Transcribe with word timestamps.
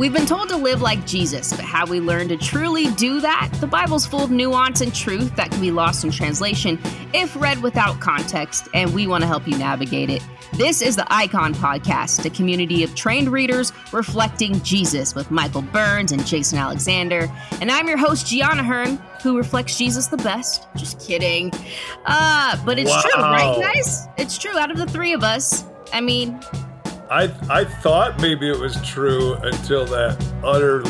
We've 0.00 0.14
been 0.14 0.24
told 0.24 0.48
to 0.48 0.56
live 0.56 0.80
like 0.80 1.06
Jesus, 1.06 1.52
but 1.52 1.62
how 1.62 1.84
we 1.84 2.00
learn 2.00 2.28
to 2.28 2.38
truly 2.38 2.90
do 2.92 3.20
that? 3.20 3.50
The 3.60 3.66
Bible's 3.66 4.06
full 4.06 4.24
of 4.24 4.30
nuance 4.30 4.80
and 4.80 4.94
truth 4.94 5.36
that 5.36 5.50
can 5.50 5.60
be 5.60 5.70
lost 5.70 6.04
in 6.04 6.10
translation 6.10 6.78
if 7.12 7.36
read 7.36 7.62
without 7.62 8.00
context, 8.00 8.66
and 8.72 8.94
we 8.94 9.06
want 9.06 9.20
to 9.24 9.28
help 9.28 9.46
you 9.46 9.58
navigate 9.58 10.08
it. 10.08 10.22
This 10.54 10.80
is 10.80 10.96
the 10.96 11.04
Icon 11.12 11.52
Podcast, 11.52 12.24
a 12.24 12.30
community 12.30 12.82
of 12.82 12.94
trained 12.94 13.28
readers 13.28 13.74
reflecting 13.92 14.58
Jesus 14.62 15.14
with 15.14 15.30
Michael 15.30 15.60
Burns 15.60 16.12
and 16.12 16.24
Jason 16.24 16.56
Alexander. 16.58 17.30
And 17.60 17.70
I'm 17.70 17.86
your 17.86 17.98
host, 17.98 18.26
Gianna 18.26 18.64
Hearn, 18.64 18.96
who 19.22 19.36
reflects 19.36 19.76
Jesus 19.76 20.06
the 20.06 20.16
best. 20.16 20.66
Just 20.76 20.98
kidding. 20.98 21.52
Uh, 22.06 22.56
but 22.64 22.78
it's 22.78 22.88
Wow. 22.90 23.02
true, 23.02 23.22
right, 23.22 23.74
guys? 23.74 24.08
It's 24.16 24.38
true. 24.38 24.56
Out 24.58 24.70
of 24.70 24.78
the 24.78 24.86
three 24.86 25.12
of 25.12 25.22
us, 25.22 25.66
I 25.92 26.00
mean, 26.00 26.40
I 27.10 27.24
I 27.50 27.64
thought 27.64 28.20
maybe 28.20 28.48
it 28.48 28.58
was 28.58 28.80
true 28.82 29.34
until 29.34 29.84
that 29.86 30.16
utter 30.44 30.84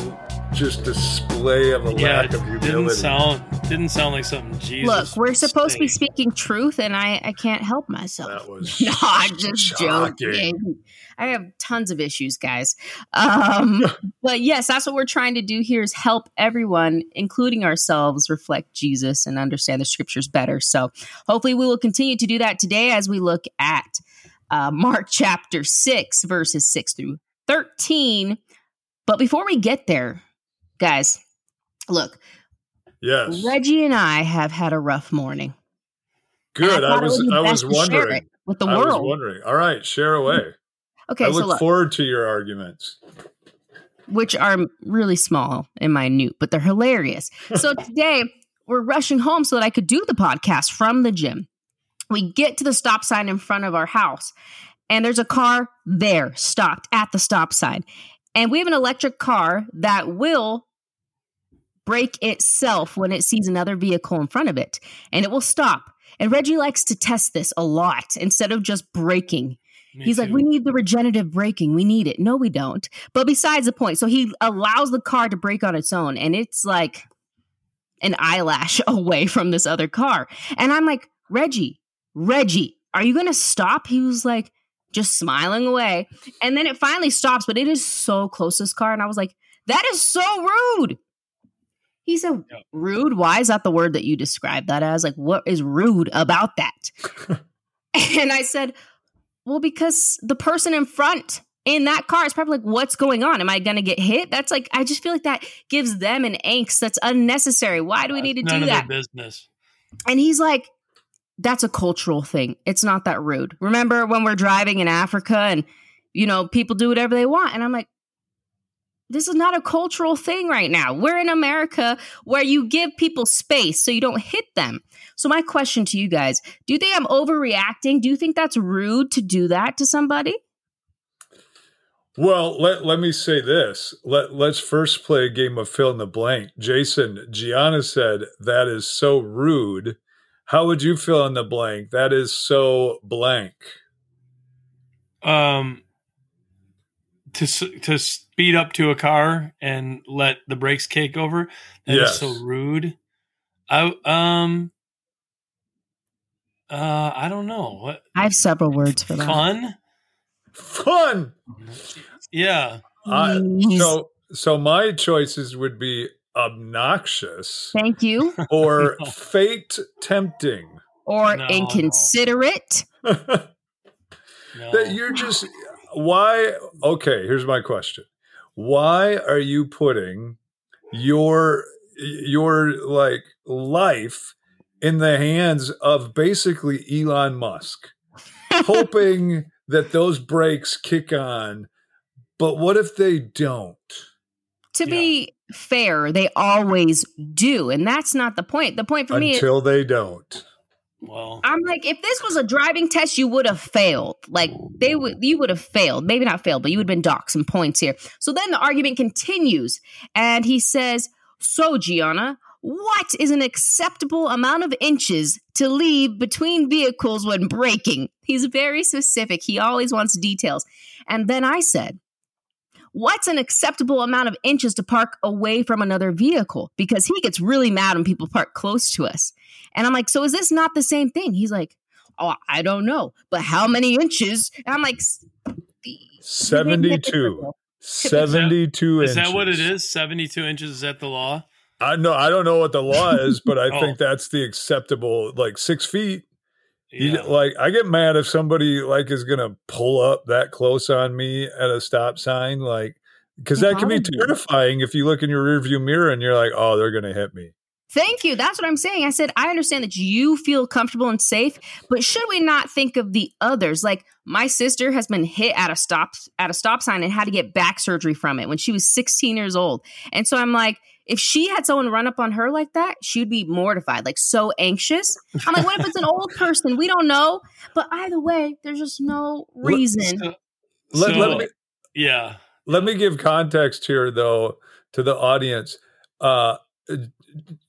just 0.52 0.84
display 0.84 1.72
of 1.72 1.86
a 1.86 1.94
Yeah, 1.94 2.20
lack 2.22 2.26
it 2.26 2.34
of 2.34 2.60
didn't 2.60 2.90
sound 2.90 3.42
didn't 3.62 3.88
sound 3.90 4.14
like 4.14 4.24
something 4.24 4.58
Jesus. 4.58 4.86
look, 4.86 5.16
we're 5.16 5.28
would 5.30 5.36
supposed 5.36 5.74
to 5.74 5.78
be 5.80 5.88
speaking 5.88 6.32
truth, 6.32 6.78
and 6.80 6.94
I, 6.94 7.20
I 7.24 7.32
can't 7.32 7.62
help 7.62 7.88
myself. 7.88 8.30
That 8.30 8.48
was 8.50 8.80
no, 8.82 8.92
I'm 9.00 9.36
just 9.38 9.62
shocking. 9.62 10.32
joking. 10.32 10.78
I 11.16 11.28
have 11.28 11.46
tons 11.58 11.90
of 11.90 12.00
issues, 12.00 12.36
guys. 12.36 12.76
Um, 13.12 13.84
but 14.22 14.40
yes, 14.40 14.66
that's 14.66 14.86
what 14.86 14.94
we're 14.94 15.04
trying 15.04 15.34
to 15.34 15.42
do 15.42 15.60
here 15.60 15.82
is 15.82 15.92
help 15.92 16.28
everyone, 16.36 17.02
including 17.12 17.64
ourselves, 17.64 18.28
reflect 18.28 18.72
Jesus 18.74 19.26
and 19.26 19.38
understand 19.38 19.80
the 19.80 19.84
scriptures 19.84 20.28
better. 20.28 20.60
So 20.60 20.90
hopefully 21.28 21.54
we 21.54 21.66
will 21.66 21.78
continue 21.78 22.16
to 22.16 22.26
do 22.26 22.38
that 22.38 22.58
today 22.58 22.90
as 22.90 23.08
we 23.08 23.20
look 23.20 23.44
at 23.58 24.00
uh, 24.50 24.70
Mark 24.70 25.08
chapter 25.10 25.64
6, 25.64 26.24
verses 26.24 26.70
6 26.72 26.94
through 26.94 27.16
13. 27.48 28.38
But 29.06 29.18
before 29.18 29.44
we 29.44 29.56
get 29.56 29.86
there, 29.86 30.22
guys, 30.78 31.18
look, 31.88 32.18
Yes, 33.02 33.42
Reggie 33.44 33.84
and 33.84 33.94
I 33.94 34.22
have 34.22 34.52
had 34.52 34.72
a 34.74 34.78
rough 34.78 35.10
morning. 35.10 35.54
good. 36.54 36.84
And 36.84 36.92
I 36.92 37.00
was 37.00 37.18
I 37.32 37.40
was 37.40 37.64
wondering. 37.64 38.28
with 38.46 38.58
the 38.58 38.66
I 38.66 38.76
was 38.76 38.84
world. 38.86 39.06
wondering. 39.06 39.42
All 39.46 39.54
right, 39.54 39.84
share 39.86 40.14
away. 40.14 40.40
Okay, 41.10 41.24
I 41.24 41.28
so 41.30 41.34
look 41.38 41.46
look, 41.46 41.58
forward 41.58 41.92
to 41.92 42.02
your 42.04 42.26
arguments. 42.26 42.98
which 44.06 44.36
are 44.36 44.58
really 44.84 45.16
small 45.16 45.66
and 45.78 45.94
minute, 45.94 46.34
but 46.38 46.50
they're 46.50 46.60
hilarious. 46.60 47.30
So 47.56 47.72
today 47.84 48.24
we're 48.66 48.82
rushing 48.82 49.20
home 49.20 49.44
so 49.44 49.56
that 49.56 49.64
I 49.64 49.70
could 49.70 49.86
do 49.86 50.04
the 50.06 50.14
podcast 50.14 50.70
from 50.70 51.02
the 51.02 51.10
gym. 51.12 51.48
We 52.10 52.32
get 52.32 52.58
to 52.58 52.64
the 52.64 52.74
stop 52.74 53.04
sign 53.04 53.28
in 53.28 53.38
front 53.38 53.64
of 53.64 53.74
our 53.74 53.86
house, 53.86 54.32
and 54.88 55.04
there's 55.04 55.18
a 55.18 55.24
car 55.24 55.68
there 55.86 56.34
stopped 56.34 56.88
at 56.92 57.12
the 57.12 57.18
stop 57.18 57.52
sign. 57.52 57.84
And 58.34 58.50
we 58.50 58.58
have 58.58 58.66
an 58.66 58.74
electric 58.74 59.18
car 59.18 59.66
that 59.72 60.08
will 60.08 60.66
brake 61.86 62.18
itself 62.22 62.96
when 62.96 63.10
it 63.12 63.24
sees 63.24 63.48
another 63.48 63.76
vehicle 63.76 64.20
in 64.20 64.26
front 64.26 64.48
of 64.48 64.58
it, 64.58 64.80
and 65.12 65.24
it 65.24 65.30
will 65.30 65.40
stop. 65.40 65.92
And 66.18 66.30
Reggie 66.30 66.56
likes 66.56 66.84
to 66.84 66.96
test 66.96 67.32
this 67.32 67.52
a 67.56 67.64
lot 67.64 68.16
instead 68.16 68.52
of 68.52 68.62
just 68.62 68.92
braking. 68.92 69.56
Me 69.94 70.04
He's 70.04 70.18
like, 70.18 70.30
we 70.30 70.42
need 70.42 70.64
the 70.64 70.72
regenerative 70.72 71.32
braking. 71.32 71.74
We 71.74 71.84
need 71.84 72.06
it. 72.06 72.20
No, 72.20 72.36
we 72.36 72.48
don't. 72.48 72.88
But 73.12 73.26
besides 73.26 73.66
the 73.66 73.72
point, 73.72 73.98
so 73.98 74.06
he 74.06 74.32
allows 74.40 74.90
the 74.90 75.00
car 75.00 75.28
to 75.28 75.36
brake 75.36 75.64
on 75.64 75.74
its 75.74 75.92
own, 75.92 76.16
and 76.16 76.36
it's 76.36 76.64
like 76.64 77.04
an 78.02 78.14
eyelash 78.18 78.80
away 78.86 79.26
from 79.26 79.50
this 79.50 79.66
other 79.66 79.88
car. 79.88 80.28
And 80.56 80.72
I'm 80.72 80.86
like, 80.86 81.08
Reggie, 81.28 81.79
Reggie, 82.14 82.76
are 82.94 83.02
you 83.02 83.14
going 83.14 83.26
to 83.26 83.34
stop? 83.34 83.86
He 83.86 84.00
was 84.00 84.24
like, 84.24 84.52
just 84.92 85.18
smiling 85.18 85.66
away. 85.66 86.08
And 86.42 86.56
then 86.56 86.66
it 86.66 86.76
finally 86.76 87.10
stops, 87.10 87.46
but 87.46 87.58
it 87.58 87.68
is 87.68 87.84
so 87.84 88.28
close 88.28 88.56
to 88.56 88.64
this 88.64 88.74
car. 88.74 88.92
And 88.92 89.02
I 89.02 89.06
was 89.06 89.16
like, 89.16 89.34
that 89.66 89.84
is 89.92 90.02
so 90.02 90.22
rude. 90.42 90.98
He 92.04 92.16
said, 92.16 92.42
rude? 92.72 93.16
Why 93.16 93.40
is 93.40 93.48
that 93.48 93.62
the 93.62 93.70
word 93.70 93.92
that 93.92 94.04
you 94.04 94.16
described 94.16 94.68
that 94.68 94.82
as? 94.82 95.04
Like, 95.04 95.14
what 95.14 95.44
is 95.46 95.62
rude 95.62 96.10
about 96.12 96.56
that? 96.56 96.90
and 97.94 98.32
I 98.32 98.42
said, 98.42 98.74
well, 99.46 99.60
because 99.60 100.18
the 100.22 100.34
person 100.34 100.74
in 100.74 100.86
front 100.86 101.42
in 101.64 101.84
that 101.84 102.06
car 102.08 102.24
is 102.26 102.32
probably 102.32 102.58
like, 102.58 102.66
what's 102.66 102.96
going 102.96 103.22
on? 103.22 103.40
Am 103.40 103.48
I 103.50 103.58
going 103.58 103.76
to 103.76 103.82
get 103.82 104.00
hit? 104.00 104.30
That's 104.30 104.50
like, 104.50 104.68
I 104.72 104.82
just 104.82 105.02
feel 105.02 105.12
like 105.12 105.22
that 105.22 105.44
gives 105.68 105.98
them 105.98 106.24
an 106.24 106.36
angst 106.44 106.80
that's 106.80 106.98
unnecessary. 107.02 107.80
Why 107.80 108.06
do 108.06 108.14
we 108.14 108.22
need 108.22 108.34
to 108.34 108.42
do 108.42 108.66
that? 108.66 108.88
Business. 108.88 109.48
And 110.08 110.18
he's 110.18 110.40
like, 110.40 110.68
that's 111.40 111.62
a 111.64 111.68
cultural 111.68 112.22
thing. 112.22 112.56
It's 112.66 112.84
not 112.84 113.04
that 113.04 113.20
rude. 113.20 113.56
Remember 113.60 114.06
when 114.06 114.24
we're 114.24 114.36
driving 114.36 114.78
in 114.78 114.88
Africa 114.88 115.38
and, 115.38 115.64
you 116.12 116.26
know, 116.26 116.46
people 116.46 116.76
do 116.76 116.88
whatever 116.88 117.14
they 117.14 117.26
want? 117.26 117.54
And 117.54 117.64
I'm 117.64 117.72
like, 117.72 117.88
this 119.08 119.26
is 119.26 119.34
not 119.34 119.56
a 119.56 119.60
cultural 119.60 120.14
thing 120.14 120.48
right 120.48 120.70
now. 120.70 120.92
We're 120.92 121.18
in 121.18 121.28
America 121.28 121.98
where 122.24 122.44
you 122.44 122.68
give 122.68 122.96
people 122.96 123.26
space 123.26 123.84
so 123.84 123.90
you 123.90 124.00
don't 124.00 124.22
hit 124.22 124.44
them. 124.54 124.80
So, 125.16 125.28
my 125.28 125.42
question 125.42 125.84
to 125.86 125.98
you 125.98 126.08
guys 126.08 126.40
do 126.66 126.72
you 126.72 126.78
think 126.78 126.96
I'm 126.96 127.06
overreacting? 127.06 128.00
Do 128.00 128.08
you 128.08 128.16
think 128.16 128.36
that's 128.36 128.56
rude 128.56 129.10
to 129.12 129.20
do 129.20 129.48
that 129.48 129.76
to 129.78 129.86
somebody? 129.86 130.36
Well, 132.16 132.60
let, 132.60 132.84
let 132.84 133.00
me 133.00 133.12
say 133.12 133.40
this. 133.40 133.94
Let 134.04 134.32
let's 134.32 134.60
first 134.60 135.04
play 135.04 135.24
a 135.24 135.30
game 135.30 135.58
of 135.58 135.68
fill 135.68 135.90
in 135.90 135.98
the 135.98 136.06
blank. 136.06 136.50
Jason, 136.58 137.26
Gianna 137.30 137.82
said 137.82 138.22
that 138.38 138.68
is 138.68 138.86
so 138.86 139.18
rude. 139.18 139.96
How 140.50 140.66
would 140.66 140.82
you 140.82 140.96
fill 140.96 141.26
in 141.26 141.34
the 141.34 141.44
blank? 141.44 141.90
That 141.90 142.12
is 142.12 142.32
so 142.36 142.98
blank. 143.04 143.54
Um, 145.22 145.84
to 147.34 147.46
to 147.46 147.98
speed 148.00 148.56
up 148.56 148.72
to 148.72 148.90
a 148.90 148.96
car 148.96 149.54
and 149.60 150.02
let 150.08 150.38
the 150.48 150.56
brakes 150.56 150.88
kick 150.88 151.16
over. 151.16 151.48
That 151.86 151.92
is 151.92 152.00
Yes. 152.00 152.18
so 152.18 152.32
rude. 152.44 152.98
I 153.68 153.92
um. 154.04 154.72
Uh, 156.68 157.12
I 157.14 157.28
don't 157.28 157.46
know 157.46 157.78
what 157.80 158.02
I 158.16 158.22
have 158.24 158.34
several 158.34 158.72
words 158.72 159.04
for 159.04 159.14
that. 159.14 159.26
fun. 159.26 159.76
Fun. 160.52 161.32
Yeah, 162.32 162.80
I- 163.06 163.40
so 163.78 164.10
so 164.32 164.58
my 164.58 164.90
choices 164.92 165.56
would 165.56 165.78
be 165.78 166.08
obnoxious 166.44 167.70
Thank 167.72 168.02
you. 168.02 168.34
or 168.50 168.96
fate 169.12 169.78
tempting. 170.00 170.66
Or 171.06 171.36
No. 171.36 171.46
inconsiderate. 171.48 172.84
that 173.02 173.48
no. 174.58 174.82
you're 174.84 175.12
just 175.12 175.46
why 175.94 176.52
okay 176.82 177.26
here's 177.26 177.44
my 177.46 177.60
question 177.60 178.04
why 178.54 179.16
are 179.16 179.38
you 179.38 179.64
putting 179.66 180.36
your 180.92 181.64
your 181.96 182.72
like 182.86 183.24
life 183.46 184.34
in 184.80 184.98
the 184.98 185.16
hands 185.18 185.70
of 185.80 186.14
basically 186.14 186.84
Elon 186.90 187.34
Musk 187.34 187.88
hoping 188.52 189.46
that 189.66 189.92
those 189.92 190.18
brakes 190.18 190.76
kick 190.76 191.12
on 191.12 191.66
but 192.38 192.56
what 192.56 192.76
if 192.76 192.94
they 192.96 193.18
don't 193.18 193.76
to 194.74 194.84
Yeah. 194.84 194.90
be 194.90 195.34
fair, 195.52 196.12
they 196.12 196.28
always 196.36 197.04
do. 197.34 197.70
And 197.70 197.86
that's 197.86 198.14
not 198.14 198.36
the 198.36 198.42
point. 198.42 198.76
The 198.76 198.84
point 198.84 199.08
for 199.08 199.18
me 199.18 199.34
until 199.34 199.60
they 199.60 199.84
don't 199.84 200.44
well, 201.02 201.40
I'm 201.44 201.60
like, 201.66 201.86
if 201.86 202.02
this 202.02 202.22
was 202.22 202.36
a 202.36 202.42
driving 202.42 202.88
test, 202.88 203.16
you 203.16 203.26
would 203.28 203.46
have 203.46 203.60
failed. 203.60 204.16
Like 204.28 204.50
oh, 204.54 204.70
they 204.78 204.94
would 204.94 205.16
you 205.20 205.38
would 205.38 205.50
have 205.50 205.60
failed. 205.60 206.04
Maybe 206.04 206.24
not 206.24 206.44
failed, 206.44 206.62
but 206.62 206.70
you 206.70 206.78
would 206.78 206.88
have 206.88 206.94
been 206.94 207.02
docked 207.02 207.30
some 207.30 207.44
points 207.44 207.80
here. 207.80 207.94
So 208.18 208.32
then 208.32 208.50
the 208.50 208.58
argument 208.58 208.96
continues, 208.96 209.80
and 210.14 210.44
he 210.44 210.60
says, 210.60 211.08
So 211.38 211.78
Gianna, 211.78 212.38
what 212.60 213.14
is 213.18 213.30
an 213.30 213.40
acceptable 213.40 214.28
amount 214.28 214.64
of 214.64 214.74
inches 214.80 215.40
to 215.54 215.68
leave 215.68 216.18
between 216.18 216.68
vehicles 216.68 217.24
when 217.26 217.46
braking? 217.48 218.10
He's 218.22 218.44
very 218.46 218.84
specific. 218.84 219.42
He 219.42 219.58
always 219.58 219.92
wants 219.92 220.18
details. 220.18 220.66
And 221.08 221.28
then 221.28 221.44
I 221.44 221.60
said, 221.60 221.98
What's 222.92 223.28
an 223.28 223.38
acceptable 223.38 224.02
amount 224.02 224.28
of 224.28 224.36
inches 224.42 224.74
to 224.74 224.82
park 224.82 225.16
away 225.22 225.62
from 225.62 225.80
another 225.80 226.10
vehicle? 226.10 226.72
Because 226.76 227.06
he 227.06 227.20
gets 227.20 227.40
really 227.40 227.70
mad 227.70 227.96
when 227.96 228.04
people 228.04 228.28
park 228.28 228.54
close 228.54 228.90
to 228.92 229.06
us. 229.06 229.32
And 229.74 229.86
I'm 229.86 229.92
like, 229.92 230.08
so 230.08 230.24
is 230.24 230.32
this 230.32 230.50
not 230.50 230.72
the 230.74 230.82
same 230.82 231.08
thing? 231.10 231.32
He's 231.34 231.52
like, 231.52 231.76
oh, 232.18 232.34
I 232.48 232.62
don't 232.62 232.84
know, 232.84 233.12
but 233.30 233.42
how 233.42 233.66
many 233.68 233.94
inches? 233.94 234.50
And 234.66 234.74
I'm 234.74 234.82
like, 234.82 235.00
72 236.20 237.52
72 237.80 239.00
is 239.02 239.16
inches 239.16 239.28
that 239.28 239.34
what 239.34 239.48
it 239.48 239.58
is? 239.58 239.88
Seventy-two 239.88 240.44
inches 240.44 240.70
is 240.70 240.80
that 240.82 241.00
the 241.00 241.06
law? 241.08 241.44
I 241.80 241.96
know 241.96 242.12
I 242.12 242.28
don't 242.28 242.44
know 242.44 242.58
what 242.58 242.72
the 242.72 242.82
law 242.82 243.12
is 243.12 243.40
but 243.40 243.58
I 243.58 243.68
Oh. 243.72 243.80
think 243.80 243.96
that's 243.98 244.28
the 244.28 244.44
acceptable 244.44 245.32
like 245.34 245.56
6 245.56 245.86
feet 245.86 246.24
You 246.92 247.12
Yeah. 247.12 247.22
like 247.22 247.52
I 247.58 247.70
get 247.70 247.86
mad 247.86 248.16
if 248.16 248.26
somebody 248.26 248.82
like 248.82 249.10
is 249.10 249.24
gonna 249.24 249.56
pull 249.68 250.00
up 250.00 250.24
that 250.26 250.50
close 250.50 250.90
on 250.90 251.16
me 251.16 251.44
at 251.46 251.70
a 251.70 251.80
stop 251.80 252.18
sign, 252.18 252.60
like 252.60 252.96
because 253.38 253.60
that 253.60 253.78
can 253.78 253.88
be 253.88 254.00
terrifying 254.00 254.80
if 254.80 254.94
you 254.94 255.06
look 255.06 255.22
in 255.22 255.30
your 255.30 255.42
rearview 255.44 255.80
mirror 255.82 256.10
and 256.10 256.20
you're 256.20 256.34
like, 256.34 256.52
oh, 256.54 256.76
they're 256.76 256.90
gonna 256.90 257.14
hit 257.14 257.34
me. 257.34 257.52
Thank 257.92 258.22
you. 258.22 258.36
That's 258.36 258.60
what 258.60 258.68
I'm 258.68 258.76
saying. 258.76 259.04
I 259.04 259.10
said, 259.10 259.32
I 259.36 259.48
understand 259.48 259.82
that 259.82 259.96
you 259.96 260.36
feel 260.36 260.64
comfortable 260.68 261.08
and 261.08 261.20
safe, 261.20 261.58
but 261.88 262.04
should 262.04 262.22
we 262.28 262.38
not 262.38 262.70
think 262.70 262.96
of 262.96 263.12
the 263.12 263.32
others? 263.40 263.82
Like 263.82 264.04
my 264.24 264.46
sister 264.46 264.92
has 264.92 265.08
been 265.08 265.24
hit 265.24 265.54
at 265.56 265.70
a 265.72 265.76
stop 265.76 266.10
at 266.38 266.50
a 266.50 266.54
stop 266.54 266.82
sign 266.82 267.02
and 267.02 267.12
had 267.12 267.24
to 267.24 267.32
get 267.32 267.52
back 267.52 267.80
surgery 267.80 268.14
from 268.14 268.38
it 268.38 268.48
when 268.48 268.58
she 268.58 268.70
was 268.70 268.88
16 268.88 269.36
years 269.36 269.56
old. 269.56 269.84
And 270.12 270.26
so 270.28 270.36
I'm 270.36 270.52
like, 270.52 270.78
if 271.10 271.18
she 271.20 271.48
had 271.48 271.66
someone 271.66 271.88
run 271.90 272.06
up 272.06 272.18
on 272.18 272.32
her 272.32 272.50
like 272.50 272.72
that, 272.72 272.94
she'd 273.02 273.28
be 273.28 273.44
mortified, 273.44 274.04
like 274.06 274.16
so 274.18 274.52
anxious. 274.58 275.16
I'm 275.46 275.52
like, 275.54 275.64
what 275.66 275.80
if 275.80 275.86
it's 275.86 275.96
an 275.96 276.04
old 276.04 276.32
person? 276.36 276.76
We 276.76 276.86
don't 276.86 277.06
know. 277.08 277.40
But 277.74 277.88
either 277.90 278.20
way, 278.20 278.56
there's 278.62 278.78
just 278.78 279.00
no 279.00 279.46
reason. 279.54 280.18
So, 280.18 280.34
Let, 280.94 281.10
so, 281.14 281.18
let 281.18 281.38
me 281.38 281.48
yeah. 281.94 282.36
let 282.66 282.84
me 282.84 282.94
give 282.94 283.18
context 283.18 283.86
here 283.86 284.10
though 284.10 284.58
to 284.92 285.02
the 285.02 285.16
audience. 285.16 285.76
Uh 286.20 286.56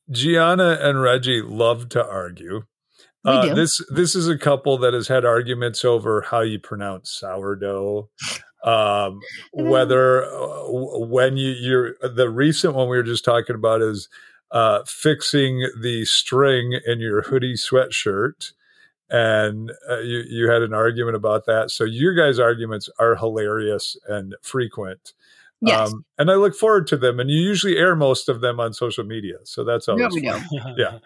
Gianna 0.09 0.77
and 0.81 1.01
Reggie 1.01 1.41
love 1.41 1.89
to 1.89 2.05
argue. 2.07 2.63
We 3.23 3.31
Uh, 3.31 3.41
do. 3.49 3.53
this 3.55 3.79
this 3.89 4.15
is 4.15 4.27
a 4.27 4.37
couple 4.37 4.77
that 4.79 4.93
has 4.93 5.07
had 5.07 5.25
arguments 5.25 5.85
over 5.85 6.21
how 6.21 6.41
you 6.41 6.59
pronounce 6.59 7.11
sourdough, 7.11 8.09
um, 8.63 9.21
whether 9.53 10.25
uh, 10.25 10.69
when 10.69 11.37
you 11.37 11.51
you're 11.51 11.95
the 12.01 12.29
recent 12.29 12.75
one 12.75 12.89
we 12.89 12.97
were 12.97 13.03
just 13.03 13.25
talking 13.25 13.55
about 13.55 13.81
is 13.81 14.07
uh, 14.51 14.83
fixing 14.85 15.67
the 15.79 16.05
string 16.05 16.79
in 16.85 16.99
your 16.99 17.23
hoodie 17.23 17.55
sweatshirt, 17.55 18.51
and 19.09 19.71
uh, 19.89 19.99
you 19.99 20.23
you 20.27 20.49
had 20.49 20.61
an 20.61 20.73
argument 20.73 21.15
about 21.15 21.45
that. 21.45 21.71
So 21.71 21.83
your 21.83 22.13
guys' 22.13 22.39
arguments 22.39 22.89
are 22.99 23.15
hilarious 23.15 23.97
and 24.07 24.35
frequent. 24.41 25.13
yes. 25.61 25.91
Um, 25.91 26.05
and 26.17 26.29
I 26.29 26.35
look 26.35 26.55
forward 26.55 26.87
to 26.87 26.97
them. 26.97 27.19
And 27.19 27.29
you 27.29 27.39
usually 27.39 27.77
air 27.77 27.95
most 27.95 28.29
of 28.29 28.41
them 28.41 28.59
on 28.59 28.73
social 28.73 29.03
media, 29.03 29.37
so 29.43 29.63
that's 29.63 29.87
always 29.87 30.13
no, 30.15 30.21
we 30.21 30.27
fun. 30.27 30.45
don't. 30.51 30.77
Yeah. 30.77 30.99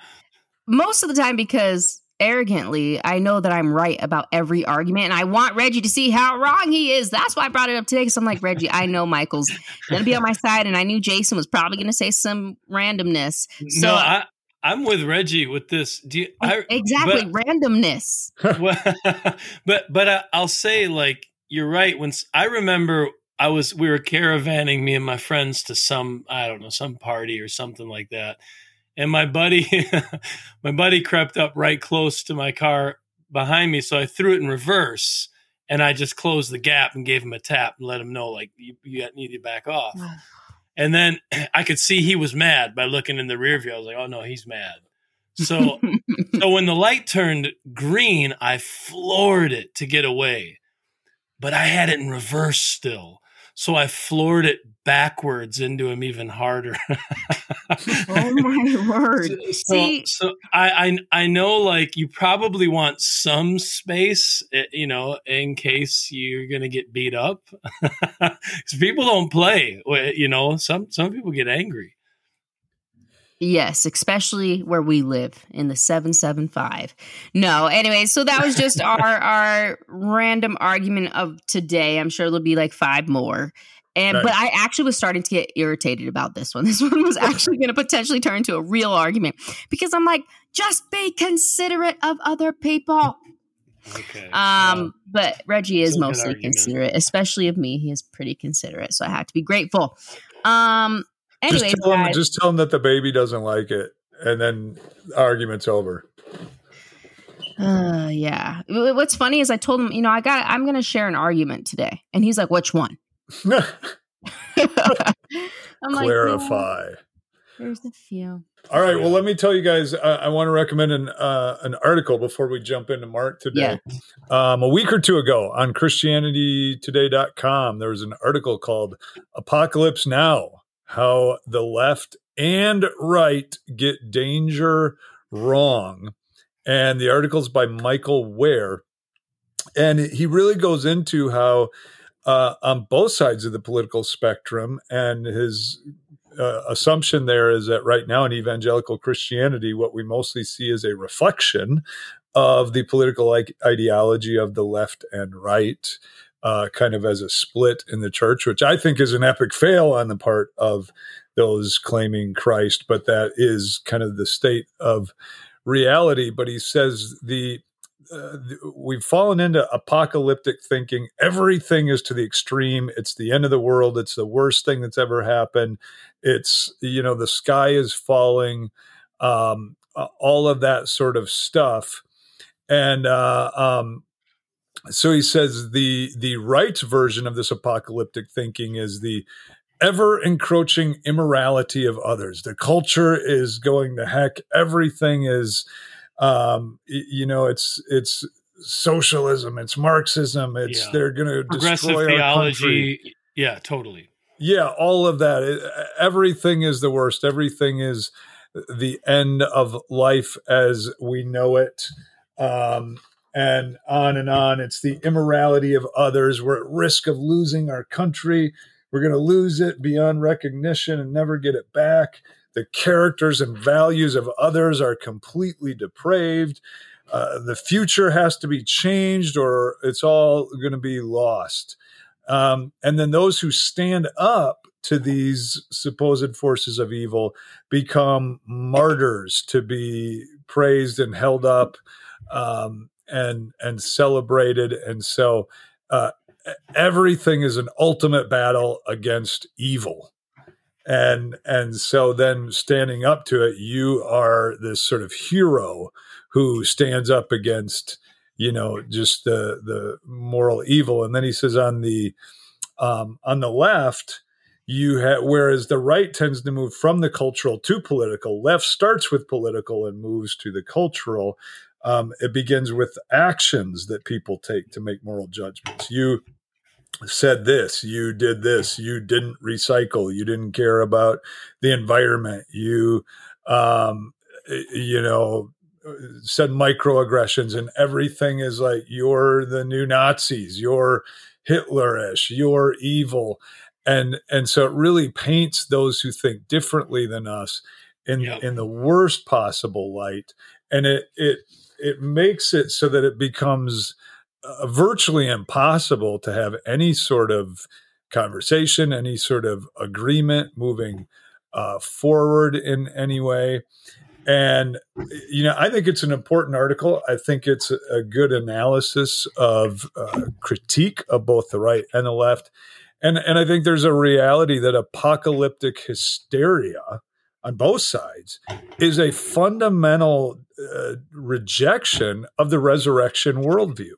Most 0.68 1.04
of 1.04 1.10
the 1.10 1.16
time 1.16 1.36
because 1.36 2.02
arrogantly, 2.20 3.00
I 3.04 3.20
know 3.20 3.40
that 3.40 3.52
I'm 3.52 3.74
right 3.74 4.02
about 4.02 4.28
every 4.32 4.66
argument 4.66 5.06
and 5.06 5.14
I 5.14 5.26
want 5.26 5.56
Reggie 5.56 5.82
to 5.82 5.90
see 5.90 6.10
how 6.10 6.40
wrong 6.40 6.72
he 6.72 6.94
is. 6.94 7.10
That's 7.10 7.36
why 7.36 7.46
I 7.46 7.50
brought 7.50 7.70
it 7.70 7.76
up 7.76 7.86
today 7.86 8.02
because 8.02 8.18
I'm 8.18 8.26
like, 8.26 8.42
Reggie, 8.42 8.70
I 8.70 8.86
know 8.86 9.06
Michael's 9.06 9.52
to 9.90 10.04
be 10.04 10.16
on 10.16 10.24
my 10.24 10.34
side 10.34 10.68
and 10.68 10.78
I 10.78 10.84
knew 10.84 11.00
Jason 11.00 11.36
was 11.36 11.48
probably 11.48 11.84
to 11.84 11.94
say 11.94 12.12
some 12.12 12.58
randomness. 12.72 13.48
So, 13.70 13.88
no, 13.88 13.96
I, 13.96 14.26
I'm 14.66 14.84
with 14.84 15.04
Reggie 15.04 15.46
with 15.46 15.68
this. 15.68 16.00
Do 16.00 16.22
you, 16.22 16.28
I, 16.42 16.58
oh, 16.58 16.64
exactly, 16.70 17.32
randomness. 17.32 18.32
well, 18.60 19.36
but 19.66 19.86
but 19.94 20.10
I, 20.10 20.24
I'll 20.34 20.48
say 20.48 20.88
like 20.88 21.28
you're 21.50 21.70
right. 21.70 21.98
When 21.98 22.12
I 22.34 22.46
remember 22.46 23.10
I 23.38 23.50
was 23.50 23.76
we 23.76 23.90
were 23.90 24.00
caravanning 24.00 24.82
me 24.82 24.96
and 24.96 25.06
my 25.06 25.18
friends 25.18 25.62
to 25.64 25.76
some 25.76 26.26
I 26.28 26.48
don't 26.48 26.62
know 26.62 26.70
some 26.70 26.96
party 26.96 27.40
or 27.42 27.48
something 27.48 27.88
like 27.88 28.10
that, 28.10 28.38
and 28.98 29.12
my 29.12 29.26
buddy 29.26 29.68
my 30.64 30.72
buddy 30.72 31.02
crept 31.02 31.38
up 31.38 31.54
right 31.56 31.80
close 31.80 32.24
to 32.24 32.34
my 32.34 32.52
car 32.52 32.98
behind 33.32 33.72
me, 33.72 33.82
so 33.82 33.98
I 33.98 34.06
threw 34.06 34.34
it 34.34 34.42
in 34.42 34.48
reverse. 34.48 35.30
And 35.68 35.82
I 35.82 35.94
just 35.94 36.16
closed 36.16 36.52
the 36.52 36.60
gap 36.60 36.94
and 36.94 37.04
gave 37.04 37.24
him 37.24 37.34
a 37.34 37.40
tap 37.40 37.78
and 37.80 37.88
let 37.88 38.00
him 38.00 38.14
know, 38.14 38.30
like, 38.30 38.52
you, 38.56 38.76
you 38.84 39.10
need 39.16 39.30
to 39.30 39.40
back 39.40 39.66
off. 39.66 40.00
And 40.78 40.94
then 40.94 41.20
I 41.54 41.64
could 41.64 41.80
see 41.80 42.02
he 42.02 42.16
was 42.16 42.36
mad 42.36 42.76
by 42.76 42.86
looking 42.86 43.18
in 43.18 43.28
the 43.28 43.38
rear 43.38 43.60
view. 43.60 43.74
I 43.74 43.78
was 43.78 43.88
like, 43.88 43.96
oh 43.98 44.08
no, 44.08 44.24
he's 44.24 44.46
mad. 44.48 44.76
So 45.36 45.80
so 46.40 46.50
when 46.50 46.66
the 46.66 46.76
light 46.76 47.08
turned 47.08 47.52
green, 47.74 48.36
I 48.40 48.58
floored 48.58 49.52
it 49.52 49.76
to 49.76 49.86
get 49.86 50.06
away. 50.06 50.60
But 51.40 51.54
I 51.54 51.66
had 51.66 51.90
it 51.90 52.00
in 52.00 52.10
reverse 52.10 52.62
still. 52.62 53.20
So 53.56 53.76
I 53.76 53.88
floored 53.88 54.46
it 54.46 54.60
backwards 54.84 55.60
into 55.60 55.90
him 55.90 56.04
even 56.04 56.30
harder. 56.30 56.76
oh 58.10 58.32
my 58.36 58.86
word. 58.88 59.32
So, 59.54 59.74
See- 59.74 60.06
so 60.06 60.34
I, 60.54 60.98
I 61.12 61.24
I 61.24 61.28
know 61.28 61.58
like 61.58 61.96
you 61.98 62.08
probably 62.08 62.68
want 62.68 63.02
some 63.02 63.58
space, 63.60 64.44
eh, 64.54 64.64
you 64.72 64.88
know, 64.88 65.20
in 65.26 65.56
case 65.56 66.10
you're 66.12 66.48
gonna 66.48 66.70
get 66.70 66.94
beat 66.94 67.16
up. 67.16 67.42
Because 68.20 68.80
people 68.80 69.06
don't 69.06 69.32
play, 69.32 69.82
you 70.16 70.28
know. 70.28 70.58
Some 70.58 70.88
some 70.92 71.12
people 71.12 71.32
get 71.32 71.48
angry. 71.48 71.95
Yes, 73.40 73.86
especially 73.86 74.62
where 74.62 74.82
we 74.82 75.02
live 75.02 75.46
in 75.52 75.68
the 75.68 75.76
775. 75.76 76.96
No, 77.34 77.66
anyway, 77.66 78.06
so 78.06 78.24
that 78.24 78.44
was 78.44 78.56
just 78.56 78.80
our 78.84 79.02
our 79.02 79.78
random 79.88 80.58
argument 80.60 81.14
of 81.16 81.46
today. 81.46 82.00
I'm 82.00 82.10
sure 82.10 82.28
there'll 82.28 82.44
be 82.44 82.56
like 82.56 82.74
five 82.74 83.08
more. 83.08 83.52
And 83.98 84.18
but 84.22 84.32
I 84.34 84.52
actually 84.54 84.86
was 84.86 84.98
starting 84.98 85.24
to 85.24 85.30
get 85.30 85.52
irritated 85.56 86.08
about 86.08 86.36
this 86.36 86.54
one. 86.54 86.66
This 86.76 86.82
one 86.82 87.04
was 87.04 87.18
actually 87.18 87.58
going 87.58 87.70
to 87.70 87.74
potentially 87.74 88.20
turn 88.20 88.38
into 88.38 88.56
a 88.56 88.62
real 88.62 88.92
argument 88.92 89.36
because 89.70 89.94
I'm 89.94 90.06
like, 90.06 90.24
just 90.54 90.90
be 90.92 91.12
considerate 91.12 91.98
of 92.04 92.18
other 92.22 92.52
people. 92.52 93.18
Okay. 93.94 94.30
Um, 94.32 94.94
but 95.10 95.42
Reggie 95.46 95.82
is 95.82 95.90
It's 95.90 95.98
a 95.98 96.00
good 96.00 96.08
mostly 96.08 96.42
considerate, 96.42 96.92
especially 96.96 97.48
of 97.48 97.58
me. 97.58 97.78
He 97.78 97.92
is 97.92 98.02
pretty 98.02 98.36
considerate, 98.36 98.94
so 98.94 99.06
I 99.06 99.10
have 99.10 99.28
to 99.28 99.34
be 99.34 99.42
grateful. 99.42 99.98
Um, 100.44 101.04
anyways, 101.42 101.62
just 101.62 101.76
tell 101.84 101.94
him, 101.94 102.00
guys, 102.00 102.16
just 102.16 102.38
tell 102.40 102.50
him 102.50 102.56
that 102.58 102.72
the 102.72 102.80
baby 102.80 103.12
doesn't 103.12 103.42
like 103.42 103.72
it, 103.72 103.92
and 104.22 104.40
then 104.40 104.78
argument's 105.16 105.68
over. 105.68 106.10
Uh, 107.58 108.10
yeah. 108.12 108.62
What's 108.68 109.16
funny 109.16 109.40
is 109.40 109.50
I 109.50 109.58
told 109.58 109.80
him, 109.80 109.92
you 109.92 110.02
know, 110.02 110.10
I 110.10 110.20
got, 110.20 110.46
I'm 110.46 110.64
going 110.64 110.76
to 110.76 110.82
share 110.82 111.08
an 111.08 111.16
argument 111.16 111.68
today, 111.68 112.02
and 112.14 112.24
he's 112.24 112.38
like, 112.38 112.50
"Which 112.50 112.74
one?" 112.74 112.98
I'm 113.46 113.58
like, 114.58 115.16
"Yeah, 115.78 115.92
Clarify. 115.92 116.90
there's 117.60 117.86
a 117.86 117.92
few. 117.92 118.44
All 118.72 118.82
right. 118.82 119.00
Well, 119.00 119.12
let 119.12 119.24
me 119.24 119.36
tell 119.36 119.54
you 119.54 119.62
guys. 119.62 119.94
Uh, 119.94 120.20
I 120.22 120.30
want 120.30 120.48
to 120.48 120.52
recommend 120.52 120.92
an 120.92 121.10
uh, 121.10 121.58
an 121.62 121.76
article 121.76 122.18
before 122.18 122.48
we 122.48 122.60
jump 122.60 122.90
into 122.90 123.06
Mark 123.06 123.40
today. 123.40 123.80
Um, 124.30 124.64
a 124.64 124.68
week 124.68 124.92
or 124.92 125.00
two 125.00 125.18
ago 125.18 125.52
on 125.56 125.74
ChristianityToday.com, 125.74 127.80
there 127.80 127.90
was 127.90 128.02
an 128.02 128.14
article 128.24 128.58
called 128.58 128.96
"Apocalypse 129.36 130.08
Now: 130.08 130.50
How 130.86 131.40
the 131.46 131.64
Left 131.64 132.16
and 132.38 132.86
Right 133.00 133.56
Get 133.76 134.12
Danger 134.12 134.98
Wrong," 135.32 136.14
and 136.66 137.00
the 137.00 137.10
article's 137.10 137.50
by 137.50 137.66
Michael 137.66 138.26
Wear, 138.26 138.84
and 139.76 140.00
he 140.00 140.26
really 140.26 140.56
goes 140.56 140.86
into 140.86 141.30
how. 141.30 141.70
Uh, 142.28 142.56
on 142.64 142.88
both 142.90 143.12
sides 143.12 143.46
of 143.46 143.52
the 143.52 143.60
political 143.60 144.04
spectrum, 144.04 144.80
and 144.90 145.28
his 145.28 145.80
uh, 146.40 146.62
assumption 146.68 147.26
there 147.26 147.50
is 147.50 147.68
that 147.68 147.84
right 147.84 148.08
now 148.08 148.26
in 148.26 148.34
evangelical 148.34 148.98
Christianity, 148.98 149.74
what 149.74 149.94
we 149.94 150.04
mostly 150.04 150.44
see 150.44 150.70
is 150.72 150.84
a 150.84 150.96
reflection 150.96 151.84
of 152.34 152.74
the 152.74 152.84
political 152.84 153.36
ideology 153.66 154.38
of 154.38 154.54
the 154.56 154.66
left 154.66 155.06
and 155.12 155.36
right, 155.36 155.98
uh, 156.46 156.70
kind 156.74 156.94
of 156.94 157.04
as 157.04 157.22
a 157.22 157.30
split 157.30 157.84
in 157.92 158.02
the 158.02 158.12
church, 158.12 158.46
which 158.46 158.62
I 158.62 158.78
think 158.78 159.00
is 159.00 159.14
an 159.14 159.24
epic 159.24 159.52
fail 159.52 159.94
on 159.94 160.10
the 160.10 160.16
part 160.16 160.54
of 160.60 160.92
those 161.36 161.80
claiming 161.80 162.36
Christ, 162.36 162.86
but 162.88 163.08
that 163.08 163.32
is 163.36 163.82
kind 163.84 164.04
of 164.04 164.16
the 164.16 164.28
state 164.28 164.68
of 164.80 165.12
reality. 165.66 166.30
But 166.30 166.48
he 166.48 166.60
says 166.60 167.20
the 167.24 167.62
uh, 168.12 168.38
th- 168.48 168.60
we've 168.76 169.04
fallen 169.04 169.40
into 169.40 169.68
apocalyptic 169.74 170.58
thinking. 170.62 171.08
Everything 171.20 171.88
is 171.88 172.04
to 172.04 172.14
the 172.14 172.24
extreme. 172.24 172.92
It's 172.96 173.16
the 173.16 173.32
end 173.32 173.44
of 173.44 173.50
the 173.50 173.60
world. 173.60 173.98
It's 173.98 174.14
the 174.14 174.28
worst 174.28 174.66
thing 174.66 174.82
that's 174.82 175.00
ever 175.00 175.24
happened. 175.24 175.80
It's 176.22 176.72
you 176.80 177.02
know 177.02 177.16
the 177.16 177.26
sky 177.26 177.70
is 177.70 177.92
falling. 177.92 178.70
Um, 179.20 179.78
all 180.20 180.48
of 180.48 180.60
that 180.60 180.90
sort 180.90 181.18
of 181.18 181.32
stuff, 181.32 182.04
and 182.70 183.08
uh, 183.08 183.50
um, 183.56 184.04
so 184.90 185.12
he 185.12 185.22
says 185.22 185.72
the 185.72 186.12
the 186.18 186.38
right 186.38 186.78
version 186.80 187.26
of 187.28 187.36
this 187.36 187.52
apocalyptic 187.52 188.30
thinking 188.32 188.76
is 188.76 189.02
the 189.02 189.26
ever 189.82 190.22
encroaching 190.22 190.96
immorality 191.06 191.86
of 191.86 191.98
others. 192.00 192.44
The 192.44 192.56
culture 192.56 193.16
is 193.16 193.60
going 193.60 193.96
to 193.98 194.06
heck. 194.06 194.38
Everything 194.54 195.26
is 195.26 195.66
um 196.20 196.80
you 196.88 197.26
know 197.26 197.46
it's 197.46 197.82
it's 197.90 198.24
socialism 198.60 199.58
it's 199.58 199.76
marxism 199.78 200.56
it's 200.56 200.80
Yeah. 200.86 200.92
they're 200.94 201.12
going 201.12 201.28
to 201.28 201.44
destroy 201.60 202.20
our 202.22 202.36
country. 202.46 203.02
Yeah, 203.36 203.60
totally. 203.62 204.08
yeah 204.40 204.70
all 204.80 205.06
of 205.08 205.20
that 205.20 205.44
It- 205.44 205.62
everything 206.00 206.62
is 206.62 206.80
the 206.80 206.90
worst 206.90 207.26
everything 207.26 207.82
is 207.82 208.12
the 208.54 208.98
end 209.06 209.42
of 209.44 209.76
life 209.90 210.38
as 210.48 210.90
we 211.02 211.24
know 211.24 211.58
it 211.58 211.88
um 212.38 212.98
and 213.36 213.78
on 213.86 214.16
and 214.16 214.30
on. 214.30 214.62
It's 214.62 214.82
the 214.82 214.98
immorality 215.04 215.74
of 215.74 215.86
others. 215.96 216.42
We're 216.42 216.64
at 216.64 216.72
risk 216.72 217.06
of 217.06 217.18
losing 217.18 217.70
our 217.70 217.84
country. 217.84 218.54
We're 218.92 219.02
going 219.02 219.12
to 219.12 219.20
lose 219.20 219.60
it 219.60 219.82
beyond 219.82 220.22
recognition 220.22 221.02
and 221.02 221.12
never 221.12 221.38
get 221.38 221.54
it 221.54 221.72
back. 221.74 222.22
The 222.54 222.66
characters 222.72 223.42
and 223.42 223.58
values 223.58 224.16
of 224.16 224.32
others 224.40 224.80
are 224.80 224.96
completely 224.96 225.74
depraved. 225.74 226.62
Uh, 227.12 227.40
the 227.40 227.58
future 227.58 228.12
has 228.12 228.38
to 228.38 228.48
be 228.48 228.64
changed 228.64 229.38
or 229.38 229.76
it's 229.84 230.02
all 230.02 230.50
going 230.62 230.72
to 230.72 230.78
be 230.78 231.02
lost. 231.02 231.76
Um, 232.30 232.72
and 232.82 232.98
then 232.98 233.12
those 233.12 233.42
who 233.42 233.52
stand 233.52 234.08
up 234.18 234.68
to 234.84 234.98
these 234.98 235.66
supposed 235.72 236.38
forces 236.38 236.80
of 236.80 236.94
evil 236.94 237.36
become 237.70 238.40
martyrs 238.48 239.44
to 239.48 239.62
be 239.62 240.26
praised 240.48 241.00
and 241.00 241.14
held 241.14 241.44
up. 241.46 241.76
Um, 242.32 242.90
and 243.08 243.52
and 243.60 243.82
celebrated 243.82 244.74
and 244.74 245.04
so 245.04 245.48
uh, 245.90 246.12
everything 246.76 247.42
is 247.42 247.58
an 247.58 247.70
ultimate 247.80 248.30
battle 248.30 248.80
against 248.88 249.48
evil. 249.58 250.12
And 250.88 251.38
and 251.46 251.76
so 251.76 252.14
then 252.14 252.52
standing 252.52 253.06
up 253.06 253.26
to 253.26 253.44
it 253.44 253.58
you 253.58 254.04
are 254.04 254.56
this 254.62 254.82
sort 254.84 255.02
of 255.02 255.12
hero 255.12 255.90
who 256.30 256.64
stands 256.64 257.10
up 257.10 257.32
against 257.32 257.98
you 258.38 258.52
know 258.52 258.82
just 258.84 259.24
the 259.24 259.62
the 259.64 259.98
moral 260.06 260.64
evil. 260.68 261.04
And 261.04 261.16
then 261.16 261.24
he 261.24 261.32
says 261.32 261.56
on 261.56 261.82
the 261.82 262.14
um, 262.78 263.20
on 263.24 263.40
the 263.40 263.50
left 263.50 264.22
you 264.68 264.98
have 264.98 265.24
whereas 265.24 265.68
the 265.68 265.78
right 265.78 266.14
tends 266.14 266.42
to 266.42 266.52
move 266.52 266.74
from 266.74 267.00
the 267.00 267.10
cultural 267.10 267.60
to 267.60 267.80
political 267.82 268.42
left 268.42 268.64
starts 268.64 269.12
with 269.12 269.28
political 269.28 269.86
and 269.86 270.02
moves 270.02 270.36
to 270.36 270.52
the 270.52 270.64
cultural 270.64 271.38
um, 271.86 272.12
it 272.20 272.34
begins 272.34 272.74
with 272.74 272.98
actions 273.12 273.86
that 273.86 274.06
people 274.06 274.40
take 274.40 274.72
to 274.72 274.82
make 274.82 275.04
moral 275.04 275.28
judgments. 275.28 275.90
You 275.92 276.22
said 277.06 277.46
this, 277.46 277.84
you 277.84 278.12
did 278.12 278.42
this, 278.42 278.80
you 278.80 279.00
didn't 279.00 279.38
recycle, 279.42 280.14
you 280.14 280.26
didn't 280.26 280.54
care 280.54 280.82
about 280.82 281.20
the 281.62 281.72
environment, 281.72 282.46
you, 282.52 283.06
um, 283.48 284.14
you 284.74 285.02
know, 285.02 285.52
said 286.24 286.50
microaggressions, 286.50 287.56
and 287.56 287.70
everything 287.78 288.40
is 288.40 288.60
like 288.60 288.84
you're 288.88 289.46
the 289.46 289.64
new 289.64 289.86
Nazis, 289.86 290.60
you're 290.60 291.04
Hitlerish, 291.48 292.32
you're 292.36 292.74
evil, 292.82 293.40
and 293.86 294.18
and 294.32 294.50
so 294.50 294.66
it 294.66 294.72
really 294.72 295.10
paints 295.10 295.68
those 295.68 296.00
who 296.00 296.12
think 296.12 296.48
differently 296.48 297.06
than 297.06 297.28
us 297.28 297.62
in 298.08 298.22
yeah. 298.22 298.40
in 298.42 298.56
the 298.56 298.66
worst 298.66 299.28
possible 299.28 299.96
light, 299.96 300.34
and 300.72 300.88
it 300.88 301.06
it 301.16 301.40
it 301.80 302.02
makes 302.02 302.54
it 302.54 302.72
so 302.72 302.90
that 302.90 303.04
it 303.04 303.18
becomes 303.18 303.96
uh, 304.44 304.68
virtually 304.68 305.28
impossible 305.28 306.20
to 306.20 306.34
have 306.34 306.56
any 306.66 306.94
sort 306.94 307.32
of 307.32 307.68
conversation, 308.12 308.94
any 308.94 309.18
sort 309.18 309.46
of 309.46 309.68
agreement 309.80 310.52
moving 310.56 311.08
uh, 311.54 311.80
forward 311.80 312.56
in 312.56 312.88
any 312.90 313.20
way. 313.20 313.64
And, 314.28 314.80
you 315.30 315.44
know, 315.44 315.56
I 315.58 315.70
think 315.70 315.88
it's 315.88 316.04
an 316.04 316.12
important 316.12 316.56
article. 316.56 317.02
I 317.08 317.16
think 317.16 317.46
it's 317.46 317.72
a 317.72 318.02
good 318.02 318.32
analysis 318.32 319.28
of 319.38 319.90
uh, 319.96 320.22
critique 320.40 321.04
of 321.10 321.26
both 321.26 321.50
the 321.50 321.60
right 321.60 321.86
and 321.94 322.06
the 322.08 322.12
left. 322.12 322.50
And, 323.02 323.18
and 323.18 323.38
I 323.38 323.46
think 323.46 323.64
there's 323.64 323.84
a 323.84 323.94
reality 323.94 324.58
that 324.60 324.76
apocalyptic 324.76 325.80
hysteria 325.80 327.02
on 327.44 327.56
both 327.56 327.82
sides 327.82 328.40
is 328.80 328.98
a 328.98 329.12
fundamental 329.12 330.40
uh, 330.58 330.94
rejection 331.26 332.26
of 332.38 332.50
the 332.50 332.60
resurrection 332.60 333.38
worldview. 333.38 333.94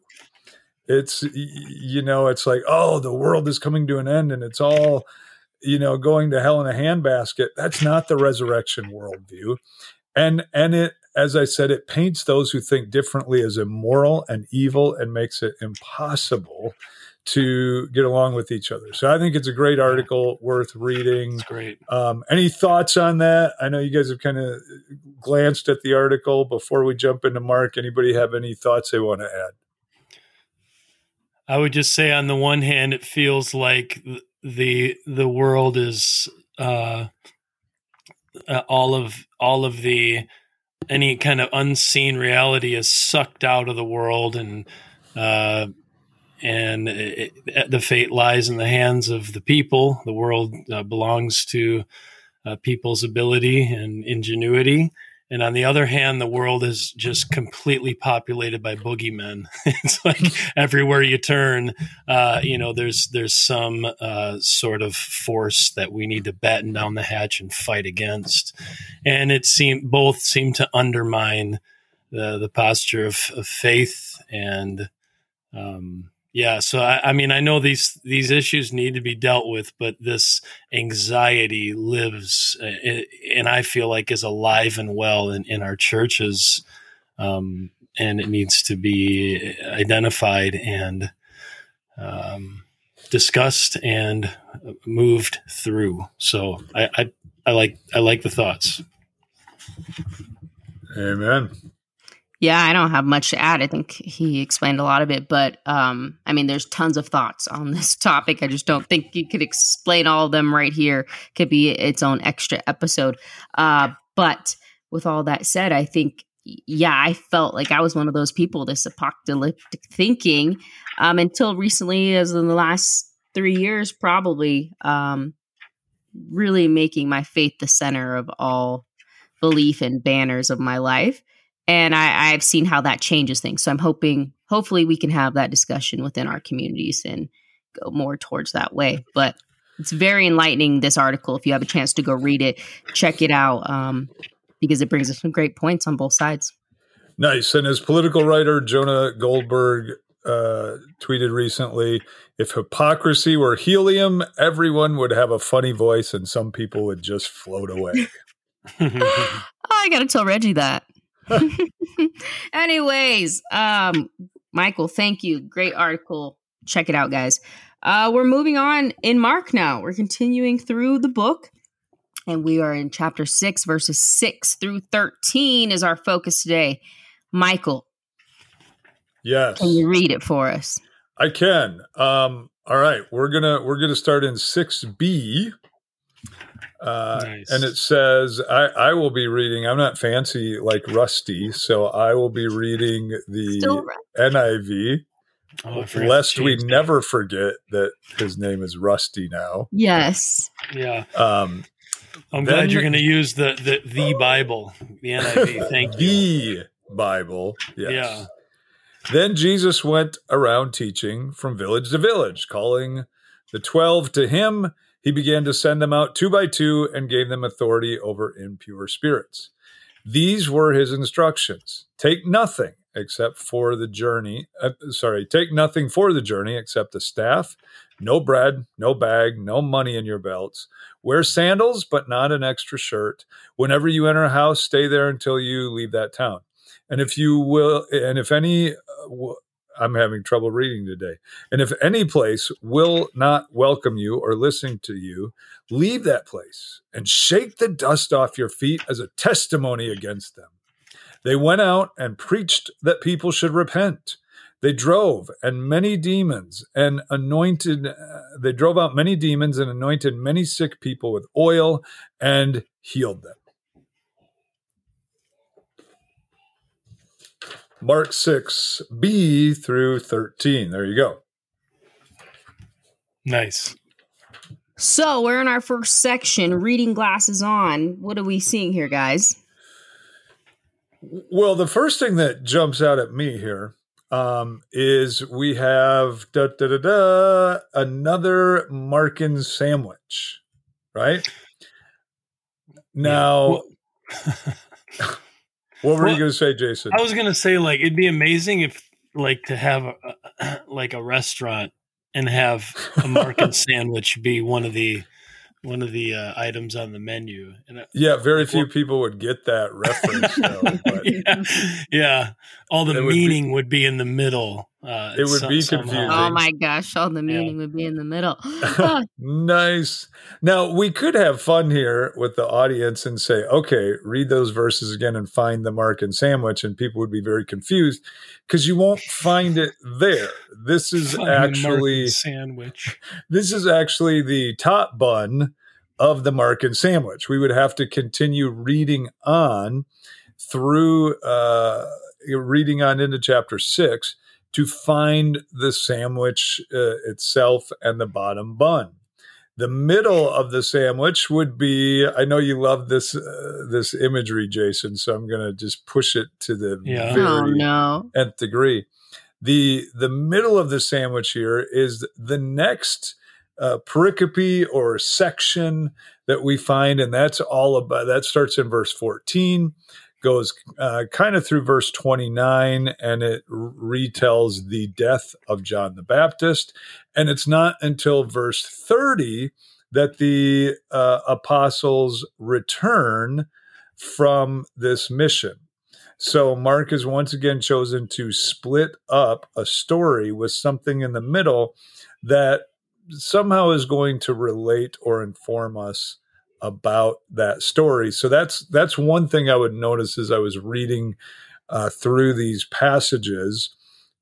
It's 0.87 1.23
you 1.33 2.01
know 2.01 2.27
it's 2.27 2.47
like 2.47 2.61
oh 2.67 2.99
the 2.99 3.13
world 3.13 3.47
is 3.47 3.59
coming 3.59 3.87
to 3.87 3.97
an 3.97 4.07
end 4.07 4.31
and 4.31 4.41
it's 4.41 4.61
all 4.61 5.05
you 5.61 5.77
know 5.77 5.97
going 5.97 6.31
to 6.31 6.41
hell 6.41 6.61
in 6.61 6.67
a 6.67 6.77
handbasket. 6.77 7.49
That's 7.55 7.81
not 7.81 8.07
the 8.07 8.17
resurrection 8.17 8.85
worldview. 8.85 9.57
And 10.15 10.45
and 10.53 10.73
it 10.73 10.93
as 11.15 11.35
i 11.35 11.43
said 11.43 11.71
it 11.71 11.87
paints 11.87 12.23
those 12.23 12.51
who 12.51 12.61
think 12.61 12.89
differently 12.91 13.41
as 13.41 13.57
immoral 13.57 14.23
and 14.29 14.45
evil 14.51 14.93
and 14.93 15.11
makes 15.11 15.41
it 15.41 15.55
impossible 15.61 16.73
to 17.27 17.87
get 17.89 18.05
along 18.05 18.35
with 18.35 18.51
each 18.51 18.71
other. 18.71 18.93
So 18.93 19.13
i 19.13 19.17
think 19.17 19.35
it's 19.35 19.47
a 19.47 19.53
great 19.53 19.79
article 19.79 20.37
worth 20.41 20.73
reading. 20.75 21.33
It's 21.33 21.43
great. 21.43 21.77
Um, 21.89 22.23
any 22.29 22.47
thoughts 22.47 22.95
on 22.95 23.17
that? 23.17 23.53
I 23.59 23.67
know 23.67 23.79
you 23.79 23.91
guys 23.91 24.09
have 24.09 24.19
kind 24.19 24.37
of 24.37 24.61
glanced 25.19 25.67
at 25.67 25.81
the 25.83 25.93
article. 25.93 26.45
Before 26.45 26.85
we 26.85 26.95
jump 26.95 27.25
into 27.25 27.41
mark 27.41 27.77
anybody 27.77 28.13
have 28.13 28.33
any 28.33 28.55
thoughts 28.55 28.91
they 28.91 28.99
want 28.99 29.21
to 29.21 29.25
add? 29.25 29.51
I 31.49 31.57
would 31.57 31.73
just 31.73 31.93
say, 31.93 32.11
on 32.11 32.27
the 32.27 32.35
one 32.35 32.61
hand, 32.61 32.93
it 32.93 33.05
feels 33.05 33.53
like 33.53 34.03
the 34.43 34.95
the 35.05 35.27
world 35.27 35.77
is 35.77 36.29
uh, 36.57 37.07
uh, 38.47 38.61
all 38.67 38.95
of 38.95 39.25
all 39.39 39.65
of 39.65 39.81
the 39.81 40.27
any 40.89 41.17
kind 41.17 41.41
of 41.41 41.49
unseen 41.51 42.15
reality 42.15 42.75
is 42.75 42.87
sucked 42.87 43.43
out 43.43 43.69
of 43.69 43.75
the 43.75 43.83
world, 43.83 44.35
and 44.35 44.65
uh, 45.15 45.67
and 46.41 46.87
it, 46.87 47.33
it, 47.45 47.71
the 47.71 47.79
fate 47.79 48.11
lies 48.11 48.49
in 48.49 48.57
the 48.57 48.67
hands 48.67 49.09
of 49.09 49.33
the 49.33 49.41
people. 49.41 50.01
The 50.05 50.13
world 50.13 50.55
uh, 50.71 50.83
belongs 50.83 51.45
to 51.45 51.83
uh, 52.45 52.55
people's 52.61 53.03
ability 53.03 53.63
and 53.73 54.03
ingenuity, 54.05 54.91
and 55.29 55.43
on 55.43 55.51
the 55.51 55.65
other 55.65 55.85
hand, 55.85 56.21
the 56.21 56.27
world 56.27 56.63
is 56.63 56.91
just 56.91 57.31
completely 57.31 57.93
populated 57.93 58.63
by 58.63 58.75
boogeymen. 58.75 59.45
it's 59.65 60.03
like 60.05 60.21
everywhere 60.55 61.01
you 61.01 61.17
turn, 61.17 61.73
uh, 62.07 62.39
you 62.41 62.57
know, 62.57 62.71
there's 62.71 63.09
there's 63.11 63.35
some 63.35 63.85
uh, 63.99 64.37
sort 64.39 64.81
of 64.81 64.95
force 64.95 65.71
that 65.71 65.91
we 65.91 66.07
need 66.07 66.23
to 66.25 66.33
batten 66.33 66.71
down 66.73 66.95
the 66.95 67.03
hatch 67.03 67.41
and 67.41 67.53
fight 67.53 67.85
against. 67.85 68.55
And 69.05 69.31
it 69.31 69.45
seem 69.45 69.87
both 69.87 70.19
seem 70.19 70.53
to 70.53 70.69
undermine 70.73 71.59
the 72.09 72.37
the 72.37 72.49
posture 72.49 73.05
of, 73.05 73.29
of 73.35 73.47
faith 73.47 74.21
and 74.31 74.89
um, 75.53 76.09
yeah, 76.37 76.59
so 76.59 76.81
I, 76.81 77.01
I, 77.03 77.13
mean, 77.13 77.31
I 77.31 77.39
know 77.39 77.59
these 77.59 77.99
these 78.03 78.29
issues 78.29 78.71
need 78.71 78.93
to 78.93 79.01
be 79.01 79.15
dealt 79.15 79.47
with, 79.47 79.73
but 79.79 79.95
this 79.99 80.39
anxiety 80.71 81.73
lives, 81.73 82.55
uh, 82.61 83.01
and 83.33 83.49
I 83.49 83.63
feel 83.63 83.89
like 83.89 84.11
is 84.11 84.21
alive 84.21 84.77
and 84.77 84.95
well 84.95 85.31
in, 85.31 85.45
in 85.45 85.63
our 85.63 85.75
churches, 85.75 86.63
um, 87.17 87.71
and 87.97 88.21
it 88.21 88.29
needs 88.29 88.61
to 88.63 88.75
be 88.75 89.55
identified 89.63 90.53
and 90.53 91.09
um, 91.97 92.61
discussed 93.09 93.75
and 93.81 94.29
moved 94.85 95.39
through. 95.49 96.05
So 96.19 96.63
I, 96.75 96.87
I 96.97 97.11
I 97.47 97.51
like 97.53 97.79
I 97.95 97.97
like 97.97 98.21
the 98.21 98.29
thoughts. 98.29 98.83
Amen. 100.95 101.49
Yeah, 102.39 102.61
I 102.61 102.71
don't 102.71 102.91
have 102.91 103.05
much 103.05 103.31
to 103.31 103.39
add. 103.39 103.63
I 103.63 103.67
think 103.67 103.93
he 103.93 104.41
explained 104.41 104.79
a 104.79 104.83
lot 104.83 105.01
of 105.01 105.09
it, 105.09 105.27
but 105.27 105.57
um, 105.65 106.19
I 106.25 106.33
mean, 106.33 106.45
there's 106.45 106.65
tons 106.65 106.95
of 106.95 107.07
thoughts 107.07 107.47
on 107.47 107.71
this 107.71 107.95
topic. 107.95 108.43
I 108.43 108.47
just 108.47 108.67
don't 108.67 108.85
think 108.85 109.15
you 109.15 109.27
could 109.27 109.41
explain 109.41 110.05
all 110.05 110.27
of 110.27 110.31
them 110.31 110.53
right 110.53 110.73
here. 110.73 111.07
Could 111.35 111.49
be 111.49 111.69
its 111.69 112.03
own 112.03 112.21
extra 112.21 112.61
episode. 112.67 113.17
Uh, 113.57 113.89
but 114.15 114.55
with 114.91 115.05
all 115.05 115.23
that 115.23 115.45
said, 115.45 115.71
I 115.71 115.85
think, 115.85 116.23
yeah, 116.43 116.93
I 116.93 117.13
felt 117.13 117.53
like 117.55 117.71
I 117.71 117.81
was 117.81 117.95
one 117.95 118.07
of 118.07 118.13
those 118.13 118.31
people, 118.31 118.65
this 118.65 118.85
apocalyptic 118.85 119.81
thinking, 119.91 120.57
um, 120.99 121.19
until 121.19 121.55
recently, 121.55 122.15
as 122.15 122.31
in 122.33 122.47
the 122.47 122.55
last 122.55 123.11
three 123.33 123.55
years, 123.57 123.91
probably, 123.91 124.71
um, 124.81 125.33
really 126.31 126.67
making 126.67 127.09
my 127.09 127.23
faith 127.23 127.53
the 127.59 127.67
center 127.67 128.15
of 128.15 128.29
all 128.39 128.85
belief 129.41 129.81
and 129.81 130.03
banners 130.03 130.49
of 130.49 130.59
my 130.59 130.77
life 130.77 131.21
and 131.67 131.93
I, 131.93 132.31
I've 132.31 132.43
seen 132.43 132.65
how 132.65 132.81
that 132.81 133.01
changes 133.01 133.39
things. 133.39 133.61
So 133.61 133.71
I'm 133.71 133.77
hoping, 133.77 134.33
hopefully, 134.49 134.85
we 134.85 134.97
can 134.97 135.09
have 135.09 135.33
that 135.33 135.51
discussion 135.51 136.03
within 136.03 136.27
our 136.27 136.39
communities 136.39 137.01
and 137.05 137.29
go 137.81 137.91
more 137.91 138.17
towards 138.17 138.53
that 138.53 138.73
way. 138.73 139.05
But 139.13 139.35
it's 139.79 139.91
very 139.91 140.25
enlightening. 140.25 140.79
This 140.79 140.97
article, 140.97 141.35
if 141.35 141.45
you 141.45 141.53
have 141.53 141.61
a 141.61 141.65
chance 141.65 141.93
to 141.93 142.01
go 142.01 142.13
read 142.13 142.41
it, 142.41 142.59
check 142.93 143.21
it 143.21 143.31
out 143.31 143.69
um, 143.69 144.09
because 144.59 144.81
it 144.81 144.89
brings 144.89 145.09
us 145.09 145.19
some 145.19 145.31
great 145.31 145.55
points 145.55 145.87
on 145.87 145.97
both 145.97 146.13
sides. 146.13 146.53
Nice. 147.17 147.53
And 147.55 147.65
as 147.65 147.79
political 147.79 148.23
writer 148.23 148.61
Jonah 148.61 149.11
Goldberg 149.17 149.97
uh, 150.25 150.77
tweeted 151.01 151.31
recently, 151.31 152.01
if 152.37 152.51
hypocrisy 152.51 153.35
were 153.35 153.55
helium, 153.55 154.23
everyone 154.37 154.97
would 154.97 155.11
have 155.11 155.31
a 155.31 155.39
funny 155.39 155.71
voice 155.71 156.13
and 156.13 156.27
some 156.27 156.51
people 156.51 156.85
would 156.85 157.01
just 157.01 157.27
float 157.29 157.71
away. 157.71 157.93
oh, 158.79 159.23
I 159.71 159.89
got 159.89 159.99
to 159.99 160.05
tell 160.05 160.25
Reggie 160.25 160.53
that. 160.53 160.83
Anyways, 162.53 163.41
um, 163.51 164.09
Michael, 164.51 164.87
thank 164.87 165.23
you. 165.23 165.39
Great 165.39 165.73
article. 165.73 166.37
Check 166.65 166.89
it 166.89 166.95
out, 166.95 167.11
guys. 167.11 167.39
Uh, 167.83 168.11
we're 168.13 168.23
moving 168.23 168.57
on 168.57 168.93
in 169.03 169.19
Mark 169.19 169.53
now. 169.53 169.81
We're 169.81 169.93
continuing 169.93 170.57
through 170.57 170.99
the 170.99 171.07
book, 171.07 171.49
and 172.25 172.43
we 172.43 172.59
are 172.59 172.73
in 172.73 172.89
chapter 172.89 173.25
six, 173.25 173.65
verses 173.65 174.03
six 174.03 174.55
through 174.55 174.81
13 174.91 175.71
is 175.71 175.83
our 175.83 175.95
focus 175.95 176.41
today. 176.41 176.81
Michael. 177.31 177.85
Yes. 179.23 179.59
Can 179.59 179.69
you 179.69 179.87
read 179.87 180.11
it 180.11 180.23
for 180.23 180.47
us? 180.47 180.77
I 181.17 181.29
can. 181.29 181.81
Um, 181.95 182.49
all 182.65 182.77
right. 182.77 183.01
We're 183.11 183.29
gonna 183.29 183.61
we're 183.63 183.79
gonna 183.79 183.95
start 183.95 184.23
in 184.23 184.35
6b 184.35 185.51
uh, 186.81 187.19
nice. 187.23 187.49
And 187.51 187.63
it 187.63 187.75
says, 187.77 188.41
I, 188.49 188.65
I 188.67 188.93
will 188.93 189.09
be 189.11 189.27
reading, 189.27 189.65
I'm 189.67 189.77
not 189.77 189.97
fancy 189.97 190.59
like 190.59 190.87
Rusty, 190.87 191.51
so 191.51 191.87
I 191.87 192.13
will 192.13 192.29
be 192.29 192.47
reading 192.63 193.09
the 193.27 193.87
NIV 194.17 194.99
Oh, 195.65 195.81
I 195.81 195.85
forgot 195.85 196.03
to 196.05 196.09
lest 196.09 196.39
we 196.39 196.55
that. 196.55 196.65
never 196.67 197.01
forget 197.01 197.53
that 197.71 197.91
his 198.19 198.37
name 198.37 198.61
is 198.61 198.77
Rusty 198.77 199.27
now. 199.31 199.67
Yes. 199.71 200.51
Yeah, 200.73 201.05
Um, 201.15 201.65
I'm 202.31 202.45
Then- 202.45 202.55
glad 202.55 202.71
you're 202.71 202.81
going 202.83 202.93
to 202.93 202.99
use 203.01 203.33
the 203.35 203.53
the 203.63 203.79
the 203.89 204.13
Bible, 204.19 204.73
the 205.01 205.09
NIV. 205.11 205.69
Thank 205.69 205.99
you. 205.99 206.63
the 206.89 206.95
Bible. 206.95 207.55
Yes. 207.75 207.91
Yeah. 207.91 208.25
Then 209.11 209.35
Jesus 209.35 209.83
went 209.83 210.17
around 210.29 210.73
teaching 210.73 211.31
from 211.31 211.57
village 211.57 211.89
to 211.91 211.97
village, 211.97 212.47
calling 212.49 213.05
the 213.51 213.59
twelve 213.59 214.11
to 214.13 214.27
him. 214.27 214.73
He 215.07 215.11
began 215.13 215.45
to 215.45 215.53
send 215.53 215.81
them 215.81 215.93
out 215.93 216.15
two 216.15 216.29
by 216.29 216.47
two 216.47 216.89
and 216.93 217.09
gave 217.09 217.29
them 217.29 217.45
authority 217.45 217.97
over 217.97 218.37
impure 218.37 218.89
spirits. 218.89 219.51
These 220.05 220.49
were 220.49 220.73
his 220.73 220.91
instructions 220.91 221.85
take 221.97 222.27
nothing 222.27 222.73
except 222.93 223.37
for 223.37 223.77
the 223.77 223.87
journey. 223.87 224.49
Uh, 224.61 224.71
sorry, 224.89 225.25
take 225.25 225.53
nothing 225.53 225.87
for 225.87 226.11
the 226.11 226.21
journey 226.21 226.57
except 226.57 226.93
a 226.93 226.99
staff, 226.99 227.55
no 228.01 228.19
bread, 228.19 228.65
no 228.77 228.93
bag, 228.93 229.39
no 229.39 229.61
money 229.61 229.95
in 229.95 230.03
your 230.03 230.19
belts. 230.19 230.67
Wear 231.01 231.23
sandals, 231.23 231.85
but 231.85 232.09
not 232.09 232.33
an 232.33 232.43
extra 232.43 232.77
shirt. 232.77 233.23
Whenever 233.55 233.87
you 233.87 234.07
enter 234.07 234.25
a 234.25 234.29
house, 234.29 234.61
stay 234.61 234.87
there 234.87 235.07
until 235.07 235.39
you 235.39 235.71
leave 235.71 235.93
that 235.93 236.11
town. 236.11 236.41
And 236.89 236.99
if 236.99 237.17
you 237.17 237.39
will, 237.39 237.85
and 237.93 238.19
if 238.19 238.33
any, 238.33 238.73
uh, 238.73 239.33
I'm 239.79 239.95
having 239.95 240.23
trouble 240.23 240.51
reading 240.51 240.85
today. 240.85 241.15
And 241.51 241.61
if 241.61 241.71
any 241.81 242.05
place 242.05 242.51
will 242.61 243.09
not 243.15 243.47
welcome 243.51 243.97
you 243.97 244.17
or 244.17 244.35
listen 244.35 244.79
to 244.83 244.95
you, 244.95 245.33
leave 245.69 246.03
that 246.03 246.27
place 246.27 246.81
and 246.93 247.07
shake 247.07 247.57
the 247.57 247.67
dust 247.67 248.13
off 248.13 248.37
your 248.37 248.49
feet 248.49 248.81
as 248.89 248.99
a 248.99 249.09
testimony 249.17 249.89
against 249.89 250.35
them. 250.35 250.49
They 251.23 251.35
went 251.35 251.61
out 251.61 251.91
and 251.97 252.17
preached 252.17 252.71
that 252.81 253.01
people 253.01 253.31
should 253.31 253.51
repent. 253.51 254.17
They 254.61 254.73
drove 254.73 255.29
and 255.43 255.67
many 255.67 255.97
demons 255.97 256.65
and 256.73 257.01
anointed, 257.09 257.85
uh, 257.87 257.93
they 258.39 258.53
drove 258.53 258.77
out 258.77 258.95
many 258.95 259.15
demons 259.15 259.59
and 259.59 259.69
anointed 259.69 260.15
many 260.15 260.45
sick 260.45 260.79
people 260.81 261.11
with 261.11 261.27
oil 261.37 261.83
and 262.19 262.63
healed 262.81 263.21
them. 263.23 263.36
Mark 267.81 268.13
6, 268.13 268.81
B 268.99 269.53
through 269.53 269.99
13. 269.99 270.71
There 270.71 270.85
you 270.85 270.95
go. 270.95 271.19
Nice. 273.25 273.75
So 274.77 275.21
we're 275.21 275.41
in 275.41 275.47
our 275.47 275.61
first 275.61 276.01
section, 276.01 276.53
reading 276.61 276.93
glasses 276.93 277.41
on. 277.41 277.97
What 277.99 278.17
are 278.17 278.23
we 278.23 278.39
seeing 278.39 278.73
here, 278.73 278.87
guys? 278.87 279.35
Well, 281.01 281.55
the 281.55 281.67
first 281.67 281.99
thing 281.99 282.15
that 282.15 282.43
jumps 282.43 282.81
out 282.81 282.99
at 282.99 283.13
me 283.13 283.37
here 283.37 283.75
um, 284.11 284.61
is 284.71 285.25
we 285.27 285.55
have 285.55 286.25
da, 286.31 286.47
da, 286.57 286.67
da, 286.67 286.77
da, 286.77 287.59
another 287.73 288.67
Markan 288.71 289.43
sandwich, 289.43 290.41
right? 290.93 291.27
Now, 292.93 293.49
Well- 293.49 293.63
what 295.81 295.97
were 295.97 296.03
well, 296.05 296.13
you 296.13 296.19
going 296.19 296.31
to 296.31 296.37
say, 296.37 296.53
Jason? 296.53 296.91
I 296.97 297.01
was 297.01 297.13
gonna 297.13 297.35
say 297.35 297.57
like 297.57 297.79
it'd 297.79 297.95
be 297.95 298.07
amazing 298.07 298.61
if 298.61 298.89
like 299.13 299.43
to 299.47 299.55
have 299.55 299.83
a, 300.39 300.59
like 300.67 300.93
a 300.93 301.01
restaurant 301.03 301.71
and 302.13 302.27
have 302.29 302.75
a 303.03 303.07
market 303.07 303.53
sandwich 303.69 304.21
be 304.21 304.41
one 304.41 304.65
of 304.65 304.73
the 304.73 305.03
one 305.63 305.81
of 305.81 305.91
the 305.91 306.13
uh, 306.13 306.33
items 306.37 306.75
on 306.75 306.93
the 306.93 306.99
menu. 306.99 307.53
And 307.67 307.79
uh, 307.79 307.85
yeah, 307.93 308.15
very 308.17 308.45
few 308.45 308.61
what- 308.61 308.71
people 308.71 308.99
would 309.01 309.19
get 309.19 309.45
that 309.45 309.73
reference, 309.73 310.35
though. 310.35 310.61
But 310.85 311.05
yeah, 311.05 311.43
yeah, 311.91 312.29
all 312.71 312.85
the 312.85 312.97
It 312.97 313.03
would 313.03 313.09
be- 313.13 313.27
meaning 313.27 313.51
would 313.51 313.67
be 313.69 313.85
in 313.85 313.97
the 313.97 314.05
middle. 314.05 314.69
Uh, 314.83 315.15
It 315.17 315.21
would 315.25 315.39
some- 315.39 315.49
be 315.49 315.59
somehow. 315.61 315.83
confusing. 315.85 316.09
Oh 316.11 316.29
my 316.29 316.51
gosh, 316.51 316.95
all 316.95 317.09
the 317.09 317.23
meaning 317.23 317.57
would 317.57 317.73
be 317.75 317.83
in 317.85 317.95
the 317.95 318.03
middle. 318.03 318.37
Oh, 318.43 319.03
Nice. 319.17 320.07
Now 320.41 320.71
we 320.71 320.91
could 320.91 321.15
have 321.15 321.41
fun 321.41 321.71
here 321.71 322.13
with 322.15 322.35
the 322.35 322.47
audience 322.47 323.05
and 323.05 323.19
say, 323.19 323.43
okay, 323.45 323.93
read 324.03 324.29
those 324.29 324.51
verses 324.51 324.93
again 324.93 325.15
and 325.15 325.27
find 325.27 325.65
the 325.65 325.71
Markan 325.71 326.13
sandwich, 326.13 326.63
and 326.63 326.77
people 326.77 326.99
would 326.99 327.11
be 327.11 327.21
very 327.21 327.43
confused 327.43 328.03
because 328.45 328.67
you 328.67 328.75
won't 328.77 328.99
find 329.01 329.57
it 329.57 329.71
there. 329.99 330.29
This 330.65 330.93
is 330.93 331.13
Find 331.15 331.27
the 331.27 331.31
actually 331.33 332.07
sandwich. 332.09 332.99
this 333.29 333.51
is 333.51 333.65
actually 333.65 334.21
the 334.21 334.55
top 334.57 334.97
bun 334.97 335.55
of 335.97 336.23
the 336.23 336.31
Markan 336.31 336.75
sandwich. 336.75 337.27
We 337.27 337.39
would 337.39 337.49
have 337.51 337.73
to 337.75 337.87
continue 337.87 338.49
reading 338.49 339.07
on 339.23 339.85
through 340.39 341.19
uh, 341.21 341.85
reading 342.29 342.83
on 342.83 342.99
into 342.99 343.17
chapter 343.19 343.57
six 343.57 344.15
to 344.53 344.65
find 344.65 345.39
the 345.51 345.71
sandwich 345.71 346.61
uh, 346.73 346.95
itself 347.05 347.69
and 347.81 347.99
the 347.99 348.07
bottom 348.07 348.55
bun. 348.55 348.91
The 349.57 349.67
middle 349.67 350.29
of 350.29 350.51
the 350.51 350.61
sandwich 350.61 351.29
would 351.31 351.57
be. 351.57 352.07
I 352.15 352.25
know 352.25 352.37
you 352.37 352.59
love 352.61 352.89
this 352.89 353.15
uh, 353.15 353.65
this 353.71 353.95
imagery, 353.95 354.47
Jason. 354.47 354.97
So 354.97 355.15
I'm 355.15 355.27
going 355.27 355.41
to 355.41 355.51
just 355.53 355.87
push 355.87 356.15
it 356.15 356.27
to 356.41 356.55
the 356.55 356.79
Yeah. 356.83 357.13
very 357.13 357.25
oh 357.27 357.45
no. 357.45 358.11
nth 358.15 358.37
degree. 358.37 358.85
The 359.41 359.85
the 359.95 360.09
middle 360.09 360.57
of 360.59 360.69
the 360.69 360.79
sandwich 360.79 361.31
here 361.31 361.59
is 361.71 362.07
the 362.15 362.37
next 362.37 363.15
uh, 363.59 363.79
pericope 363.85 364.67
or 364.71 364.99
section 364.99 365.89
that 366.27 366.43
we 366.43 366.55
find, 366.57 366.99
and 366.99 367.11
that's 367.11 367.39
all 367.39 367.77
about. 367.77 368.05
That 368.05 368.25
starts 368.25 368.59
in 368.59 368.69
verse 368.69 368.91
fourteen, 368.93 369.73
goes 370.21 370.53
uh, 370.77 371.03
kind 371.11 371.35
of 371.35 371.45
through 371.45 371.63
verse 371.63 371.91
twenty 371.91 372.29
nine, 372.29 372.95
and 372.99 373.23
it 373.23 373.43
retells 373.49 374.67
the 374.67 374.87
death 374.87 375.35
of 375.47 375.63
John 375.63 375.95
the 375.95 376.03
Baptist. 376.03 376.75
And 377.15 377.29
it's 377.29 377.47
not 377.47 377.75
until 377.81 378.23
verse 378.23 378.63
thirty 378.63 379.51
that 379.91 380.17
the 380.17 380.75
uh, 380.91 381.19
apostles 381.27 382.27
return 382.37 383.47
from 383.95 384.65
this 384.75 385.09
mission. 385.09 385.53
So 386.17 386.55
Mark 386.55 386.91
is 386.91 387.05
once 387.05 387.31
again 387.31 387.61
chosen 387.61 388.07
to 388.09 388.31
split 388.31 388.91
up 389.07 389.49
a 389.55 389.65
story 389.65 390.31
with 390.31 390.51
something 390.51 391.01
in 391.01 391.13
the 391.13 391.21
middle 391.21 391.75
that 392.23 392.61
somehow 393.09 393.69
is 393.69 393.85
going 393.85 394.19
to 394.21 394.33
relate 394.33 394.97
or 395.01 395.23
inform 395.23 395.77
us 395.77 396.17
about 396.61 397.17
that 397.31 397.61
story. 397.61 398.11
So 398.11 398.29
that's 398.29 398.65
that's 398.67 398.97
one 398.97 399.27
thing 399.27 399.49
I 399.49 399.55
would 399.55 399.73
notice 399.73 400.17
as 400.17 400.31
I 400.31 400.37
was 400.39 400.57
reading 400.57 401.15
uh, 401.69 401.89
through 401.89 402.33
these 402.33 402.65
passages. 402.65 403.71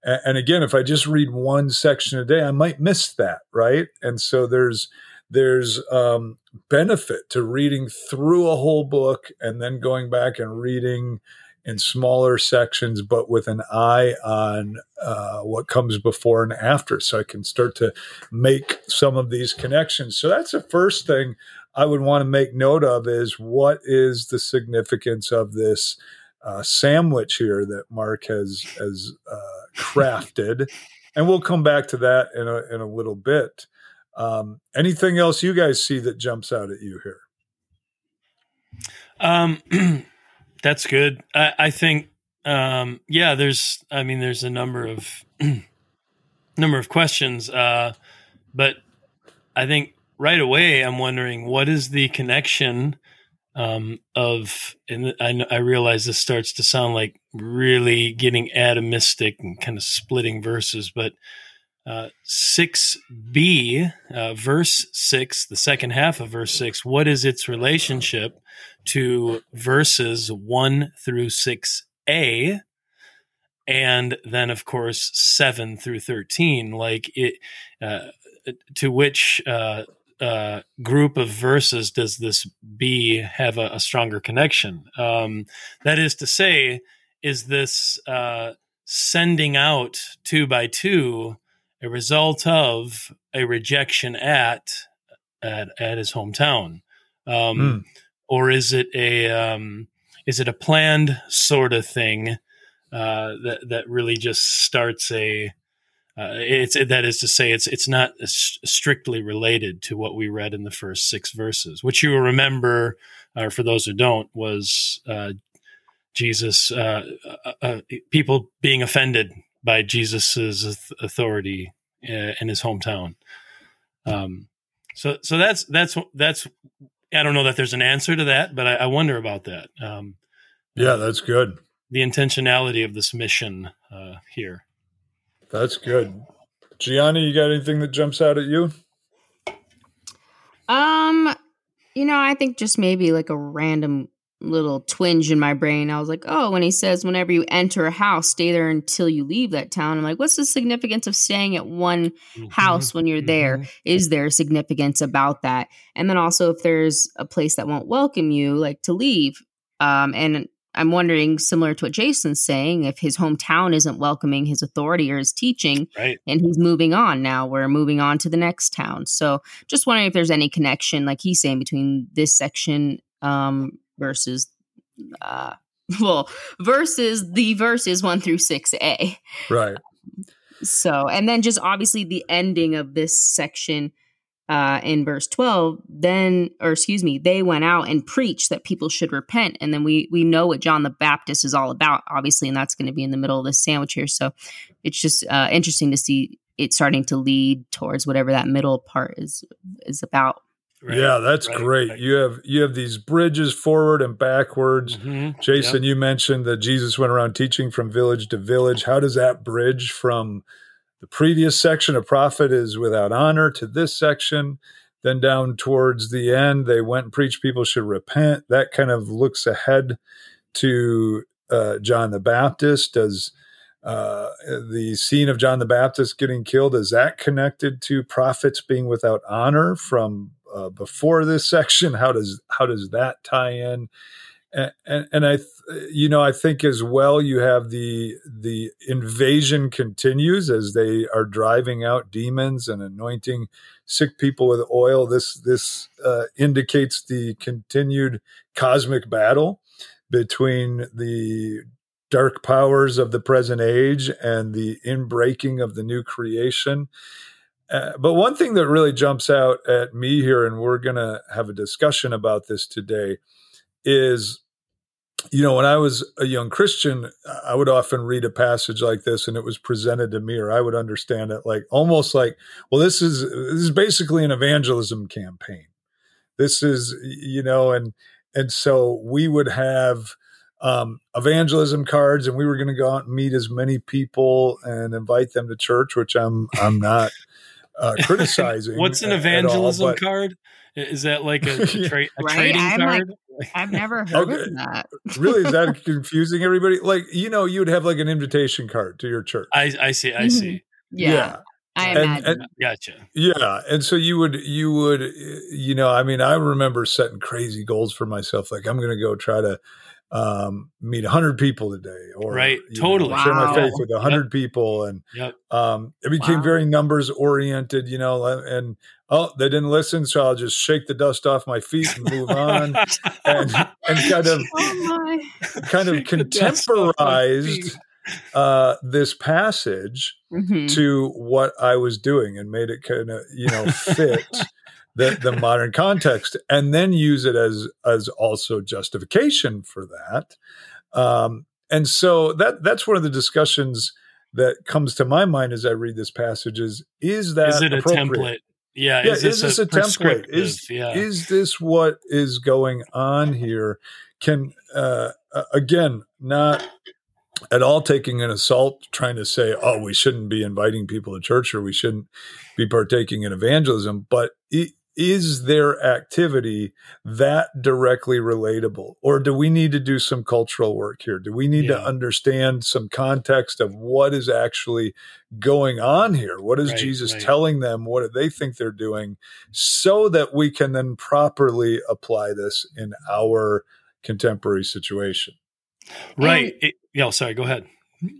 A- 0.06 0.20
And 0.26 0.38
again, 0.38 0.64
if 0.64 0.74
I 0.74 0.84
just 0.84 1.08
read 1.08 1.32
one 1.32 1.70
section 1.70 2.20
a 2.20 2.26
day, 2.26 2.42
I 2.44 2.52
might 2.52 2.80
miss 2.80 3.14
that, 3.14 3.40
right? 3.54 3.88
And 4.02 4.20
so 4.22 4.48
there's 4.48 4.90
there's 5.30 5.82
um, 5.92 6.38
benefit 6.70 7.30
to 7.30 7.42
reading 7.44 7.90
through 8.10 8.48
a 8.48 8.56
whole 8.56 8.84
book 8.84 9.32
and 9.42 9.62
then 9.62 9.80
going 9.80 10.10
back 10.10 10.40
and 10.40 10.60
reading 10.60 11.20
in 11.66 11.80
smaller 11.80 12.38
sections, 12.38 13.02
but 13.02 13.28
with 13.28 13.48
an 13.48 13.62
eye 13.74 14.14
on 14.24 14.78
uh, 15.02 15.40
what 15.40 15.68
comes 15.68 15.98
before 15.98 16.44
and 16.44 16.54
after, 16.54 17.00
so 17.00 17.20
I 17.20 17.24
can 17.24 17.44
start 17.44 17.76
to 17.78 17.92
make 18.32 18.80
some 18.88 19.18
of 19.18 19.32
these 19.32 19.52
connections. 19.52 20.16
So 20.16 20.30
that's 20.30 20.52
the 20.52 20.62
first 20.62 21.08
thing 21.08 21.36
I 21.76 21.86
would 21.86 22.02
want 22.02 22.22
to 22.22 22.30
make 22.30 22.54
note 22.54 22.84
of 22.84 23.08
is 23.08 23.40
what 23.40 23.80
is 23.84 24.28
the 24.28 24.40
significance 24.40 25.32
of 25.32 25.54
this 25.54 25.98
uh, 26.44 26.64
sandwich 26.64 27.36
here 27.36 27.66
that 27.66 27.84
Mark 27.90 28.26
has 28.26 28.64
has 28.80 29.12
uh, 29.32 29.38
crafted, 29.76 30.68
and 31.16 31.28
we'll 31.28 31.42
come 31.42 31.64
back 31.64 31.88
to 31.88 31.98
that 31.98 32.30
in 32.36 32.48
a 32.48 32.74
in 32.74 32.82
a 32.82 32.88
little 32.88 33.16
bit. 33.16 33.68
Um, 34.16 34.62
anything 34.76 35.18
else 35.18 35.44
you 35.44 35.54
guys 35.54 35.84
see 35.84 36.00
that 36.00 36.18
jumps 36.18 36.52
out 36.52 36.72
at 36.72 36.82
you 36.82 37.00
here? 37.04 37.20
Um, 39.20 39.62
that's 40.64 40.88
good. 40.88 41.22
I, 41.34 41.54
I 41.60 41.70
think, 41.70 42.10
um, 42.46 43.02
yeah, 43.08 43.36
there's, 43.36 43.84
I 43.92 44.04
mean, 44.04 44.20
there's 44.20 44.44
a 44.44 44.50
number 44.50 44.86
of, 44.86 45.26
number 46.58 46.78
of 46.78 46.90
questions. 46.90 47.50
Uh, 47.50 47.94
but 48.54 48.78
I 49.56 49.66
think 49.66 49.95
right 50.18 50.40
away, 50.40 50.82
I'm 50.82 50.98
wondering 50.98 51.46
what 51.46 51.70
is 51.70 51.90
the 51.90 52.10
connection, 52.10 52.98
um, 53.56 54.00
of, 54.16 54.76
and 54.90 55.14
I, 55.20 55.46
I 55.50 55.58
realize 55.58 56.06
this 56.06 56.18
starts 56.18 56.54
to 56.54 56.64
sound 56.64 56.94
like 56.94 57.20
really 57.34 58.14
getting 58.14 58.50
atomistic 58.56 59.36
and 59.40 59.60
kind 59.60 59.78
of 59.78 59.84
splitting 59.84 60.42
verses, 60.42 60.92
but, 60.94 61.14
uh, 61.88 62.10
6b, 62.26 63.94
uh, 64.14 64.34
verse 64.34 64.88
6, 64.92 65.46
the 65.46 65.56
second 65.56 65.92
half 65.92 66.20
of 66.20 66.30
verse 66.30 66.54
6, 66.54 66.84
what 66.84 67.08
is 67.08 67.24
its 67.24 67.48
relationship 67.48 68.40
to 68.86 69.42
verses 69.54 70.32
1 70.32 70.92
through 71.04 71.28
6a 71.28 72.62
and 73.68 74.18
then 74.24 74.50
of 74.50 74.66
course 74.66 75.12
7 75.14 75.78
through 75.78 76.00
13 76.00 76.72
like 76.72 77.12
it 77.16 77.36
uh, 77.82 78.10
to 78.76 78.92
which 78.92 79.42
uh, 79.48 79.84
uh, 80.22 80.62
group 80.82 81.18
of 81.18 81.28
verses 81.28 81.92
does 81.92 82.18
this 82.18 82.48
b 82.78 83.18
have 83.18 83.58
a, 83.58 83.68
a 83.74 83.80
stronger 83.80 84.20
connection 84.20 84.86
um, 84.98 85.46
that 85.84 86.00
is 86.00 86.16
to 86.16 86.26
say 86.28 86.80
is 87.22 87.46
this 87.48 88.00
uh, 88.08 88.54
sending 88.86 89.58
out 89.58 90.00
two 90.24 90.48
by 90.48 90.68
two 90.68 91.36
a 91.84 91.90
result 91.90 92.48
of 92.48 93.12
a 93.34 93.44
rejection 93.44 94.16
at 94.16 94.70
at, 95.42 95.68
at 95.80 95.98
his 95.98 96.14
hometown 96.14 96.82
um, 97.28 97.58
Mm. 97.58 97.84
or 98.30 98.50
is 98.52 98.72
it 98.74 98.88
a 98.94 99.30
um, 99.32 99.88
is 100.26 100.40
it 100.40 100.48
a 100.48 100.54
planned 100.54 101.20
sort 101.28 101.74
of 101.74 101.86
thing 101.86 102.38
uh, 102.92 103.34
that 103.44 103.60
that 103.70 103.90
really 103.90 104.16
just 104.16 104.64
starts 104.64 105.12
a 105.12 105.52
uh, 106.18 106.32
it's 106.36 106.76
that 106.76 107.06
is 107.06 107.20
to 107.20 107.28
say 107.28 107.52
it's 107.52 107.68
it's 107.68 107.88
not 107.88 108.12
strictly 108.22 109.22
related 109.22 109.82
to 109.82 109.98
what 109.98 110.16
we 110.16 110.30
read 110.30 110.54
in 110.54 110.64
the 110.64 110.72
first 110.72 111.10
six 111.10 111.32
verses 111.32 111.84
which 111.84 112.02
you 112.04 112.10
will 112.12 112.20
remember 112.20 112.98
or 113.36 113.50
for 113.50 113.64
those 113.64 113.86
who 113.86 113.94
don't 113.94 114.30
was 114.34 115.02
uh, 115.08 115.34
Jesus 116.14 116.72
uh, 116.72 117.04
uh, 117.46 117.52
uh, 117.62 117.82
people 118.12 118.50
being 118.62 118.82
offended 118.82 119.34
by 119.64 119.82
Jesus's 119.82 120.92
authority 121.02 121.74
uh, 122.08 122.34
in 122.40 122.48
his 122.48 122.62
hometown 122.62 123.16
um, 124.06 124.48
so 124.96 125.18
so 125.22 125.38
that's 125.38 125.66
that's 125.66 125.98
that's 126.14 126.48
I 127.14 127.24
don't 127.24 127.34
know 127.34 127.44
that 127.44 127.56
there's 127.56 127.74
an 127.74 127.82
answer 127.82 128.16
to 128.16 128.24
that, 128.26 128.56
but 128.56 128.68
I, 128.68 128.76
I 128.76 128.86
wonder 128.88 129.18
about 129.18 129.46
that. 129.46 129.70
Um, 129.82 130.16
Yeah, 130.76 130.96
that's 130.96 131.22
good. 131.22 131.60
the 131.92 132.02
intentionality 132.02 132.84
of 132.84 132.94
this 132.94 133.14
mission 133.14 133.70
uh, 133.92 134.16
here. 134.34 134.66
That's 135.56 135.78
good. 135.78 136.22
Gianni, 136.80 137.22
you 137.22 137.34
got 137.34 137.50
anything 137.50 137.80
that 137.80 137.92
jumps 137.92 138.20
out 138.20 138.38
at 138.38 138.44
you? 138.44 138.72
Um, 140.68 141.34
you 141.96 142.04
know, 142.04 142.20
I 142.20 142.34
think 142.34 142.58
just 142.58 142.78
maybe 142.78 143.14
like 143.14 143.30
a 143.30 143.38
random 143.38 144.10
little 144.42 144.82
twinge 144.82 145.32
in 145.32 145.40
my 145.40 145.54
brain. 145.54 145.90
I 145.90 145.98
was 145.98 146.10
like, 146.10 146.26
oh, 146.28 146.52
when 146.52 146.62
he 146.62 146.72
says, 146.72 147.06
whenever 147.06 147.32
you 147.32 147.46
enter 147.48 147.86
a 147.86 147.92
house, 147.92 148.28
stay 148.28 148.52
there 148.52 148.68
until 148.68 149.08
you 149.08 149.24
leave 149.24 149.52
that 149.52 149.72
town. 149.72 149.98
I'm 149.98 150.04
like, 150.04 150.20
what's 150.20 150.36
the 150.36 150.44
significance 150.44 151.08
of 151.08 151.16
staying 151.16 151.56
at 151.56 151.66
one 151.66 152.12
house 152.50 152.94
when 152.94 153.08
you're 153.08 153.22
there? 153.22 153.62
Is 153.62 153.62
there? 153.62 153.66
Mhm. 153.68 153.96
Is 153.96 154.10
there 154.10 154.30
significance 154.30 155.00
about 155.00 155.44
that? 155.44 155.70
And 155.96 156.10
then 156.10 156.18
also, 156.18 156.52
if 156.52 156.64
there's 156.64 157.10
a 157.16 157.24
place 157.24 157.56
that 157.56 157.68
won't 157.68 157.88
welcome 157.88 158.30
you, 158.30 158.56
like 158.56 158.82
to 158.82 158.94
leave. 158.94 159.42
Um, 159.80 160.14
and 160.14 160.50
I'm 160.76 160.92
wondering, 160.92 161.40
similar 161.40 161.74
to 161.74 161.86
what 161.86 161.92
Jason's 161.92 162.44
saying, 162.44 162.84
if 162.84 163.00
his 163.00 163.18
hometown 163.18 163.74
isn't 163.74 163.98
welcoming 163.98 164.46
his 164.46 164.62
authority 164.62 165.12
or 165.12 165.18
his 165.18 165.32
teaching, 165.34 165.88
Right. 165.98 166.20
and 166.28 166.42
he's 166.42 166.58
moving 166.58 166.94
on 166.94 167.22
now. 167.22 167.46
We're 167.48 167.68
moving 167.68 168.00
on 168.00 168.18
to 168.20 168.30
the 168.30 168.38
next 168.38 168.72
town. 168.74 169.06
So 169.06 169.42
just 169.68 169.88
wondering 169.88 170.08
if 170.08 170.14
there's 170.14 170.32
any 170.32 170.50
connection, 170.50 171.06
like 171.06 171.20
he's 171.22 171.42
saying, 171.42 171.60
between 171.60 172.08
this 172.14 172.38
section 172.38 173.00
um, 173.22 173.80
versus, 173.98 174.48
uh, 175.22 175.54
well, 176.02 176.30
versus 176.62 177.32
the 177.32 177.54
verses 177.54 178.04
one 178.04 178.20
through 178.20 178.40
six 178.40 178.74
A. 178.76 179.18
Right. 179.50 179.78
So, 180.64 181.08
and 181.08 181.28
then 181.28 181.42
just 181.42 181.60
obviously 181.60 182.04
the 182.06 182.24
ending 182.30 182.76
of 182.76 182.94
this 182.94 183.22
section 183.22 183.92
uh, 184.48 184.80
in 184.84 185.04
verse 185.06 185.26
12, 185.28 185.80
then, 185.90 186.50
or 186.62 186.74
excuse 186.74 187.04
me, 187.04 187.18
they 187.18 187.42
went 187.42 187.64
out 187.64 187.88
and 187.90 188.06
preached 188.06 188.50
that 188.50 188.64
people 188.64 188.90
should 188.90 189.12
repent. 189.12 189.58
And 189.60 189.74
then 189.74 189.84
we, 189.84 190.08
we 190.12 190.24
know 190.24 190.46
what 190.48 190.60
John 190.60 190.84
the 190.84 190.92
Baptist 190.92 191.44
is 191.44 191.54
all 191.56 191.72
about, 191.72 192.04
obviously, 192.10 192.48
and 192.48 192.56
that's 192.56 192.76
going 192.76 192.86
to 192.88 192.94
be 192.94 193.04
in 193.04 193.12
the 193.12 193.18
middle 193.18 193.40
of 193.40 193.46
this 193.46 193.64
sandwich 193.64 193.94
here. 193.94 194.06
So 194.08 194.34
it's 194.84 195.00
just 195.02 195.26
uh, 195.30 195.48
interesting 195.52 195.90
to 195.92 195.98
see 195.98 196.40
it 196.58 196.74
starting 196.74 197.04
to 197.06 197.18
lead 197.18 197.70
towards 197.72 198.06
whatever 198.06 198.32
that 198.32 198.48
middle 198.48 198.78
part 198.80 199.16
is, 199.18 199.44
is 199.88 200.04
about. 200.04 200.42
Right. 200.84 201.00
Yeah, 201.00 201.18
that's 201.18 201.48
Right, 201.50 201.58
great. 201.58 201.90
right. 201.90 202.00
You 202.00 202.14
have 202.16 202.40
you 202.44 202.62
have 202.62 202.76
these 202.76 203.00
bridges 203.00 203.52
forward 203.54 204.04
and 204.04 204.16
backwards. 204.16 204.98
Mhm. 204.98 205.42
Jason, 205.42 205.82
you 205.82 205.96
mentioned 205.96 206.46
that 206.46 206.58
Jesus 206.58 207.00
went 207.00 207.12
around 207.12 207.34
teaching 207.34 207.72
from 207.72 207.92
village 207.92 208.28
to 208.28 208.38
village. 208.38 208.84
How 208.84 209.00
does 209.00 209.16
that 209.16 209.44
bridge 209.44 209.92
from 209.92 210.44
the 211.06 211.10
previous 211.10 211.62
section, 211.62 211.96
a 211.96 212.02
prophet 212.02 212.52
is 212.52 212.80
without 212.80 213.12
honor, 213.12 213.52
to 213.52 213.68
this 213.68 213.96
section? 213.96 214.58
Then 215.04 215.20
down 215.20 215.56
towards 215.56 216.10
the 216.10 216.34
end, 216.34 216.66
they 216.66 216.82
went 216.82 217.04
and 217.04 217.14
preached 217.14 217.44
people 217.44 217.64
should 217.64 217.84
repent. 217.84 218.46
That 218.50 218.72
kind 218.72 218.90
of 218.90 219.08
looks 219.08 219.46
ahead 219.46 220.00
to 220.56 221.24
uh, 221.52 221.78
John 221.78 222.10
the 222.10 222.20
Baptist. 222.20 222.96
Does 222.96 223.32
uh, 223.84 224.30
the 224.48 224.96
scene 224.96 225.30
of 225.30 225.38
John 225.38 225.60
the 225.60 225.68
Baptist 225.68 226.18
getting 226.18 226.44
killed 226.44 226.74
is 226.74 226.90
that 226.90 227.20
connected 227.20 227.84
to 227.84 228.04
prophets 228.04 228.62
being 228.62 228.88
without 228.88 229.22
honor 229.30 229.76
from 229.76 230.32
uh, 230.56 230.70
before 230.70 231.24
this 231.24 231.48
section? 231.48 231.94
How 231.94 232.14
does 232.14 232.42
how 232.50 232.66
does 232.66 232.90
that 232.90 233.24
tie 233.24 233.52
in? 233.52 233.90
And, 234.56 235.08
and, 235.12 235.26
I, 235.26 235.36
th- 235.36 235.90
you 235.92 236.08
know, 236.08 236.22
I 236.22 236.32
think 236.32 236.64
as 236.64 236.82
well 236.82 237.22
you 237.22 237.40
have 237.40 237.72
the 237.72 238.16
the 238.26 238.72
invasion 238.88 239.70
continues 239.70 240.50
as 240.50 240.74
they 240.74 241.08
are 241.14 241.26
driving 241.26 241.84
out 241.84 242.10
demons 242.10 242.70
and 242.70 242.82
anointing 242.82 243.48
sick 243.86 244.18
people 244.18 244.48
with 244.48 244.62
oil. 244.72 245.06
This 245.08 245.34
this 245.34 245.90
uh, 246.06 246.24
indicates 246.38 247.04
the 247.04 247.36
continued 247.36 248.22
cosmic 248.56 249.10
battle 249.10 249.60
between 250.10 250.86
the 250.94 251.64
dark 252.10 252.42
powers 252.42 252.98
of 252.98 253.12
the 253.12 253.20
present 253.20 253.60
age 253.60 254.10
and 254.22 254.54
the 254.54 254.78
inbreaking 254.86 255.62
of 255.62 255.76
the 255.76 255.84
new 255.84 256.02
creation. 256.02 256.88
Uh, 257.70 257.98
but 257.98 258.14
one 258.14 258.36
thing 258.36 258.54
that 258.54 258.68
really 258.68 258.94
jumps 258.94 259.30
out 259.30 259.58
at 259.68 259.94
me 259.94 260.22
here, 260.22 260.46
and 260.46 260.60
we're 260.60 260.78
going 260.78 260.96
to 260.96 261.22
have 261.34 261.50
a 261.50 261.54
discussion 261.54 262.14
about 262.14 262.48
this 262.48 262.68
today, 262.68 263.18
is 263.84 264.45
you 265.32 265.42
know, 265.42 265.56
when 265.56 265.66
I 265.66 265.78
was 265.78 266.10
a 266.18 266.26
young 266.26 266.50
Christian, 266.50 267.10
I 267.46 267.56
would 267.56 267.70
often 267.70 268.02
read 268.02 268.26
a 268.26 268.30
passage 268.30 268.82
like 268.82 269.04
this 269.04 269.28
and 269.28 269.38
it 269.38 269.44
was 269.44 269.58
presented 269.58 270.12
to 270.12 270.20
me, 270.20 270.38
or 270.38 270.52
I 270.52 270.62
would 270.62 270.76
understand 270.76 271.32
it 271.32 271.42
like 271.46 271.64
almost 271.72 272.14
like, 272.14 272.38
well, 272.72 272.82
this 272.82 273.02
is 273.02 273.22
this 273.22 273.62
is 273.62 273.72
basically 273.72 274.24
an 274.24 274.32
evangelism 274.32 275.08
campaign. 275.08 275.68
This 276.38 276.62
is, 276.62 276.94
you 277.04 277.42
know, 277.44 277.72
and 277.72 277.94
and 278.34 278.52
so 278.52 279.02
we 279.04 279.28
would 279.28 279.48
have 279.48 280.16
um, 280.62 281.00
evangelism 281.16 281.86
cards, 281.86 282.28
and 282.28 282.36
we 282.36 282.46
were 282.46 282.58
going 282.58 282.68
to 282.68 282.74
go 282.74 282.90
out 282.90 283.06
and 283.06 283.16
meet 283.16 283.34
as 283.34 283.50
many 283.50 283.80
people 283.80 284.58
and 284.64 284.94
invite 284.94 285.34
them 285.34 285.48
to 285.48 285.56
church, 285.56 285.96
which 285.96 286.16
I'm 286.16 286.48
I'm 286.62 286.80
not 286.80 287.12
uh, 287.80 287.94
criticizing. 288.04 288.78
What's 288.78 289.02
an 289.02 289.12
all, 289.12 289.18
evangelism 289.18 289.92
but- 289.92 290.00
card? 290.00 290.38
Is 290.76 291.04
that 291.04 291.24
like 291.24 291.46
a, 291.46 291.62
a, 291.62 291.66
tra- 291.90 292.04
a 292.18 292.24
Right? 292.24 292.36
trading 292.36 292.62
I'm 292.62 292.80
like- 292.80 292.88
card? 293.08 293.14
I've 293.54 293.72
never 293.72 294.06
heard 294.06 294.16
Okay. 294.30 294.44
of 294.44 294.56
that. 294.56 294.88
really 295.18 295.42
is 295.44 295.52
that 295.52 295.82
confusing 295.86 296.42
everybody 296.44 296.80
like 296.80 297.04
you 297.12 297.30
know 297.30 297.44
you 297.46 297.60
would 297.60 297.68
have 297.68 297.84
like 297.84 297.98
an 298.00 298.08
invitation 298.08 298.68
card 298.70 298.98
to 299.00 299.10
your 299.10 299.24
church 299.24 299.48
I, 299.54 299.74
I 299.82 299.92
see. 299.92 300.14
I 300.14 300.22
Mhm. 300.28 300.32
see. 300.32 300.64
Yeah, 300.92 301.38
I 301.76 301.90
And- 301.90 301.98
imagine. 302.00 302.26
and- 302.28 302.48
Gotcha. 302.62 302.94
yeah 303.14 303.62
and 303.70 303.84
so 303.84 303.98
you 303.98 304.18
would 304.20 304.36
you 304.36 304.72
would 304.72 305.02
uh, 305.02 305.08
you 305.52 305.76
know 305.76 305.90
i 305.90 306.02
mean 306.04 306.22
i 306.22 306.34
remember 306.36 306.86
setting 306.86 307.20
crazy 307.20 307.66
goals 307.66 307.92
for 307.94 308.06
myself 308.06 308.52
like 308.54 308.66
i'm 308.66 308.80
gonna 308.80 308.96
go 309.00 309.16
try 309.18 309.42
to 309.42 309.60
um 310.16 310.72
meet 310.82 311.04
100 311.04 311.38
people 311.38 311.72
today 311.72 312.12
or 312.16 312.34
Right, 312.34 312.60
totally. 312.78 313.10
know, 313.12 313.18
share 313.18 313.34
my 313.36 313.54
faith 313.54 313.74
with 313.78 313.90
100 313.92 314.32
people 314.32 314.86
and 314.86 315.02
Yep. 315.14 315.34
um 315.52 315.94
it 316.04 316.10
became 316.10 316.38
Wow. 316.40 316.44
very 316.44 316.66
numbers 316.66 317.10
oriented 317.10 317.88
you 317.88 317.98
know 317.98 318.26
and 318.26 318.78
oh 319.10 319.32
they 319.38 319.50
didn't 319.50 319.70
listen 319.70 320.06
so 320.06 320.24
i'll 320.26 320.36
just 320.36 320.58
shake 320.58 320.88
the 320.88 320.94
dust 320.94 321.26
off 321.26 321.46
my 321.48 321.60
feet 321.60 321.90
and 321.96 322.06
move 322.06 322.30
on 322.50 322.74
and 323.26 323.52
and 323.88 324.10
kind 324.10 324.28
of 324.28 324.42
oh 324.54 324.74
my. 324.86 325.62
kind 325.68 325.90
of 325.90 325.96
Shake 325.98 326.10
the 326.10 326.24
dust 326.24 326.70
off 326.70 326.96
my 327.00 327.26
contemporized 327.26 327.78
uh 328.34 328.76
this 328.84 329.14
passage 329.14 330.16
Mhm. 330.32 330.68
to 330.76 331.10
what 331.10 331.54
I 331.62 331.76
was 331.78 331.98
doing 331.98 332.38
and 332.38 332.50
made 332.52 332.70
it 332.70 332.84
kind 332.84 333.10
of 333.10 333.22
you 333.36 333.50
know 333.50 333.66
fit 333.66 334.26
the 334.96 335.18
the 335.22 335.32
modern 335.34 335.72
context, 335.72 336.38
and 336.50 336.74
then 336.74 336.94
use 336.94 337.26
it 337.26 337.36
as 337.36 337.68
as 337.86 338.08
also 338.10 338.62
justification 338.62 339.64
for 339.64 339.86
that. 339.86 340.36
Um, 340.98 341.46
and 341.70 341.88
so 341.88 342.34
that 342.34 342.64
that's 342.64 342.88
one 342.88 342.98
of 342.98 343.04
the 343.04 343.10
discussions 343.10 343.94
that 344.34 344.58
comes 344.66 344.96
to 344.96 345.06
my 345.06 345.26
mind 345.26 345.54
as 345.54 345.66
I 345.66 345.72
read 345.72 345.96
this 345.96 346.12
passage 346.12 346.60
is 346.60 346.84
is 347.02 347.36
that 347.36 347.50
Is 347.50 347.62
it 347.62 347.74
a 347.74 347.82
template? 347.82 348.40
Yeah. 348.74 349.04
Yeah, 349.04 349.14
is 349.14 349.24
is, 349.24 349.42
this, 349.42 349.58
this 349.58 349.60
a, 349.60 349.66
template? 349.66 350.26
Is 350.30 350.70
yeah. 350.70 350.94
is 350.94 351.28
this 351.28 351.60
what 351.60 352.00
is 352.06 352.40
going 352.40 352.84
on 352.94 353.34
here? 353.34 353.80
Can 354.20 354.54
uh, 354.74 355.12
again 355.54 356.04
not 356.20 356.68
at 357.52 357.62
all 357.62 357.82
taking 357.82 358.22
an 358.22 358.30
assault 358.30 358.88
trying 358.92 359.16
to 359.18 359.26
say, 359.26 359.54
oh, 359.62 359.80
we 359.82 359.94
shouldn't 359.94 360.30
be 360.30 360.44
inviting 360.44 360.88
people 360.88 361.14
to 361.14 361.20
church 361.20 361.54
or 361.54 361.62
we 361.62 361.74
shouldn't 361.74 362.08
be 362.56 362.68
partaking 362.68 363.24
in 363.24 363.34
evangelism, 363.34 364.06
but 364.10 364.32
i- 364.54 364.72
is 364.98 365.44
their 365.46 365.84
activity 365.86 366.74
that 367.04 367.50
directly 367.62 368.18
relatable? 368.18 368.96
Or 369.02 369.20
do 369.20 369.34
we 369.34 369.50
need 369.50 369.72
to 369.74 369.80
do 369.80 370.00
some 370.00 370.24
cultural 370.24 370.76
work 370.76 371.02
here? 371.04 371.20
Do 371.20 371.34
we 371.34 371.48
need 371.48 371.66
Yeah. 371.66 371.76
to 371.78 371.86
understand 371.86 372.64
some 372.64 372.90
context 372.90 373.60
of 373.62 373.76
what 373.76 374.14
is 374.14 374.30
actually 374.30 374.94
going 375.40 375.80
on 375.80 376.14
here? 376.14 376.40
What 376.40 376.60
is 376.60 376.70
Right, 376.72 376.80
Jesus 376.80 377.14
right. 377.14 377.22
telling 377.22 377.60
them? 377.60 377.86
What 377.86 378.02
do 378.02 378.10
they 378.14 378.30
think 378.30 378.58
they're 378.58 378.72
doing? 378.72 379.18
So 379.52 380.10
that 380.10 380.34
we 380.34 380.52
can 380.52 380.72
then 380.74 380.96
properly 380.96 381.82
apply 381.90 382.34
this 382.34 382.66
in 382.78 382.94
our 383.10 383.64
contemporary 384.04 384.64
situation. 384.64 385.34
right. 386.18 386.56
It, 386.62 386.76
yeah. 386.94 387.10
Sorry. 387.12 387.34
Go 387.34 387.44
ahead. 387.44 387.66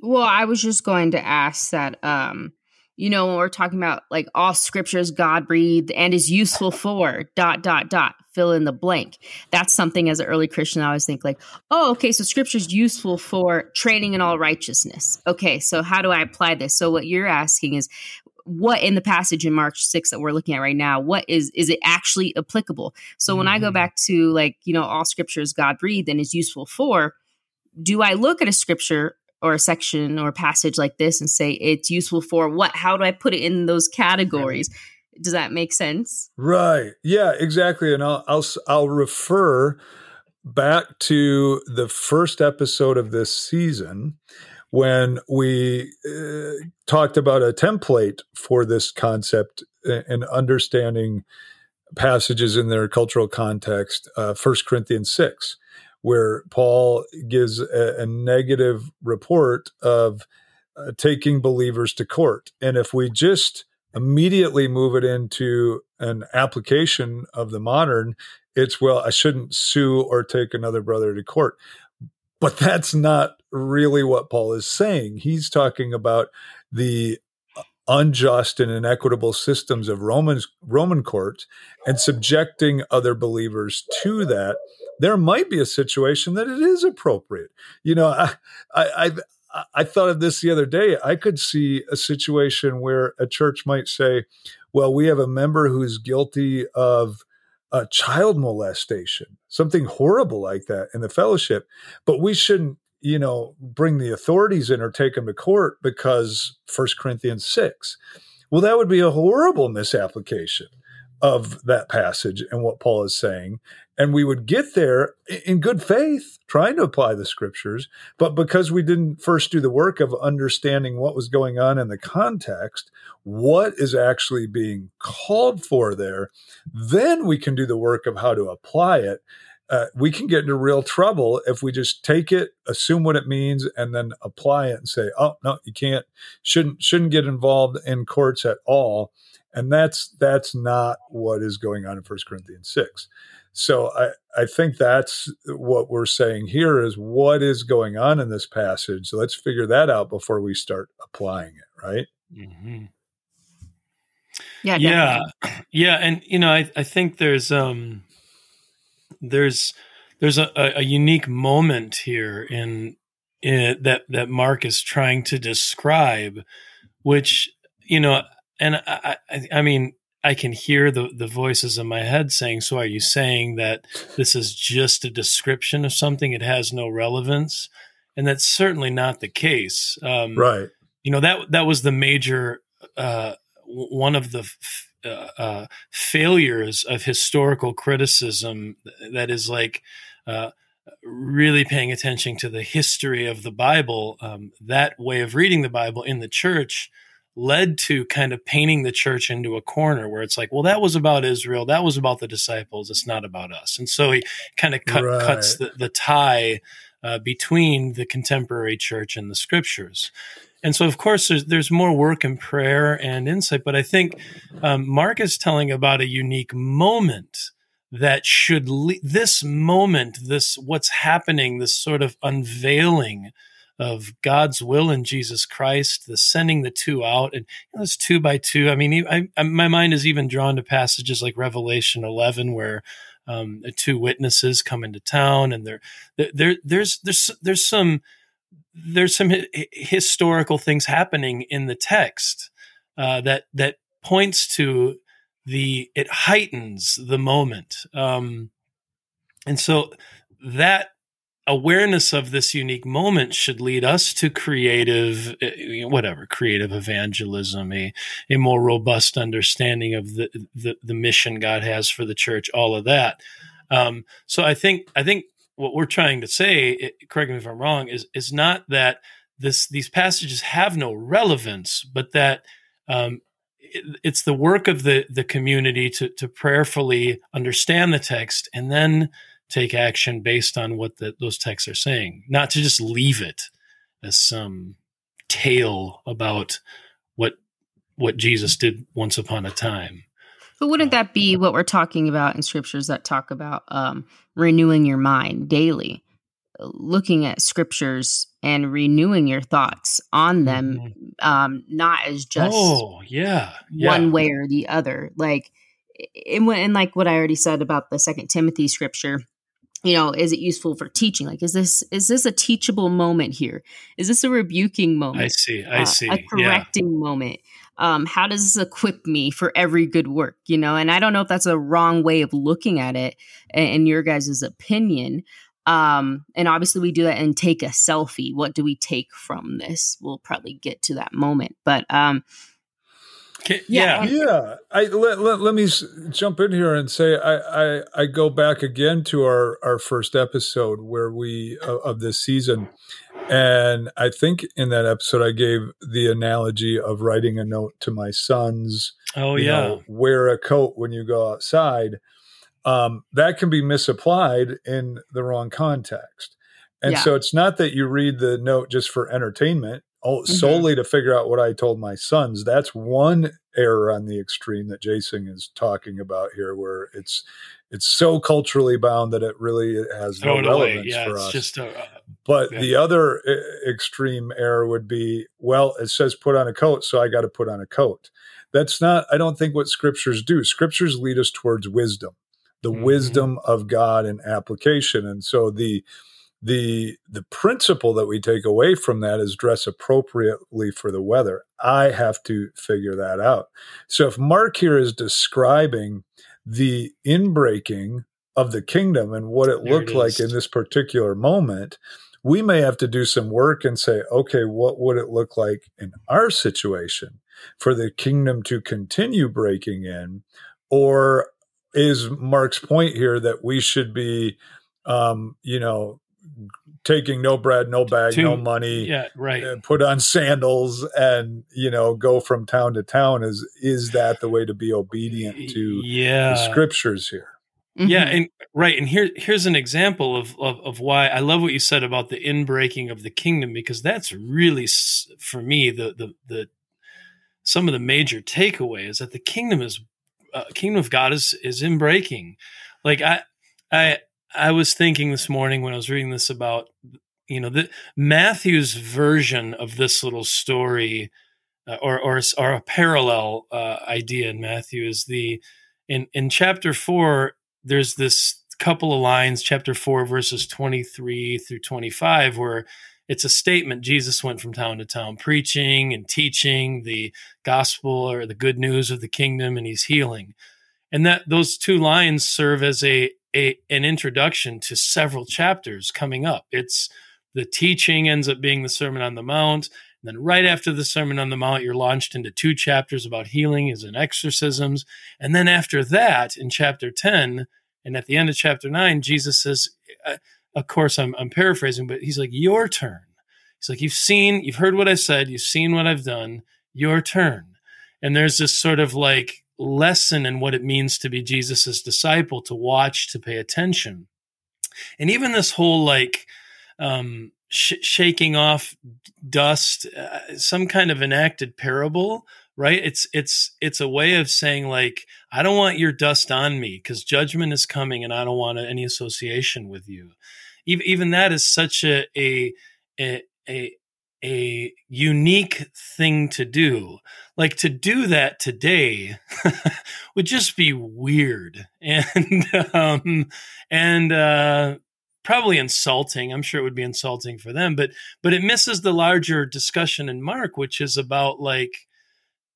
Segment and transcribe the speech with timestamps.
[0.02, 2.54] Well, I was just going to ask that um
[2.98, 7.24] you know when we're talking about like all scriptures God breathed and is useful for
[7.36, 9.18] dot dot dot fill in the blank.
[9.50, 11.40] That's something as an early Christian I always think like,
[11.72, 15.22] oh, okay, so scripture is useful for training in all righteousness.
[15.26, 16.78] Okay, so how do I apply this?
[16.78, 17.88] So what you're asking is
[18.44, 21.50] what in the passage in Mark 6 that we're looking at right now, what is
[21.56, 22.94] is it actually applicable?
[23.18, 23.38] So mm-hmm.
[23.40, 23.74] when I go mm-hmm.
[23.74, 27.16] back to like, you know, all scriptures God breathed and is useful for,
[27.82, 31.30] do I look at a scripture or a section or a passage like this and
[31.30, 32.76] say it's useful for what?
[32.76, 34.70] How do I put it in those categories?
[35.22, 36.30] Does that make sense?
[36.38, 36.92] Right.
[37.04, 37.94] Yeah, exactly.
[37.94, 39.78] And I'll I'll I'll refer
[40.44, 44.18] back to the first episode of this season
[44.70, 51.24] when we uh, talked about a template for this concept and understanding
[51.96, 55.58] passages in their cultural context, uh, 1 Corinthians 6
[56.06, 60.22] where Paul gives a, a negative report of
[60.78, 62.52] uh, taking believers to court.
[62.62, 68.16] And if we just immediately move it into an application of the modern,
[68.56, 71.58] it's, well, I shouldn't sue or take another brother to court.
[72.40, 75.18] But that's not really what Paul is saying.
[75.18, 76.28] He's talking about
[76.72, 77.18] the
[77.88, 81.46] unjust and inequitable systems of Romans Roman courts
[81.86, 84.58] and subjecting other believers to that
[85.00, 87.52] there might be a situation that it is appropriate.
[87.84, 88.34] You know, I,
[88.74, 89.12] I,
[89.54, 90.98] I, I thought of this the other day.
[91.04, 94.26] I could see a situation where a church might say,
[94.74, 97.22] well, we have a member who's guilty of
[97.72, 101.68] a child molestation, something horrible like that in the fellowship,
[102.06, 106.58] but we shouldn't, you know, bring the authorities in or take them to court because
[106.68, 107.98] First Corinthians 6.
[108.50, 110.68] Well, that would be a horrible misapplication
[111.22, 113.60] of that passage and what Paul is saying.
[113.98, 115.14] And we would get there
[115.46, 117.88] in good faith, trying to apply the scriptures.
[118.18, 121.88] But because we didn't first do the work of understanding what was going on in
[121.88, 122.92] the context,
[123.24, 126.30] what is actually being called for there,
[126.74, 129.22] then we can do the work of how to apply it.
[129.70, 133.28] Uh, we can get into real trouble if we just take it, assume what it
[133.28, 136.06] means, and then apply it and say, "Oh no, you can't,
[136.44, 139.12] shouldn't shouldn't get involved in courts at all."
[139.54, 143.08] And that's that's not what is going on in First Corinthians six.
[143.54, 144.10] So I,
[144.42, 149.08] I think that's what we're saying here is what is going on in this passage.
[149.08, 152.08] So let's figure that out before we start applying it, right?
[152.36, 152.86] Mm-hmm.
[154.64, 155.20] Yeah, yeah,
[155.72, 158.04] yeah, and you know, I, I think there's um,
[159.22, 159.74] there's
[160.20, 162.96] there's a, a unique moment here in,
[163.42, 166.40] in that that Mark is trying to describe,
[167.04, 167.50] which
[167.84, 168.22] you know,
[168.60, 169.94] and I, I, I mean,
[170.26, 173.86] I can hear the, the voices in my head saying, So are you saying that
[174.18, 176.34] this is just a description of something?
[176.34, 177.70] It has no relevance?
[178.18, 180.00] And that's certainly not the case.
[180.02, 180.70] Um, right.
[181.04, 182.62] You know, that, that was the major,
[182.98, 183.36] uh,
[183.68, 188.78] one of the f- uh, uh, failures of historical criticism
[189.14, 189.82] that is like,
[190.28, 190.52] uh,
[191.04, 195.70] really paying attention to the history of the Bible, um, that way of reading the
[195.70, 196.92] Bible in the church
[197.36, 200.82] led to kind of painting the church into a corner where it's like, well, that
[200.82, 203.78] was about Israel, that was about the disciples, it's not about us.
[203.78, 204.24] And so he
[204.56, 205.22] kind of cut, right.
[205.22, 206.62] cuts the, the tie
[207.04, 210.12] uh, between the contemporary church and the scriptures.
[210.66, 214.20] And so, of course, there's, there's more work and prayer and insight, but I think
[214.64, 217.52] um, Mark is telling about a unique moment
[217.92, 223.30] that should le- this moment, this what's happening, this sort of unveiling
[223.78, 227.96] of God's will in Jesus Christ, the sending the two out, and you know, it's
[227.96, 228.72] two by two.
[228.72, 232.82] I mean, I, I, my mind is even drawn to passages like Revelation 11, where
[233.28, 235.80] um, two witnesses come into town, and there,
[236.18, 238.02] there, there's, there's, there's some,
[238.76, 242.50] there's some hi- historical things happening in the text
[242.98, 244.98] uh, that that points to
[245.46, 248.50] the it heightens the moment, um,
[249.46, 249.92] and so
[250.44, 250.90] that
[251.48, 257.94] awareness of this unique moment should lead us to creative eh, whatever creative evangelism a,
[258.32, 262.76] a more robust understanding of the, the, the mission god has for the church all
[262.76, 263.22] of that.
[263.70, 267.48] Um, so i think i think what we're trying to say eh, correct me if
[267.48, 269.00] i'm wrong is is not that
[269.40, 272.44] this these passages have no relevance but that
[272.88, 273.22] um,
[273.60, 278.72] it, it's the work of the the community to to prayerfully understand the text and
[278.72, 279.10] then
[279.50, 283.44] take action based on what the, those texts are saying, not to just leave it
[284.04, 284.76] as some
[285.28, 286.60] tale about
[287.16, 287.34] what
[287.96, 290.04] what Jesus did once upon a time.
[290.60, 294.86] But wouldn't that be what we're talking about in scriptures that talk about um, renewing
[294.86, 296.06] your mind daily?
[296.60, 301.28] looking at scriptures and renewing your thoughts on them mm-hmm.
[301.28, 303.90] um not as just oh yeah, yeah.
[303.90, 305.52] one way or the other like
[306.30, 309.22] and, and like what i already said about the second timothy scripture
[309.86, 311.28] you know is it useful for teaching?
[311.28, 313.64] Like is this is this a teachable moment here?
[313.98, 315.24] Is this a rebuking moment?
[315.24, 316.98] I see i uh, see a correcting yeah.
[316.98, 317.40] moment?
[317.78, 320.76] Um, how does this equip me for every good work you know?
[320.76, 323.16] And i don't know if that's a wrong way of looking at it
[323.54, 325.24] in your guys' opinion.
[325.68, 328.34] Um, and obviously we do that and take a selfie.
[328.36, 329.98] What do we take from this?
[330.00, 331.56] We'll probably get to that moment.
[331.64, 332.24] But um,
[333.68, 334.56] yeah, yeah.
[334.72, 335.68] I let, let, let me
[336.10, 340.16] jump in here and say I, I, I go back again to our our first
[340.16, 342.70] episode where we uh, of this season,
[343.30, 347.92] and I think in that episode I gave the analogy of writing a note to
[347.92, 348.94] my sons.
[349.16, 351.98] Oh yeah, know, wear a coat when you go outside.
[352.66, 356.36] Um, that can be misapplied in the wrong context.
[356.82, 357.00] And yeah.
[357.00, 360.34] so it's not that you read the note just for entertainment mm-hmm.
[360.34, 362.44] solely to figure out what I told my sons.
[362.44, 367.24] That's one error on the extreme that Jason is talking about here, where it's
[367.72, 371.32] it's so culturally bound that it really has no relevance yeah, for us.
[371.32, 371.72] Just a,
[372.26, 372.62] but yeah.
[372.62, 373.22] the other
[373.68, 377.30] extreme error would be, well, it says put on a coat, so I got to
[377.30, 378.10] put on a coat.
[378.54, 379.06] That's not.
[379.12, 380.44] I don't think what scriptures do.
[380.44, 382.16] Scriptures lead us towards wisdom,
[382.62, 382.84] the mm-hmm.
[382.84, 385.84] wisdom of God and application, and so the
[386.46, 391.44] the the principle that we take away from that is dress appropriately for the weather.
[391.60, 393.48] I have to figure that out.
[393.88, 396.04] So if Mark here is describing
[396.46, 398.06] the inbreaking
[398.36, 401.80] of the kingdom and what it there looked it like in this particular moment,
[402.22, 405.64] we may have to do some work and say, okay, what would it look like
[405.80, 407.22] in our situation
[407.58, 410.22] for the kingdom to continue breaking in?
[410.70, 411.30] Or
[411.74, 414.38] is Mark's point here that we should be,
[414.86, 416.02] um, you know,
[416.84, 418.86] taking no bread, no bag, to, no money.
[418.86, 419.62] Yeah, right.
[419.64, 423.24] Put on sandals and you know go from town to town.
[423.24, 426.30] Is is that the way to be obedient to yeah.
[426.30, 427.30] the scriptures here?
[427.78, 427.90] Mm-hmm.
[427.90, 431.52] Yeah, and right, and here here's an example of, of of why I love what
[431.52, 434.68] you said about the inbreaking of the kingdom because that's really
[435.20, 436.50] for me the the the
[437.44, 439.82] some of the major takeaways that the kingdom is
[440.34, 442.36] uh, kingdom of God is is inbreaking.
[442.86, 443.24] Like I
[443.72, 443.98] I
[444.38, 446.70] I was thinking this morning when I was reading this about
[447.28, 451.12] you know the Matthew's version of this little story,
[451.68, 455.42] uh, or or or a parallel uh, idea in Matthew is the
[455.88, 457.34] in in chapter four.
[457.64, 462.66] There's this couple of lines, chapter four, verses twenty three through twenty five, where
[463.08, 463.82] it's a statement.
[463.84, 468.92] Jesus went from town to town preaching and teaching the gospel or the good news
[468.92, 470.34] of the kingdom, and he's healing.
[470.92, 476.26] And that those two lines serve as a a, an introduction to several chapters coming
[476.26, 476.46] up.
[476.52, 476.90] It's
[477.34, 479.70] the teaching ends up being the Sermon on the Mount.
[480.02, 483.28] And then right after the Sermon on the Mount, you're launched into two chapters about
[483.28, 484.86] healing and exorcisms.
[485.20, 487.48] And then after that, in chapter 10,
[487.84, 489.70] and at the end of chapter 9, Jesus says,
[490.06, 490.18] uh,
[490.56, 493.02] of course, I'm, I'm paraphrasing, but he's like, Your turn.
[493.60, 496.44] He's like, You've seen, you've heard what I said, you've seen what I've done,
[496.74, 497.56] your turn.
[498.02, 502.42] And there's this sort of like lesson in what it means to be Jesus's disciple,
[502.44, 504.08] to watch, to pay attention.
[505.00, 506.26] And even this whole like
[506.80, 508.76] um, sh- shaking off
[509.28, 512.26] dust, uh, some kind of enacted parable,
[512.58, 512.82] right?
[512.84, 516.82] It's it's it's a way of saying like I don't want your dust on me
[516.82, 520.12] because judgment is coming, and I don't want any association with you.
[520.66, 522.54] Even even that is such a a
[523.00, 523.74] a, a
[524.26, 526.98] a unique thing to do.
[527.38, 529.18] Like to do that today
[530.16, 533.30] would just be weird and um,
[533.70, 534.78] and uh,
[535.24, 536.34] probably insulting.
[536.34, 537.92] I'm sure it would be insulting for them, but
[538.24, 541.88] but it misses the larger discussion in Mark, which is about like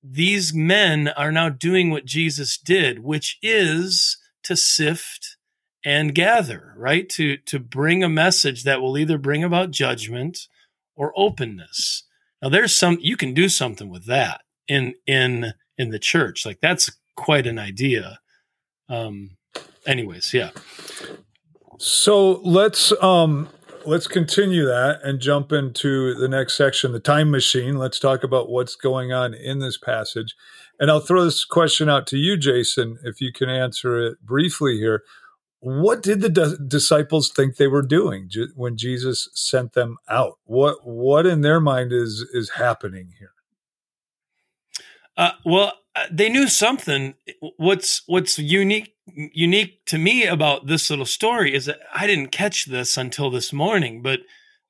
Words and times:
these 0.01 0.53
men 0.53 1.09
are 1.09 1.31
now 1.31 1.49
doing 1.49 1.91
what 1.91 2.05
Jesus 2.05 2.57
did, 2.57 2.99
which 2.99 3.37
is 3.43 4.17
to 4.43 4.55
sift 4.55 5.37
and 5.85 6.15
gather, 6.15 6.73
right? 6.77 7.07
To 7.09 7.37
to 7.37 7.59
bring 7.59 8.03
a 8.03 8.09
message 8.09 8.63
that 8.63 8.81
will 8.81 8.97
either 8.97 9.17
bring 9.19 9.43
about 9.43 9.71
judgment 9.71 10.47
or 10.99 11.13
openness. 11.15 12.03
Now 12.41 12.49
there's 12.49 12.77
some 12.77 12.99
you 13.01 13.17
can 13.17 13.33
do 13.33 13.49
something 13.49 13.89
with 13.89 14.05
that 14.05 14.41
in 14.67 14.93
in 15.07 15.53
in 15.77 15.89
the 15.89 15.97
church. 15.97 16.45
Like 16.45 16.59
that's 16.61 16.91
quite 17.15 17.47
an 17.47 17.57
idea. 17.57 18.19
Um 18.89 19.37
anyways, 19.87 20.33
yeah. 20.33 20.51
So 21.79 22.41
let's 22.41 22.91
um 23.01 23.49
let's 23.85 24.07
continue 24.07 24.65
that 24.65 24.99
and 25.03 25.21
jump 25.21 25.53
into 25.53 26.13
the 26.15 26.27
next 26.27 26.57
section, 26.57 26.91
the 26.91 26.99
time 26.99 27.31
machine. 27.31 27.77
Let's 27.77 27.97
talk 27.97 28.23
about 28.23 28.49
what's 28.49 28.75
going 28.75 29.13
on 29.13 29.33
in 29.33 29.59
this 29.59 29.77
passage. 29.77 30.35
And 30.81 30.91
I'll 30.91 30.99
throw 30.99 31.23
this 31.23 31.45
question 31.45 31.89
out 31.89 32.07
to 32.07 32.17
you, 32.17 32.35
Jason, 32.35 32.99
if 33.03 33.21
you 33.21 33.31
can 33.31 33.49
answer 33.49 33.97
it 33.99 34.21
briefly 34.21 34.77
here 34.77 35.03
what 35.61 36.01
did 36.01 36.21
the 36.21 36.57
disciples 36.67 37.29
think 37.29 37.55
they 37.55 37.67
were 37.67 37.81
doing 37.81 38.29
when 38.55 38.77
Jesus 38.77 39.29
sent 39.33 39.73
them 39.73 39.97
out? 40.07 40.39
What 40.45 40.85
what 40.85 41.25
in 41.25 41.41
their 41.41 41.59
mind 41.59 41.91
is 41.91 42.25
is 42.33 42.51
happening 42.51 43.13
here? 43.19 43.31
Uh, 45.17 45.31
well, 45.43 45.73
uh, 45.95 46.05
they 46.09 46.29
knew 46.29 46.47
something. 46.47 47.13
What's 47.57 48.03
what's 48.07 48.39
unique 48.39 48.95
unique 49.15 49.83
to 49.85 49.97
me 49.97 50.25
about 50.25 50.67
this 50.67 50.89
little 50.89 51.05
story 51.05 51.53
is 51.53 51.65
that 51.65 51.79
I 51.93 52.07
didn't 52.07 52.31
catch 52.31 52.65
this 52.65 52.95
until 52.95 53.29
this 53.29 53.51
morning, 53.51 54.01
but 54.01 54.21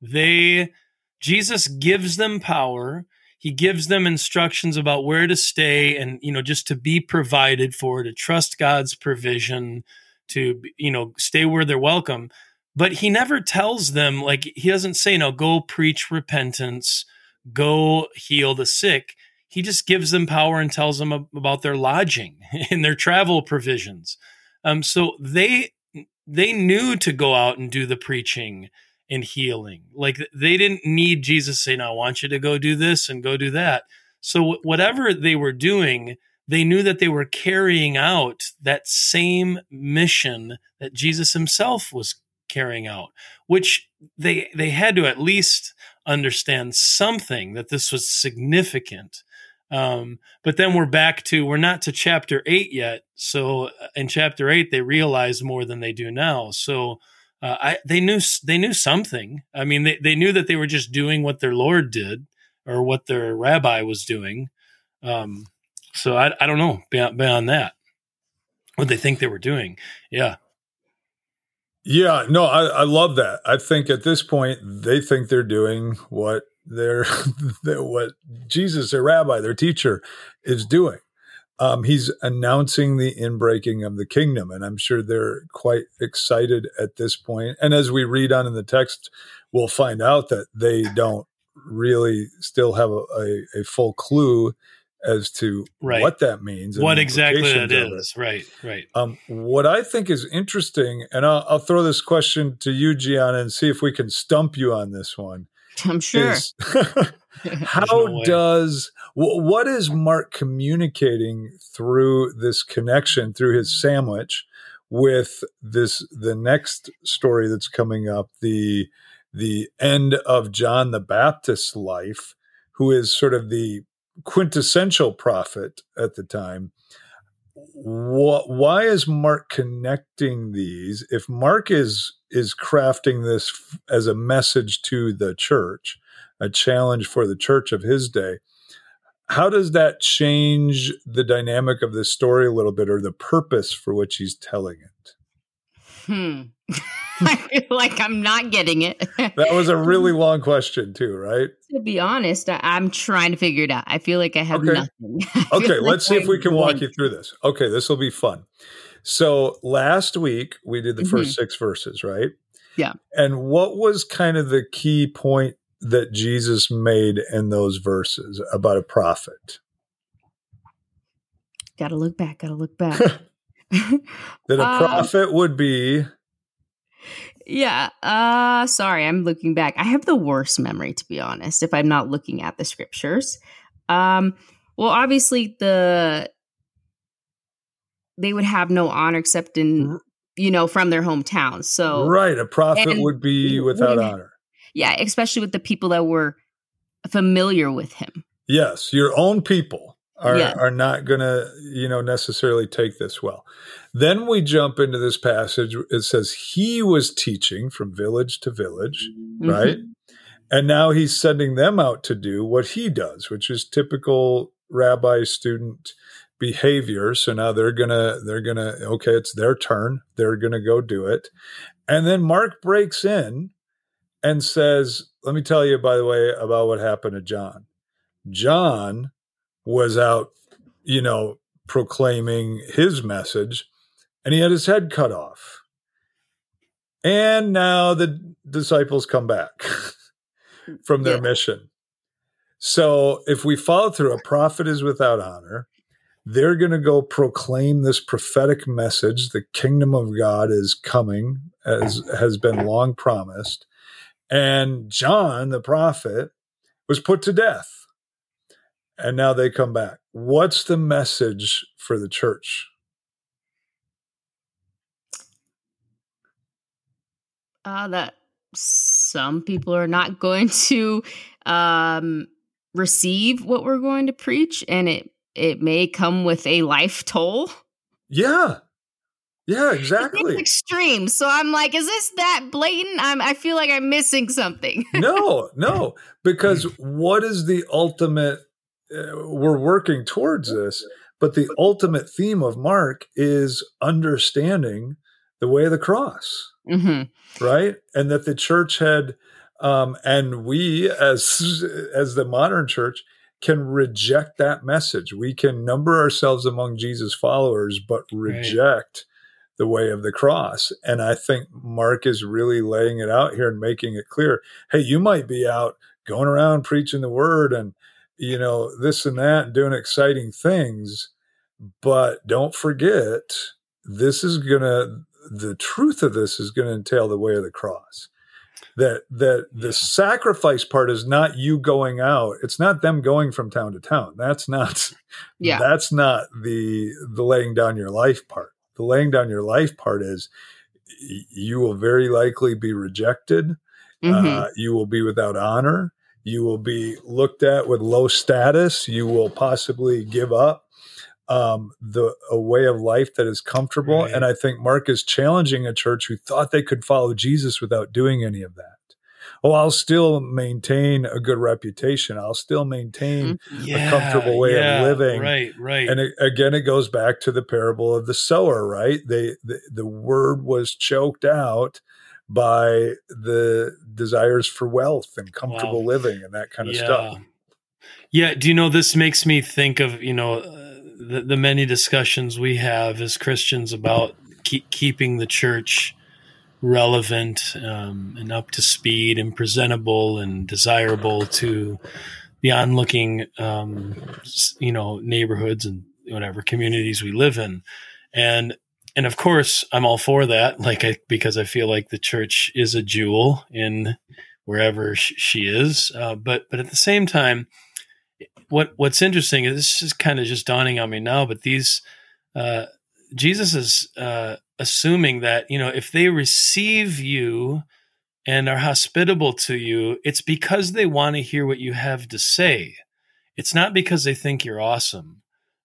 they 0.01 0.73
Jesus 1.19 1.67
gives 1.67 2.17
them 2.17 2.39
power. 2.39 3.05
He 3.37 3.51
gives 3.51 3.87
them 3.87 4.07
instructions 4.07 4.75
about 4.75 5.05
where 5.05 5.27
to 5.27 5.35
stay 5.35 5.95
and 5.95 6.19
you 6.23 6.31
know 6.31 6.41
just 6.41 6.65
to 6.67 6.75
be 6.75 6.99
provided 6.99 7.75
for, 7.75 8.01
to 8.01 8.11
trust 8.11 8.57
God's 8.57 8.95
provision, 8.95 9.83
to 10.29 10.61
you 10.77 10.91
know 10.91 11.13
stay 11.17 11.45
where 11.45 11.65
they're 11.65 11.79
welcome. 11.79 12.29
But 12.75 12.93
he 12.93 13.09
never 13.09 13.41
tells 13.41 13.93
them 13.93 14.21
like 14.21 14.51
he 14.55 14.69
doesn't 14.69 14.93
say 14.93 15.17
no 15.17 15.31
go 15.31 15.61
preach 15.61 16.11
repentance, 16.11 17.05
go 17.53 18.07
heal 18.15 18.55
the 18.55 18.65
sick 18.65 19.15
he 19.49 19.63
just 19.63 19.87
gives 19.87 20.11
them 20.11 20.27
power 20.27 20.59
and 20.59 20.71
tells 20.71 20.99
them 20.99 21.11
about 21.11 21.63
their 21.63 21.75
lodging 21.75 22.37
and 22.69 22.85
their 22.85 22.95
travel 22.95 23.41
provisions. 23.41 24.17
Um, 24.63 24.83
so 24.83 25.17
they 25.19 25.73
they 26.27 26.53
knew 26.53 26.95
to 26.95 27.11
go 27.11 27.33
out 27.33 27.57
and 27.57 27.71
do 27.71 27.87
the 27.87 27.97
preaching 27.97 28.69
and 29.09 29.23
healing. 29.23 29.85
Like 29.95 30.19
they 30.33 30.55
didn't 30.55 30.85
need 30.85 31.23
Jesus 31.23 31.59
saying, 31.59 31.81
"I 31.81 31.91
want 31.91 32.21
you 32.21 32.29
to 32.29 32.39
go 32.39 32.57
do 32.57 32.75
this 32.75 33.09
and 33.09 33.23
go 33.23 33.35
do 33.35 33.49
that." 33.51 33.83
So 34.21 34.57
whatever 34.63 35.13
they 35.13 35.35
were 35.35 35.53
doing, 35.53 36.17
they 36.49 36.63
knew 36.63 36.83
that 36.83 36.99
they 36.99 37.07
were 37.07 37.25
carrying 37.25 37.95
out 37.95 38.43
that 38.61 38.87
same 38.87 39.59
mission 39.71 40.57
that 40.79 40.93
Jesus 40.93 41.33
himself 41.33 41.93
was 41.93 42.15
carrying 42.49 42.87
out, 42.87 43.09
which 43.47 43.87
they 44.17 44.49
they 44.55 44.71
had 44.71 44.95
to 44.95 45.05
at 45.05 45.21
least 45.21 45.73
understand 46.05 46.75
something 46.75 47.53
that 47.53 47.69
this 47.69 47.91
was 47.91 48.09
significant 48.09 49.23
um, 49.71 50.19
but 50.43 50.57
then 50.57 50.73
we're 50.73 50.85
back 50.85 51.23
to 51.25 51.45
we're 51.45 51.57
not 51.57 51.81
to 51.83 51.91
chapter 51.91 52.41
eight 52.45 52.73
yet. 52.73 53.03
So 53.15 53.65
uh, 53.65 53.87
in 53.95 54.07
chapter 54.07 54.49
eight, 54.49 54.71
they 54.71 54.81
realize 54.81 55.43
more 55.43 55.65
than 55.65 55.79
they 55.79 55.93
do 55.93 56.09
now. 56.09 56.51
So 56.51 56.99
uh, 57.41 57.55
I, 57.61 57.77
they 57.85 58.01
knew 58.01 58.19
they 58.43 58.57
knew 58.57 58.73
something. 58.73 59.43
I 59.53 59.65
mean, 59.65 59.83
they, 59.83 59.99
they 60.01 60.15
knew 60.15 60.31
that 60.31 60.47
they 60.47 60.55
were 60.55 60.67
just 60.67 60.91
doing 60.91 61.23
what 61.23 61.39
their 61.39 61.53
Lord 61.53 61.91
did 61.91 62.25
or 62.65 62.81
what 62.81 63.05
their 63.05 63.35
rabbi 63.35 63.81
was 63.81 64.05
doing. 64.05 64.49
Um, 65.03 65.45
so 65.93 66.17
I, 66.17 66.31
I 66.39 66.47
don't 66.47 66.57
know 66.57 66.81
beyond, 66.89 67.17
beyond 67.17 67.49
that 67.49 67.73
what 68.79 68.87
they 68.87 68.97
think 68.97 69.19
they 69.19 69.27
were 69.27 69.39
doing. 69.39 69.77
Yeah. 70.09 70.37
Yeah, 71.83 72.25
no, 72.29 72.45
I, 72.45 72.65
I 72.65 72.83
love 72.83 73.15
that. 73.17 73.41
I 73.45 73.57
think 73.57 73.89
at 73.89 74.03
this 74.03 74.23
point 74.23 74.59
they 74.63 75.01
think 75.01 75.27
they're 75.27 75.43
doing 75.43 75.95
what 76.09 76.43
their, 76.65 77.05
their 77.63 77.83
what 77.83 78.11
Jesus, 78.47 78.91
their 78.91 79.03
rabbi, 79.03 79.39
their 79.41 79.53
teacher, 79.53 80.01
is 80.43 80.65
doing. 80.65 80.99
Um, 81.59 81.83
he's 81.83 82.09
announcing 82.21 82.95
the 82.95 83.13
inbreaking 83.15 83.85
of 83.85 83.97
the 83.97 84.05
kingdom, 84.05 84.49
and 84.49 84.63
I'm 84.63 84.77
sure 84.77 85.01
they're 85.01 85.41
quite 85.51 85.83
excited 85.99 86.69
at 86.79 86.95
this 86.95 87.17
point. 87.17 87.57
And 87.61 87.73
as 87.73 87.91
we 87.91 88.05
read 88.05 88.31
on 88.31 88.47
in 88.47 88.53
the 88.53 88.63
text, 88.63 89.09
we'll 89.51 89.67
find 89.67 90.01
out 90.01 90.29
that 90.29 90.47
they 90.55 90.83
don't 90.83 91.27
really 91.65 92.27
still 92.39 92.73
have 92.73 92.91
a, 92.91 93.03
a, 93.17 93.59
a 93.59 93.63
full 93.65 93.91
clue 93.91 94.53
as 95.05 95.31
to 95.31 95.65
right. 95.81 96.01
what 96.01 96.19
that 96.19 96.43
means, 96.43 96.77
what 96.77 96.99
exactly 96.99 97.53
that 97.53 97.71
is. 97.71 98.13
Right, 98.17 98.45
right. 98.63 98.85
Um, 98.95 99.17
what 99.27 99.65
I 99.65 99.83
think 99.83 100.09
is 100.09 100.27
interesting, 100.31 101.05
and 101.11 101.25
I'll, 101.25 101.45
I'll, 101.47 101.59
throw 101.59 101.83
this 101.83 102.01
question 102.01 102.57
to 102.59 102.71
you, 102.71 102.95
Gianna, 102.95 103.39
and 103.39 103.51
see 103.51 103.69
if 103.69 103.81
we 103.81 103.91
can 103.91 104.09
stump 104.09 104.57
you 104.57 104.73
on 104.73 104.91
this 104.91 105.17
one. 105.17 105.47
I'm 105.85 105.99
sure. 105.99 106.31
Is, 106.31 106.53
how 107.63 107.85
no 107.89 108.23
does 108.25 108.91
what 109.13 109.67
is 109.67 109.89
Mark 109.89 110.31
communicating 110.31 111.51
through 111.73 112.33
this 112.33 112.63
connection 112.63 113.33
through 113.33 113.57
his 113.57 113.79
sandwich 113.79 114.45
with 114.89 115.43
this 115.61 116.05
the 116.11 116.35
next 116.35 116.89
story 117.03 117.47
that's 117.47 117.67
coming 117.67 118.09
up 118.09 118.29
the 118.41 118.87
the 119.33 119.69
end 119.79 120.15
of 120.25 120.51
John 120.51 120.91
the 120.91 120.99
Baptist's 120.99 121.75
life, 121.75 122.35
who 122.73 122.91
is 122.91 123.15
sort 123.15 123.33
of 123.33 123.49
the 123.49 123.83
quintessential 124.23 125.13
prophet 125.13 125.81
at 125.97 126.15
the 126.15 126.23
time. 126.23 126.71
What, 127.73 128.49
why 128.49 128.83
is 128.83 129.07
Mark 129.07 129.49
connecting 129.49 130.53
these? 130.53 131.05
If 131.09 131.27
Mark 131.27 131.69
is 131.71 132.13
is 132.31 132.53
crafting 132.55 133.23
this 133.23 133.51
as 133.89 134.07
a 134.07 134.15
message 134.15 134.81
to 134.83 135.13
the 135.13 135.33
church, 135.35 135.97
a 136.39 136.49
challenge 136.49 137.07
for 137.07 137.27
the 137.27 137.35
church 137.35 137.71
of 137.71 137.81
his 137.81 138.09
day. 138.09 138.37
How 139.29 139.49
does 139.49 139.71
that 139.71 139.99
change 139.99 140.91
the 141.05 141.23
dynamic 141.23 141.81
of 141.81 141.93
this 141.93 142.11
story 142.11 142.47
a 142.47 142.51
little 142.51 142.71
bit 142.71 142.89
or 142.89 143.01
the 143.01 143.11
purpose 143.11 143.71
for 143.71 143.93
which 143.93 144.15
he's 144.15 144.35
telling 144.35 144.77
it? 144.81 145.13
Hmm. 146.09 146.41
I 147.21 147.35
feel 147.51 147.65
like 147.69 147.99
I'm 147.99 148.21
not 148.23 148.49
getting 148.49 148.81
it. 148.81 148.97
that 149.17 149.53
was 149.53 149.69
a 149.69 149.77
really 149.77 150.11
long 150.11 150.41
question, 150.41 150.93
too, 150.93 151.15
right? 151.15 151.49
To 151.71 151.79
be 151.79 151.99
honest, 151.99 152.49
I, 152.49 152.59
am 152.63 152.89
trying 152.89 153.29
to 153.31 153.37
figure 153.37 153.63
it 153.65 153.71
out. 153.71 153.83
I 153.85 153.99
feel 153.99 154.17
like 154.17 154.35
I 154.35 154.41
have 154.41 154.61
okay. 154.61 154.73
nothing. 154.73 155.19
okay, 155.53 155.79
let's 155.79 156.07
see 156.07 156.15
if 156.15 156.27
we 156.27 156.39
can 156.39 156.55
walk 156.55 156.81
you 156.81 156.89
through 156.89 157.09
this. 157.09 157.31
Okay, 157.43 157.69
this 157.69 157.89
will 157.89 157.97
be 157.97 158.09
fun. 158.09 158.45
So 159.03 159.59
last 159.61 160.17
week 160.17 160.55
we 160.65 160.81
did 160.81 160.95
the 160.95 161.03
mm-hmm. 161.03 161.17
first 161.17 161.35
six 161.35 161.55
verses, 161.55 162.03
right? 162.03 162.29
Yeah. 162.75 162.93
And 163.13 163.43
what 163.43 163.77
was 163.77 164.03
kind 164.03 164.35
of 164.35 164.49
the 164.49 164.63
key 164.71 165.05
point 165.05 165.57
that 165.81 166.11
Jesus 166.11 166.71
made 166.71 167.19
in 167.31 167.49
those 167.49 167.77
verses 167.77 168.41
about 168.51 168.77
a 168.77 168.81
prophet? 168.81 169.59
Got 171.77 171.89
to 171.89 171.95
look 171.95 172.17
back. 172.17 172.39
Got 172.39 172.47
to 172.47 172.55
look 172.55 172.77
back. 172.79 172.99
that 174.47 174.59
a 174.59 174.65
um, 174.65 174.77
prophet 174.79 175.33
would 175.33 175.55
be. 175.55 176.05
Yeah. 177.45 177.89
Uh 178.03 178.67
sorry, 178.67 179.05
I'm 179.05 179.23
looking 179.23 179.53
back. 179.53 179.73
I 179.77 179.83
have 179.83 180.05
the 180.05 180.15
worst 180.15 180.59
memory 180.59 180.93
to 180.93 181.05
be 181.07 181.19
honest 181.19 181.63
if 181.63 181.73
I'm 181.73 181.87
not 181.87 182.09
looking 182.09 182.41
at 182.41 182.57
the 182.57 182.65
scriptures. 182.65 183.39
Um 183.87 184.35
well 184.77 184.89
obviously 184.89 185.55
the 185.59 186.31
they 188.17 188.33
would 188.33 188.43
have 188.43 188.69
no 188.69 188.89
honor 188.89 189.19
except 189.19 189.57
in 189.57 189.99
you 190.35 190.51
know 190.51 190.67
from 190.67 190.89
their 190.89 191.01
hometown. 191.01 191.63
So 191.63 192.07
right, 192.07 192.37
a 192.37 192.45
prophet 192.45 192.97
would 192.99 193.19
be 193.19 193.59
without 193.59 193.97
honor. 193.97 194.31
Yeah, 194.73 194.95
especially 194.99 195.41
with 195.41 195.51
the 195.51 195.59
people 195.59 195.89
that 195.89 196.05
were 196.05 196.35
familiar 197.09 197.71
with 197.71 197.93
him. 197.93 198.23
Yes, 198.47 198.93
your 198.93 199.17
own 199.17 199.41
people 199.41 199.98
are 200.19 200.37
yeah. 200.37 200.53
are 200.57 200.71
not 200.71 201.05
going 201.05 201.19
to 201.19 201.49
you 201.61 201.87
know 201.87 202.01
necessarily 202.01 202.67
take 202.67 202.99
this 202.99 203.23
well. 203.23 203.45
Then 203.93 204.27
we 204.27 204.41
jump 204.41 204.79
into 204.79 204.97
this 204.97 205.17
passage. 205.17 205.75
It 205.89 206.03
says 206.03 206.31
he 206.53 206.83
was 206.83 207.13
teaching 207.13 207.69
from 207.69 207.95
village 207.95 208.39
to 208.41 208.51
village, 208.51 209.09
mm-hmm. 209.17 209.49
right? 209.49 209.77
And 210.51 210.67
now 210.67 210.91
he's 210.91 211.19
sending 211.19 211.55
them 211.55 211.79
out 211.79 212.03
to 212.05 212.15
do 212.15 212.43
what 212.43 212.69
he 212.69 212.89
does, 212.89 213.29
which 213.29 213.49
is 213.49 213.67
typical 213.67 214.51
rabbi 214.69 215.23
student 215.23 215.93
behavior 216.39 217.13
so 217.13 217.33
now 217.33 217.51
they're 217.51 217.73
gonna 217.73 218.17
they're 218.25 218.41
gonna 218.41 218.73
okay 218.81 219.11
it's 219.11 219.33
their 219.33 219.53
turn 219.53 219.99
they're 220.15 220.37
gonna 220.37 220.61
go 220.61 220.79
do 220.79 221.05
it 221.05 221.27
and 221.87 222.07
then 222.07 222.21
mark 222.21 222.61
breaks 222.61 223.03
in 223.03 223.49
and 224.23 224.41
says 224.41 225.09
let 225.23 225.35
me 225.35 225.41
tell 225.41 225.65
you 225.65 225.77
by 225.77 225.97
the 225.97 226.05
way 226.05 226.31
about 226.39 226.67
what 226.67 226.79
happened 226.79 227.13
to 227.13 227.21
john 227.21 227.65
john 228.29 229.11
was 229.69 229.97
out 229.97 230.31
you 230.83 231.01
know 231.01 231.37
proclaiming 231.67 232.61
his 232.73 233.03
message 233.03 233.65
and 234.25 234.33
he 234.33 234.39
had 234.39 234.51
his 234.51 234.65
head 234.65 234.91
cut 234.91 235.11
off. 235.11 235.61
And 237.03 237.53
now 237.53 237.93
the 237.93 238.19
disciples 238.49 239.05
come 239.05 239.27
back 239.27 239.51
from 240.83 241.03
their 241.03 241.15
yeah. 241.15 241.21
mission. 241.21 241.69
So 242.57 243.21
if 243.27 243.45
we 243.45 243.55
follow 243.55 243.91
through 243.91 244.13
a 244.13 244.21
prophet 244.21 244.67
is 244.67 244.83
without 244.83 245.19
honor. 245.19 245.67
They're 246.25 246.57
going 246.57 246.71
to 246.71 246.79
go 246.79 247.01
proclaim 247.01 247.81
this 247.81 247.99
prophetic 247.99 248.67
message 248.67 249.29
the 249.29 249.45
kingdom 249.53 249.95
of 249.95 250.15
god 250.15 250.51
is 250.51 250.75
coming 250.75 251.39
as 251.65 252.03
has 252.19 252.37
been 252.37 252.65
long 252.65 252.93
promised. 252.93 253.65
And 254.29 254.89
john 254.91 255.49
the 255.49 255.61
prophet 255.61 256.31
was 256.87 256.99
put 256.99 257.23
to 257.23 257.33
death 257.33 257.78
and 258.99 259.17
now 259.17 259.33
they 259.33 259.49
come 259.49 259.73
back 259.73 259.99
what's 260.11 260.63
the 260.63 260.77
message 260.77 261.65
for 261.77 261.97
the 261.97 262.09
church 262.09 262.67
uh, 267.65 267.87
that 267.87 268.15
some 268.55 269.41
people 269.41 269.75
are 269.75 269.87
not 269.87 270.19
going 270.19 270.49
to 270.67 271.03
um, 271.45 272.27
receive 272.73 273.43
what 273.45 273.63
we're 273.63 273.79
going 273.79 274.07
to 274.07 274.13
preach 274.13 274.63
and 274.67 274.89
it 274.89 275.11
it 275.35 275.61
may 275.61 275.87
come 275.87 276.25
with 276.25 276.45
a 276.45 276.63
life 276.63 277.05
toll. 277.05 277.49
Yeah. 278.09 278.57
Yeah, 279.47 279.73
exactly. 279.73 280.33
It's 280.33 280.41
extreme. 280.41 281.07
So 281.07 281.27
I'm 281.29 281.51
like, 281.51 281.73
is 281.73 281.85
this 281.85 282.11
that 282.17 282.47
blatant? 282.51 282.99
I'm 282.99 283.21
I 283.21 283.33
feel 283.33 283.55
like 283.55 283.69
I'm 283.69 283.89
missing 283.89 284.29
something. 284.29 284.85
no, 284.93 285.49
no, 285.55 285.95
because 286.23 286.63
what 286.77 287.23
is 287.23 287.45
the 287.45 287.63
ultimate 287.71 288.39
we're 288.91 289.57
working 289.59 290.05
towards 290.05 290.53
this, 290.53 290.85
But 291.19 291.35
the 291.35 291.53
ultimate 291.57 292.09
theme 292.09 292.41
of 292.41 292.57
Mark 292.57 293.05
is 293.15 293.67
understanding 293.81 294.95
the 295.39 295.47
way 295.47 295.65
of 295.65 295.71
the 295.71 295.77
cross, 295.77 296.51
Mm-hmm. 296.67 297.43
right? 297.43 297.75
And 297.93 298.09
that 298.11 298.25
the 298.25 298.35
church 298.35 298.79
had, 298.79 299.15
um, 299.59 299.97
and 300.03 300.45
we 300.45 300.89
as 300.89 301.63
as 301.93 302.15
the 302.15 302.25
modern 302.25 302.67
church 302.67 303.03
can 303.41 303.59
reject 303.61 304.37
that 304.37 304.63
message. 304.63 305.13
We 305.13 305.33
can 305.33 305.63
number 305.65 305.97
ourselves 305.97 306.45
among 306.45 306.77
Jesus' 306.77 307.13
followers, 307.15 307.79
but 307.79 308.03
reject 308.11 309.05
the 309.57 309.67
way 309.67 309.89
of 309.89 310.03
the 310.03 310.11
cross. 310.11 310.71
And 310.83 311.01
I 311.01 311.15
think 311.15 311.47
Mark 311.51 312.05
is 312.05 312.23
really 312.23 312.61
laying 312.61 312.99
it 312.99 313.09
out 313.09 313.33
here 313.35 313.49
and 313.49 313.59
making 313.59 313.95
it 313.95 314.09
clear. 314.09 314.41
Hey, 314.71 314.79
you 314.79 314.99
might 314.99 315.27
be 315.27 315.47
out 315.47 315.77
going 316.05 316.27
around 316.27 316.63
preaching 316.63 317.01
the 317.01 317.09
word 317.09 317.53
and 317.53 317.73
you 318.19 318.37
know 318.37 318.75
this 318.79 319.05
and 319.05 319.17
that 319.17 319.45
and 319.45 319.53
doing 319.53 319.73
exciting 319.73 320.31
things, 320.31 321.09
but 321.81 322.25
don't 322.27 322.53
forget 322.53 323.21
this 323.85 324.23
is 324.23 324.37
gonna 324.37 325.03
the 325.31 325.55
truth 325.55 326.03
of 326.03 326.13
this 326.13 326.39
is 326.39 326.51
going 326.51 326.67
to 326.67 326.73
entail 326.73 327.07
the 327.07 327.17
way 327.17 327.35
of 327.35 327.43
the 327.43 327.51
cross 327.51 328.07
that 328.77 329.03
that 329.11 329.47
the 329.51 329.73
sacrifice 329.73 330.63
part 330.63 330.89
is 330.89 331.05
not 331.05 331.37
you 331.37 331.59
going 331.59 331.99
out 331.99 332.35
it's 332.41 332.57
not 332.59 332.81
them 332.81 333.01
going 333.01 333.31
from 333.31 333.49
town 333.49 333.73
to 333.73 333.79
town 333.79 334.13
that's 334.15 334.47
not 334.47 334.91
Yeah. 335.39 335.59
that's 335.59 335.91
not 335.91 336.27
the 336.41 336.93
the 337.13 337.23
laying 337.23 337.53
down 337.53 337.75
your 337.75 337.89
life 337.89 338.27
part 338.29 338.53
the 338.75 338.83
laying 338.83 339.11
down 339.11 339.29
your 339.29 339.43
life 339.43 339.75
part 339.77 340.01
is 340.01 340.29
you 341.29 341.59
will 341.59 341.75
very 341.75 342.09
likely 342.09 342.55
be 342.55 342.73
rejected 342.73 343.55
Mhm. 344.03 344.25
uh, 344.25 344.47
you 344.55 344.73
will 344.73 344.85
be 344.85 345.01
without 345.01 345.35
honor 345.35 345.93
you 346.29 346.43
will 346.43 346.57
be 346.57 346.95
looked 347.03 347.43
at 347.43 347.67
with 347.67 347.81
low 347.81 348.07
status. 348.07 348.87
You 348.87 349.07
will 349.07 349.29
possibly 349.29 350.05
give 350.05 350.31
up 350.31 350.65
um, 351.27 351.71
the 351.81 352.15
a 352.31 352.39
way 352.39 352.65
of 352.65 352.77
life 352.81 353.13
that 353.15 353.27
is 353.27 353.41
comfortable. 353.41 354.03
Right. 354.03 354.13
and 354.13 354.25
i 354.25 354.33
think 354.33 354.59
mark 354.59 354.89
is 354.89 355.03
challenging 355.03 355.67
a 355.67 355.73
church 355.73 356.07
who 356.07 356.17
thought 356.17 356.51
they 356.51 356.63
could 356.63 356.83
follow 356.83 357.13
jesus 357.13 357.61
without 357.61 357.93
doing 357.93 358.23
any 358.23 358.41
of 358.41 358.55
that. 358.55 358.77
Oh 359.43 359.51
i'll 359.53 359.71
still 359.71 360.19
maintain 360.21 361.05
a 361.05 361.19
good 361.19 361.37
reputation. 361.37 362.17
I'll 362.17 362.33
still 362.33 362.65
maintain 362.65 363.37
Yeah, 363.61 363.89
comfortable 363.91 364.39
way 364.39 364.55
of 364.57 364.87
living. 364.89 365.21
Right, 365.21 365.51
right. 365.59 365.87
and 365.87 365.99
it, 365.99 366.13
again 366.19 366.53
it 366.55 366.61
goes 366.61 366.89
back 366.89 367.19
to 367.21 367.31
the 367.31 367.43
parable 367.43 367.95
of 367.95 368.07
the 368.07 368.15
sower 368.15 368.67
right? 368.67 368.99
They 369.07 369.35
the, 369.43 369.59
the 369.71 369.85
word 369.85 370.43
was 370.43 370.73
choked 370.73 371.25
out 371.25 371.79
by 372.29 372.93
the 373.09 373.75
desires 373.95 374.47
for 374.47 374.67
wealth 374.67 375.13
and 375.17 375.33
comfortable 375.33 375.81
Wow. 375.83 375.87
living 375.87 376.23
and 376.23 376.33
that 376.33 376.51
kind 376.51 376.69
of 376.69 376.75
yeah. 376.75 376.83
stuff 376.85 377.19
Yeah. 378.11 378.33
Do 378.33 378.47
you 378.47 378.53
know 378.53 378.69
this 378.69 378.95
makes 378.95 379.25
me 379.25 379.41
think 379.41 379.79
of 379.79 380.01
you 380.01 380.13
know 380.13 380.39
uh, 380.39 380.79
the, 380.99 381.23
the 381.25 381.37
many 381.37 381.65
discussions 381.65 382.39
we 382.39 382.57
have 382.57 383.01
as 383.01 383.17
Christians 383.17 383.73
about 383.73 384.15
keep, 384.43 384.69
keeping 384.69 385.17
the 385.17 385.25
church 385.25 385.95
relevant 386.61 387.55
um, 387.63 388.15
and 388.19 388.31
up 388.31 388.51
to 388.51 388.61
speed 388.61 389.17
and 389.17 389.35
presentable 389.35 390.19
and 390.19 390.47
desirable 390.47 391.25
to 391.25 391.79
the 392.41 392.51
onlooking 392.51 393.25
um, 393.37 393.95
you 394.59 394.71
know 394.71 394.99
neighborhoods 394.99 395.65
and 395.65 395.83
whatever 396.07 396.41
communities 396.41 397.01
we 397.03 397.11
live 397.11 397.37
in 397.37 397.61
and 398.13 398.57
and 398.99 399.07
of 399.07 399.15
course 399.15 399.63
i'm 399.71 399.85
all 399.85 399.97
for 399.97 400.25
that 400.25 400.59
like 400.69 400.83
I, 400.83 400.97
because 401.07 401.37
i 401.37 401.45
feel 401.45 401.69
like 401.69 401.87
the 401.87 401.97
church 401.97 402.51
is 402.53 402.75
a 402.75 402.83
jewel 402.83 403.45
in 403.49 403.95
wherever 404.43 404.95
sh- 404.95 405.13
she 405.15 405.41
is. 405.41 405.91
Uh, 405.95 406.15
but 406.15 406.49
but 406.51 406.59
at 406.59 406.69
the 406.69 406.75
same 406.75 407.05
time 407.05 407.47
what 408.49 408.73
what's 408.75 409.01
interesting 409.01 409.45
is 409.45 409.55
this 409.55 409.81
is 409.81 409.93
kind 409.93 410.19
of 410.19 410.25
just 410.25 410.45
dawning 410.45 410.79
on 410.79 410.89
me 410.89 410.99
now 410.99 411.25
but 411.25 411.43
these 411.43 411.81
uh, 412.35 412.65
jesus 413.15 413.55
is 413.55 413.87
uh, 413.95 414.35
assuming 414.57 415.21
that 415.21 415.45
you 415.49 415.57
know 415.57 415.69
if 415.69 415.91
they 415.93 416.09
receive 416.09 416.99
you 416.99 417.61
and 418.27 418.49
are 418.49 418.57
hospitable 418.57 419.31
to 419.31 419.55
you 419.55 419.97
it's 420.03 420.21
because 420.21 420.73
they 420.73 420.85
want 420.85 421.15
to 421.15 421.21
hear 421.21 421.45
what 421.45 421.59
you 421.59 421.71
have 421.73 422.07
to 422.09 422.19
say. 422.19 422.75
It's 423.37 423.53
not 423.53 423.73
because 423.73 424.03
they 424.03 424.15
think 424.15 424.43
you're 424.43 424.59
awesome 424.59 425.21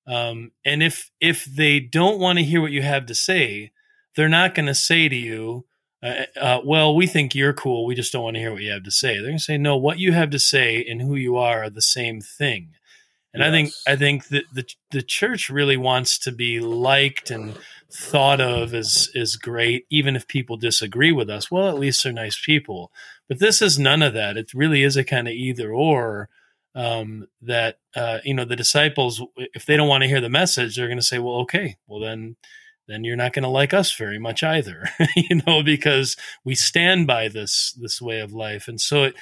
um, 0.06 0.52
and 0.64 0.82
if 0.82 1.10
if 1.20 1.44
they 1.44 1.80
don't 1.80 2.18
want 2.18 2.38
to 2.38 2.44
hear 2.44 2.60
what 2.60 2.72
you 2.72 2.82
have 2.82 3.06
to 3.06 3.14
say 3.14 3.72
they're 4.16 4.28
not 4.28 4.54
going 4.54 4.66
to 4.66 4.74
say 4.74 5.08
to 5.08 5.16
you 5.16 5.64
uh, 6.02 6.24
uh, 6.40 6.60
well 6.64 6.94
we 6.94 7.06
think 7.06 7.34
you're 7.34 7.52
cool 7.52 7.86
we 7.86 7.94
just 7.94 8.12
don't 8.12 8.24
want 8.24 8.34
to 8.34 8.40
hear 8.40 8.52
what 8.52 8.62
you 8.62 8.70
have 8.70 8.84
to 8.84 8.90
say 8.90 9.14
they're 9.14 9.24
going 9.24 9.38
to 9.38 9.42
say 9.42 9.58
no 9.58 9.76
what 9.76 9.98
you 9.98 10.12
have 10.12 10.30
to 10.30 10.38
say 10.38 10.84
and 10.84 11.00
who 11.00 11.14
you 11.14 11.36
are 11.36 11.64
are 11.64 11.70
the 11.70 11.82
same 11.82 12.20
thing 12.20 12.70
and 13.34 13.42
I 13.42 13.50
think 13.50 13.72
I 13.86 13.96
think 13.96 14.28
that 14.28 14.44
the 14.54 14.64
the 14.92 15.02
church 15.02 15.50
really 15.50 15.76
wants 15.76 16.18
to 16.18 16.30
be 16.30 16.60
liked 16.60 17.32
and 17.32 17.58
thought 17.92 18.40
of 18.40 18.72
as 18.72 19.10
as 19.16 19.34
great, 19.34 19.86
even 19.90 20.14
if 20.14 20.28
people 20.28 20.56
disagree 20.56 21.10
with 21.10 21.28
us. 21.28 21.50
Well, 21.50 21.68
at 21.68 21.78
least 21.78 22.04
they're 22.04 22.12
nice 22.12 22.40
people. 22.40 22.92
But 23.28 23.40
this 23.40 23.60
is 23.60 23.76
none 23.76 24.02
of 24.02 24.14
that. 24.14 24.36
It 24.36 24.54
really 24.54 24.84
is 24.84 24.96
a 24.96 25.04
kind 25.04 25.26
of 25.26 25.34
either 25.34 25.72
or. 25.72 26.28
Um, 26.76 27.28
that 27.42 27.78
uh, 27.94 28.18
you 28.24 28.34
know 28.34 28.44
the 28.44 28.56
disciples, 28.56 29.22
if 29.36 29.64
they 29.64 29.76
don't 29.76 29.88
want 29.88 30.02
to 30.02 30.08
hear 30.08 30.20
the 30.20 30.28
message, 30.28 30.76
they're 30.76 30.88
going 30.88 30.98
to 30.98 31.02
say, 31.02 31.18
"Well, 31.18 31.36
okay, 31.42 31.76
well 31.86 32.00
then." 32.00 32.36
Then 32.86 33.02
you're 33.02 33.16
not 33.16 33.32
going 33.32 33.44
to 33.44 33.48
like 33.48 33.72
us 33.72 33.96
very 33.96 34.18
much 34.18 34.42
either, 34.42 34.90
you 35.16 35.40
know, 35.46 35.62
because 35.62 36.18
we 36.44 36.54
stand 36.54 37.06
by 37.06 37.28
this 37.28 37.72
this 37.80 37.98
way 37.98 38.20
of 38.20 38.34
life, 38.34 38.68
and 38.68 38.78
so 38.78 39.04
it 39.04 39.14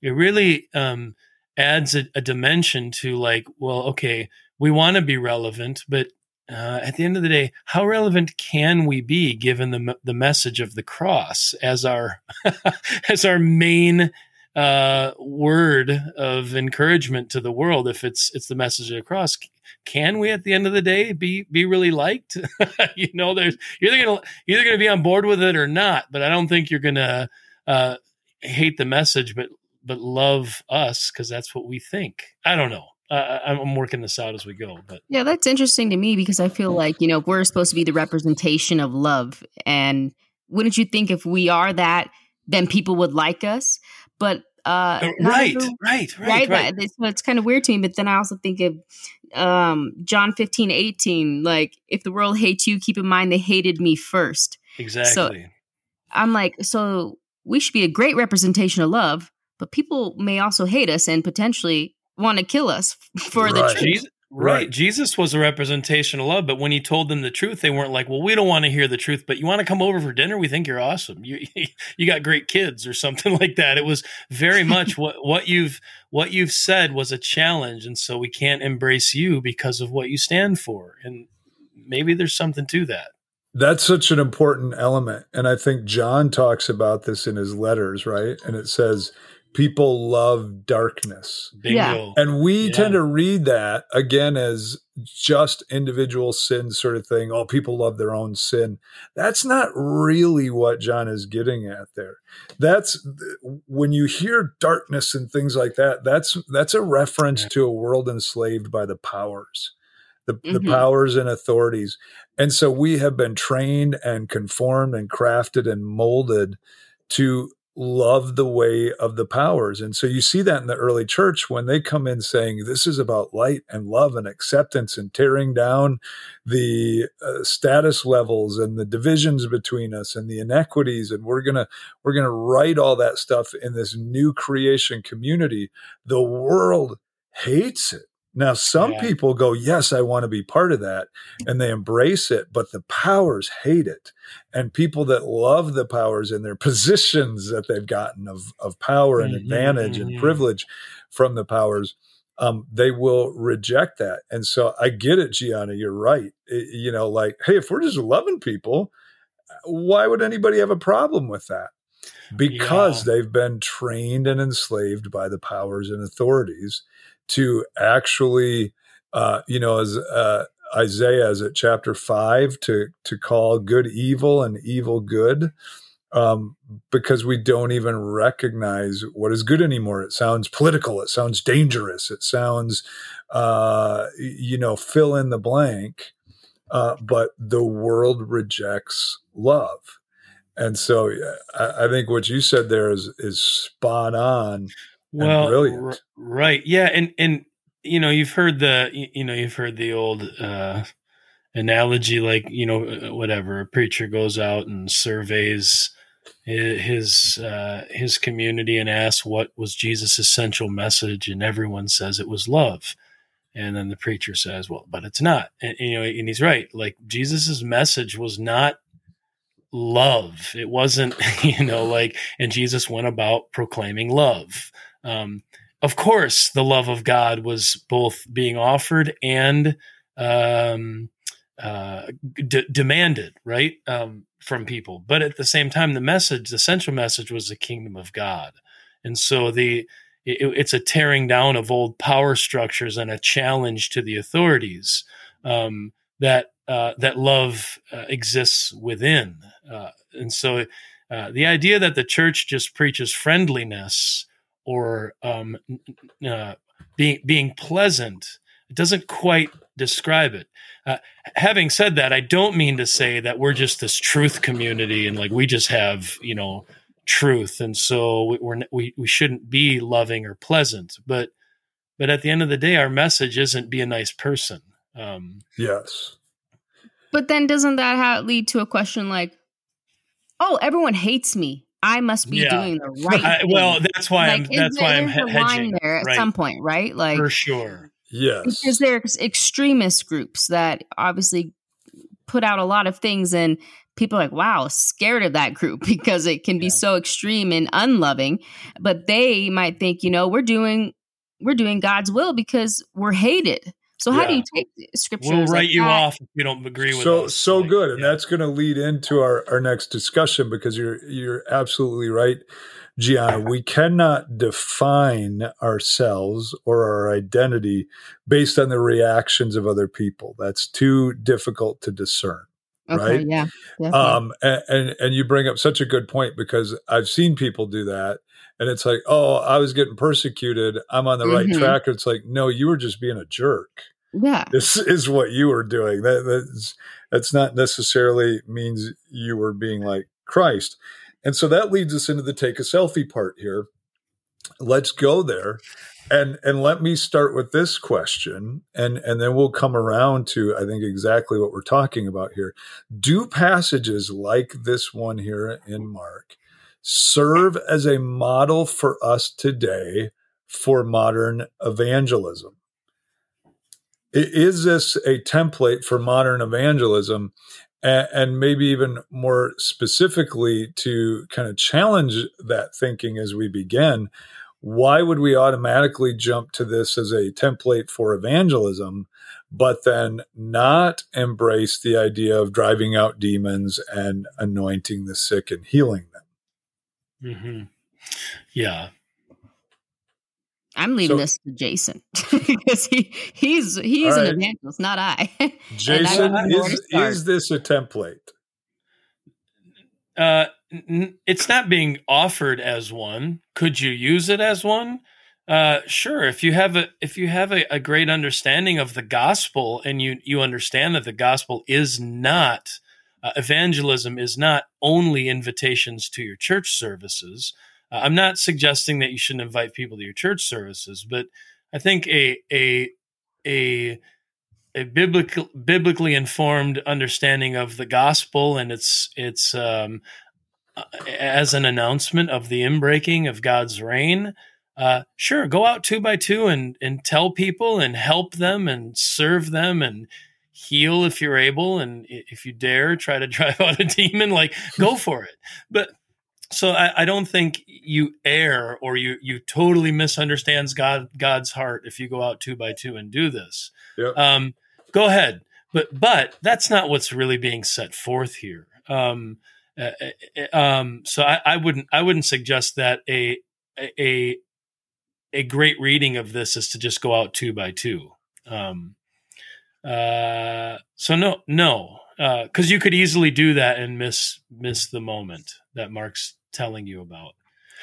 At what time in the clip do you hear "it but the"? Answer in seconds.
142.30-142.82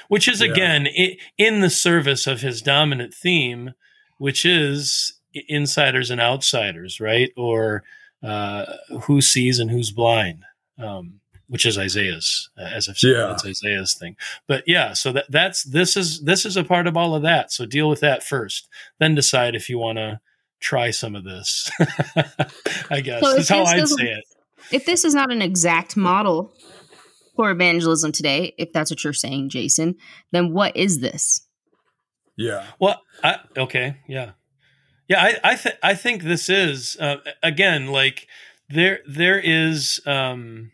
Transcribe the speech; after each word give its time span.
which 0.07 0.28
is 0.28 0.41
yeah. 0.41 0.51
again 0.51 0.88
I- 0.88 1.18
in 1.38 1.61
the 1.61 1.70
service 1.70 2.28
of 2.28 2.41
his 2.41 2.61
dominant 2.61 3.13
theme, 3.13 3.74
which 4.18 4.45
is 4.45 5.13
insiders 5.47 6.09
and 6.09 6.22
outsiders, 6.22 6.99
right? 6.99 7.32
Or 7.36 7.84
uh, 8.24 8.65
who 9.03 9.22
sees 9.22 9.59
and 9.59 9.70
who's 9.70 9.91
blind, 9.91 10.43
um, 10.80 11.20
which 11.47 11.65
is 11.65 11.78
Isaiah's, 11.78 12.49
uh, 12.57 12.63
as 12.63 12.89
I've 12.89 12.97
said, 12.97 13.11
yeah. 13.11 13.32
it's 13.32 13.45
Isaiah's 13.45 13.93
thing. 13.93 14.15
But 14.47 14.63
yeah, 14.68 14.93
so 14.93 15.11
that 15.13 15.26
that's 15.30 15.63
this 15.63 15.95
is 15.95 16.22
this 16.22 16.45
is 16.45 16.57
a 16.57 16.63
part 16.63 16.88
of 16.88 16.97
all 16.97 17.15
of 17.15 17.22
that. 17.24 17.51
So 17.51 17.65
deal 17.65 17.89
with 17.89 17.99
that 18.01 18.24
first, 18.24 18.68
then 18.99 19.15
decide 19.15 19.55
if 19.55 19.70
you 19.70 19.78
want 19.78 19.97
to 19.97 20.20
try 20.59 20.91
some 20.91 21.15
of 21.15 21.24
this. 21.24 21.70
I 22.89 23.01
guess 23.01 23.22
so 23.22 23.34
that's 23.34 23.49
how 23.49 23.63
I'd 23.63 23.88
say 23.88 24.11
it. 24.11 24.24
If 24.72 24.86
this 24.86 25.05
is 25.05 25.13
not 25.13 25.32
an 25.32 25.41
exact 25.41 25.95
model 25.95 26.51
for 27.38 27.49
evangelism 27.49 28.11
today, 28.11 28.53
if 28.57 28.73
that's 28.73 28.91
what 28.91 29.03
you're 29.05 29.13
saying, 29.13 29.47
Jason, 29.47 29.95
then 30.33 30.51
what 30.53 30.75
is 30.75 30.99
this? 30.99 31.47
Yeah. 32.35 32.65
Well, 32.79 33.01
I, 33.23 33.38
okay, 33.57 33.97
yeah, 34.07 34.31
yeah. 35.07 35.21
I 35.23 35.51
I, 35.51 35.55
th- 35.55 35.77
I 35.81 35.95
think 35.95 36.23
this 36.23 36.49
is 36.49 36.97
uh, 36.99 37.17
again 37.41 37.88
like 37.88 38.27
there 38.69 38.99
there 39.07 39.39
is 39.39 40.01
um 40.05 40.71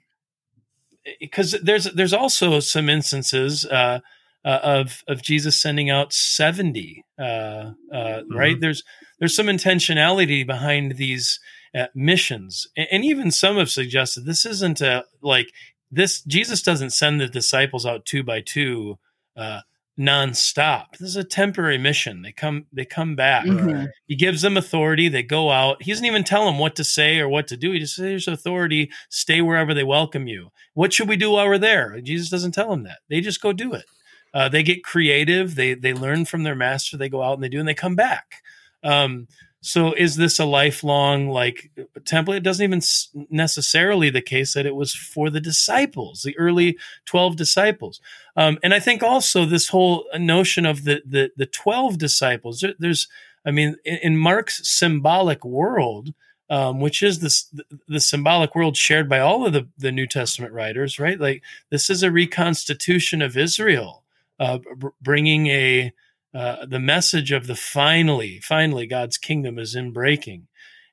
because 1.19 1.53
there's 1.63 1.85
there's 1.85 2.13
also 2.13 2.59
some 2.59 2.89
instances 2.89 3.65
uh, 3.65 3.99
uh, 4.45 4.59
of 4.61 5.03
of 5.07 5.21
Jesus 5.21 5.61
sending 5.61 5.89
out 5.89 6.13
seventy. 6.13 7.05
Uh, 7.17 7.23
uh, 7.23 7.73
mm-hmm. 7.93 8.35
Right? 8.35 8.59
There's 8.59 8.83
there's 9.19 9.35
some 9.35 9.47
intentionality 9.47 10.45
behind 10.45 10.97
these 10.97 11.39
uh, 11.77 11.87
missions, 11.95 12.67
and, 12.75 12.87
and, 12.91 13.05
even 13.05 13.31
some 13.31 13.57
have 13.57 13.69
suggested 13.69 14.25
this 14.25 14.45
isn't 14.45 14.81
a 14.81 15.05
like 15.21 15.47
this. 15.93 16.21
Jesus 16.23 16.61
doesn't 16.61 16.91
send 16.91 17.19
the 17.19 17.27
disciples 17.27 17.85
out 17.85 18.05
two 18.05 18.23
by 18.23 18.41
two 18.41 18.97
uh, 19.35 19.61
nonstop. 19.99 20.97
This 20.99 21.09
is 21.09 21.15
a 21.15 21.23
temporary 21.23 21.77
mission. 21.77 22.21
They 22.21 22.31
come 22.31 22.65
they 22.71 22.85
come 22.85 23.15
back. 23.15 23.45
Mm-hmm. 23.45 23.85
He 24.07 24.15
gives 24.15 24.41
them 24.41 24.57
authority. 24.57 25.07
They 25.07 25.23
go 25.23 25.51
out. 25.51 25.81
He 25.81 25.91
doesn't 25.91 26.05
even 26.05 26.23
tell 26.23 26.45
them 26.45 26.59
what 26.59 26.75
to 26.77 26.83
say 26.83 27.19
or 27.19 27.29
what 27.29 27.47
to 27.47 27.57
do. 27.57 27.71
He 27.71 27.79
just 27.79 27.95
says, 27.95 28.03
"There's 28.03 28.27
authority. 28.27 28.91
Stay 29.09 29.41
wherever 29.41 29.73
they 29.73 29.83
welcome 29.83 30.27
you." 30.27 30.49
What 30.73 30.93
should 30.93 31.09
we 31.09 31.17
do 31.17 31.31
while 31.31 31.47
we're 31.47 31.57
there? 31.57 31.99
Jesus 32.01 32.29
doesn't 32.29 32.53
tell 32.53 32.69
them 32.69 32.83
that. 32.83 32.99
They 33.09 33.21
just 33.21 33.41
go 33.41 33.53
do 33.53 33.73
it. 33.73 33.85
Uh, 34.33 34.49
they 34.49 34.63
get 34.63 34.83
creative. 34.83 35.55
They 35.55 35.75
they 35.75 35.93
learn 35.93 36.25
from 36.25 36.43
their 36.43 36.55
master. 36.55 36.97
They 36.97 37.09
go 37.09 37.21
out 37.21 37.35
and 37.35 37.43
they 37.43 37.49
do, 37.49 37.59
and 37.59 37.67
they 37.67 37.75
come 37.75 37.95
back. 37.95 38.41
Um, 38.83 39.27
so 39.63 39.93
is 39.93 40.17
this 40.17 40.39
a 40.39 40.45
lifelong 40.45 41.29
like 41.29 41.71
template? 42.01 42.37
It 42.37 42.43
doesn't 42.43 42.63
even 42.63 42.81
necessarily 43.29 44.09
the 44.09 44.21
case 44.21 44.53
that 44.53 44.65
it 44.65 44.75
was 44.75 44.93
for 44.93 45.29
the 45.29 45.39
disciples, 45.39 46.21
the 46.21 46.37
early 46.37 46.77
twelve 47.05 47.37
disciples. 47.37 48.01
Um, 48.35 48.57
and 48.61 48.73
I 48.73 48.79
think 48.79 49.01
also 49.01 49.45
this 49.45 49.69
whole 49.69 50.05
notion 50.19 50.65
of 50.65 50.83
the 50.83 51.01
the, 51.05 51.31
the 51.37 51.45
twelve 51.45 51.97
disciples. 51.97 52.59
There, 52.59 52.73
there's, 52.77 53.07
I 53.45 53.51
mean, 53.51 53.77
in, 53.85 53.97
in 54.03 54.17
Mark's 54.17 54.67
symbolic 54.67 55.45
world, 55.45 56.13
um, 56.49 56.81
which 56.81 57.01
is 57.01 57.19
this 57.19 57.49
the, 57.87 57.99
symbolic 57.99 58.55
world 58.55 58.75
shared 58.75 59.07
by 59.07 59.19
all 59.19 59.45
of 59.45 59.53
the, 59.53 59.69
the 59.77 59.91
New 59.91 60.07
Testament 60.07 60.53
writers, 60.53 60.99
right? 60.99 61.19
Like 61.19 61.41
this 61.69 61.89
is 61.89 62.03
a 62.03 62.11
reconstitution 62.11 63.21
of 63.21 63.37
Israel, 63.37 64.03
uh, 64.39 64.59
bringing 65.01 65.47
a 65.47 65.93
uh, 66.33 66.65
the 66.65 66.79
message 66.79 67.31
of 67.31 67.47
the 67.47 67.55
finally, 67.55 68.39
finally, 68.39 68.87
God's 68.87 69.17
kingdom 69.17 69.59
is 69.59 69.75
in 69.75 69.91
breaking. 69.91 70.47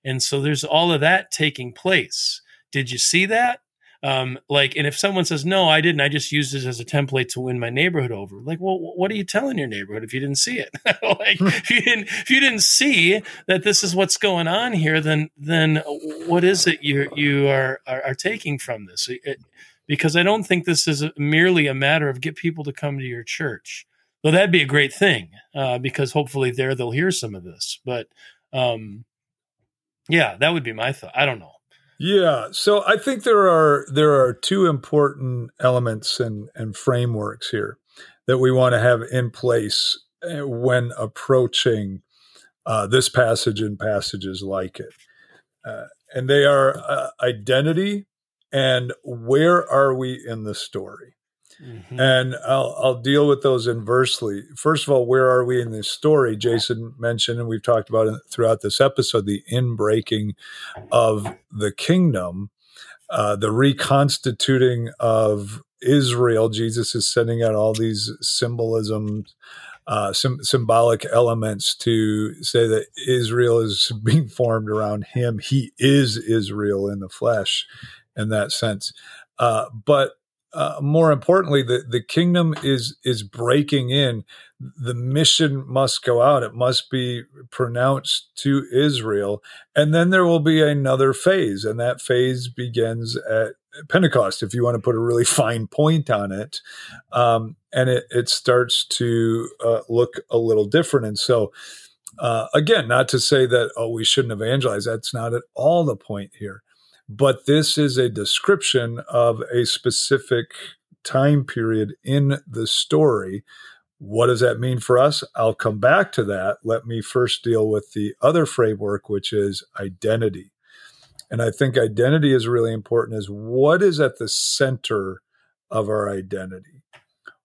And 0.05 0.23
so 0.23 0.41
there's 0.41 0.65
all 0.65 0.93
of 0.93 1.01
that 1.01 1.31
taking 1.31 1.73
place. 1.73 2.43
Did 2.73 2.91
you 2.91 2.99
see 2.99 3.27
that? 3.27 3.61
Um, 4.03 4.39
like, 4.49 4.77
and 4.77 4.87
if 4.87 4.99
someone 4.99 5.27
says, 5.27 5.45
no, 5.45 5.69
I 5.69 5.83
didn't, 5.83 6.01
I 6.01 6.09
just 6.09 6.33
used 6.33 6.55
it 6.55 6.65
as 6.65 6.81
a 6.81 6.87
template 6.87 7.29
to 7.31 7.41
win 7.41 7.59
my 7.59 7.69
neighborhood 7.69 8.13
over. 8.13 8.41
Like, 8.41 8.59
well, 8.59 8.79
what 8.79 9.11
are 9.11 9.15
you 9.15 9.25
telling 9.25 9.59
your 9.59 9.69
neighborhood 9.69 10.05
if 10.05 10.15
you 10.15 10.21
didn't 10.21 10.39
see 10.39 10.59
it? 10.59 10.71
like, 11.03 11.41
if 11.41 11.71
you 11.71 11.83
didn't, 11.83 12.09
if 12.09 12.31
you 12.31 12.41
didn't 12.41 12.63
see 12.63 13.21
that 13.47 13.63
this 13.63 13.83
is 13.85 13.95
what's 13.95 14.17
going 14.17 14.49
on 14.49 14.73
here, 14.73 15.01
then, 15.01 15.29
then 15.37 15.83
what 16.27 16.45
is 16.45 16.67
it 16.67 16.83
you, 16.83 17.11
you 17.15 17.49
are, 17.49 17.81
are, 17.87 18.03
are 18.03 18.15
taking 18.15 18.59
from 18.59 18.87
this? 18.87 19.07
It, 19.09 19.41
because 19.87 20.17
I 20.17 20.23
don't 20.23 20.45
think 20.45 20.65
this 20.65 20.89
is 20.89 21.05
merely 21.19 21.67
a 21.67 21.75
matter 21.75 22.09
of 22.09 22.23
get 22.23 22.37
people 22.37 22.65
to 22.65 22.73
come 22.73 22.99
to 22.99 23.05
your 23.05 23.25
church. 23.25 23.87
Well, 24.23 24.33
that'd 24.33 24.53
be 24.53 24.63
a 24.63 24.67
great 24.67 24.93
thing 24.93 25.31
uh, 25.55 25.79
because 25.79 26.13
hopefully 26.13 26.51
there 26.51 26.75
they'll 26.75 26.91
hear 26.91 27.11
some 27.11 27.35
of 27.35 27.45
this. 27.45 27.81
But 27.85 28.09
um, 28.53 29.05
yeah, 30.09 30.37
that 30.37 30.51
would 30.53 30.65
be 30.65 30.73
my 30.73 30.93
thought. 30.93 31.13
I 31.15 31.25
don't 31.25 31.39
know. 31.39 31.53
Yeah, 31.99 32.49
so 32.53 32.83
I 32.87 32.97
think 32.97 33.25
there 33.25 33.49
are 33.49 33.87
there 33.93 34.13
are 34.13 34.33
two 34.33 34.67
important 34.67 35.51
elements 35.61 36.19
and 36.19 36.49
and 36.55 36.75
frameworks 36.75 37.51
here 37.51 37.77
that 38.27 38.39
we 38.39 38.51
want 38.51 38.73
to 38.73 38.81
have 38.81 39.03
in 39.13 39.31
place 39.31 39.99
uh, 40.23 40.47
when 40.47 40.93
approaching 40.97 42.01
uh, 42.65 42.87
this 42.87 43.11
passage 43.11 43.61
and 43.61 43.79
passages 43.79 44.43
like 44.43 44.81
it, 44.81 44.95
uh, 45.65 45.89
and 46.15 46.29
they 46.29 46.45
are 46.45 46.79
uh, 46.79 47.11
identity 47.23 48.07
and 48.51 48.93
where 49.05 49.71
are 49.71 49.95
we 49.95 50.25
in 50.27 50.45
the 50.45 50.55
story. 50.55 51.15
Mm-hmm. 51.63 52.01
And 52.01 52.37
I'll, 52.47 52.75
I'll 52.83 53.01
deal 53.01 53.29
with 53.29 53.43
those 53.43 53.67
inversely. 53.67 54.45
First 54.57 54.87
of 54.87 54.93
all, 54.93 55.07
where 55.07 55.29
are 55.29 55.45
we 55.45 55.61
in 55.61 55.73
this 55.73 55.91
story? 55.91 56.37
Jason 56.37 56.95
mentioned, 56.99 57.39
and 57.39 57.49
we've 57.49 57.63
talked 57.63 57.91
about 57.91 58.07
it 58.07 58.21
throughout 58.31 58.63
this 58.63 58.81
episode, 58.81 59.27
the 59.27 59.43
inbreaking 59.53 60.35
of 60.91 61.35
the 61.51 61.73
kingdom, 61.73 62.51
uh, 63.11 63.37
the 63.37 63.53
reconstituting 63.53 64.91
of 64.99 65.63
Israel. 65.83 66.49
Jesus 66.49 66.95
is 66.95 67.11
sending 67.11 67.43
out 67.43 67.55
all 67.55 67.75
these 67.75 68.13
symbolisms. 68.21 69.35
Uh, 69.87 70.13
symbolic 70.13 71.05
elements 71.07 71.75
to 71.75 72.41
say 72.45 72.69
that 72.69 72.87
Israel 73.09 73.59
is 73.59 73.91
being 74.05 74.29
formed 74.29 74.71
around 74.71 75.05
him. 75.15 75.41
He 75.41 75.73
is 75.79 76.17
Israel 76.17 76.89
in 76.89 77.01
the 77.01 77.09
flesh, 77.09 77.67
in 78.17 78.29
that 78.29 78.53
sense. 78.53 78.93
Uh, 79.41 79.65
but 79.85 80.13
uh, 80.53 80.79
more 80.81 81.13
importantly, 81.13 81.63
the, 81.63 81.85
the 81.89 82.03
kingdom 82.03 82.55
is 82.63 82.97
is 83.05 83.23
breaking 83.23 83.91
in. 83.91 84.25
The 84.59 84.95
mission 84.95 85.65
must 85.67 86.03
go 86.05 86.21
out. 86.23 86.43
It 86.43 86.55
must 86.55 86.91
be 86.91 87.23
pronounced 87.51 88.31
to 88.39 88.67
Israel, 88.73 89.43
and 89.77 89.95
then 89.95 90.11
there 90.11 90.27
will 90.27 90.41
be 90.41 90.61
another 90.61 91.13
phase, 91.13 91.65
and 91.65 91.79
that 91.79 92.01
phase 92.01 92.49
begins 92.49 93.17
at 93.17 93.53
Pentecost. 93.89 94.43
If 94.43 94.53
you 94.53 94.65
want 94.65 94.75
to 94.75 94.83
put 94.83 94.97
a 94.97 95.01
really 95.01 95.25
fine 95.43 95.69
point 95.69 96.11
on 96.11 96.33
it, 96.33 96.61
um, 97.13 97.57
and 97.73 97.89
it 97.89 98.05
it 98.11 98.29
starts 98.29 98.85
to 98.87 99.49
uh, 99.65 99.81
look 99.89 100.15
a 100.31 100.39
little 100.39 100.67
different. 100.67 101.07
And 101.07 101.19
so, 101.19 101.53
uh, 102.19 102.49
again, 102.55 102.89
not 102.89 103.09
to 103.11 103.21
say 103.21 103.47
that 103.47 103.73
oh 103.77 103.91
we 103.91 104.05
shouldn't 104.05 104.33
evangelize. 104.33 104.85
That's 104.85 105.15
not 105.15 105.33
at 105.33 105.43
all 105.55 105.85
the 105.85 105.97
point 105.97 106.33
here 106.39 106.63
but 107.11 107.47
this 107.47 107.77
is 107.79 107.99
a 107.99 108.09
description 108.09 109.01
of 109.11 109.43
a 109.53 109.67
specific 109.67 110.53
time 111.05 111.45
period 111.45 111.95
in 112.05 112.39
the 112.49 112.69
story. 112.69 113.45
What 113.99 114.29
does 114.29 114.41
that 114.41 114.61
mean 114.61 114.81
for 114.81 114.99
us? 114.99 115.25
I'll 115.37 115.55
come 115.55 115.81
back 115.81 116.13
to 116.13 116.25
that. 116.27 116.59
Let 116.65 116.87
me 116.87 117.03
first 117.03 117.45
deal 117.45 117.69
with 117.69 117.93
the 117.95 118.15
other 118.23 118.47
framework, 118.47 119.11
which 119.11 119.33
is 119.33 119.65
identity. 119.81 120.53
and 121.31 121.43
I 121.43 121.51
think 121.51 121.79
identity 121.79 122.35
is 122.35 122.49
really 122.49 122.73
important, 122.73 123.19
is 123.19 123.29
what 123.31 123.83
is 123.83 124.01
at 124.01 124.19
the 124.19 124.29
center 124.29 125.23
of 125.71 125.89
our 125.89 126.11
identity? 126.11 126.85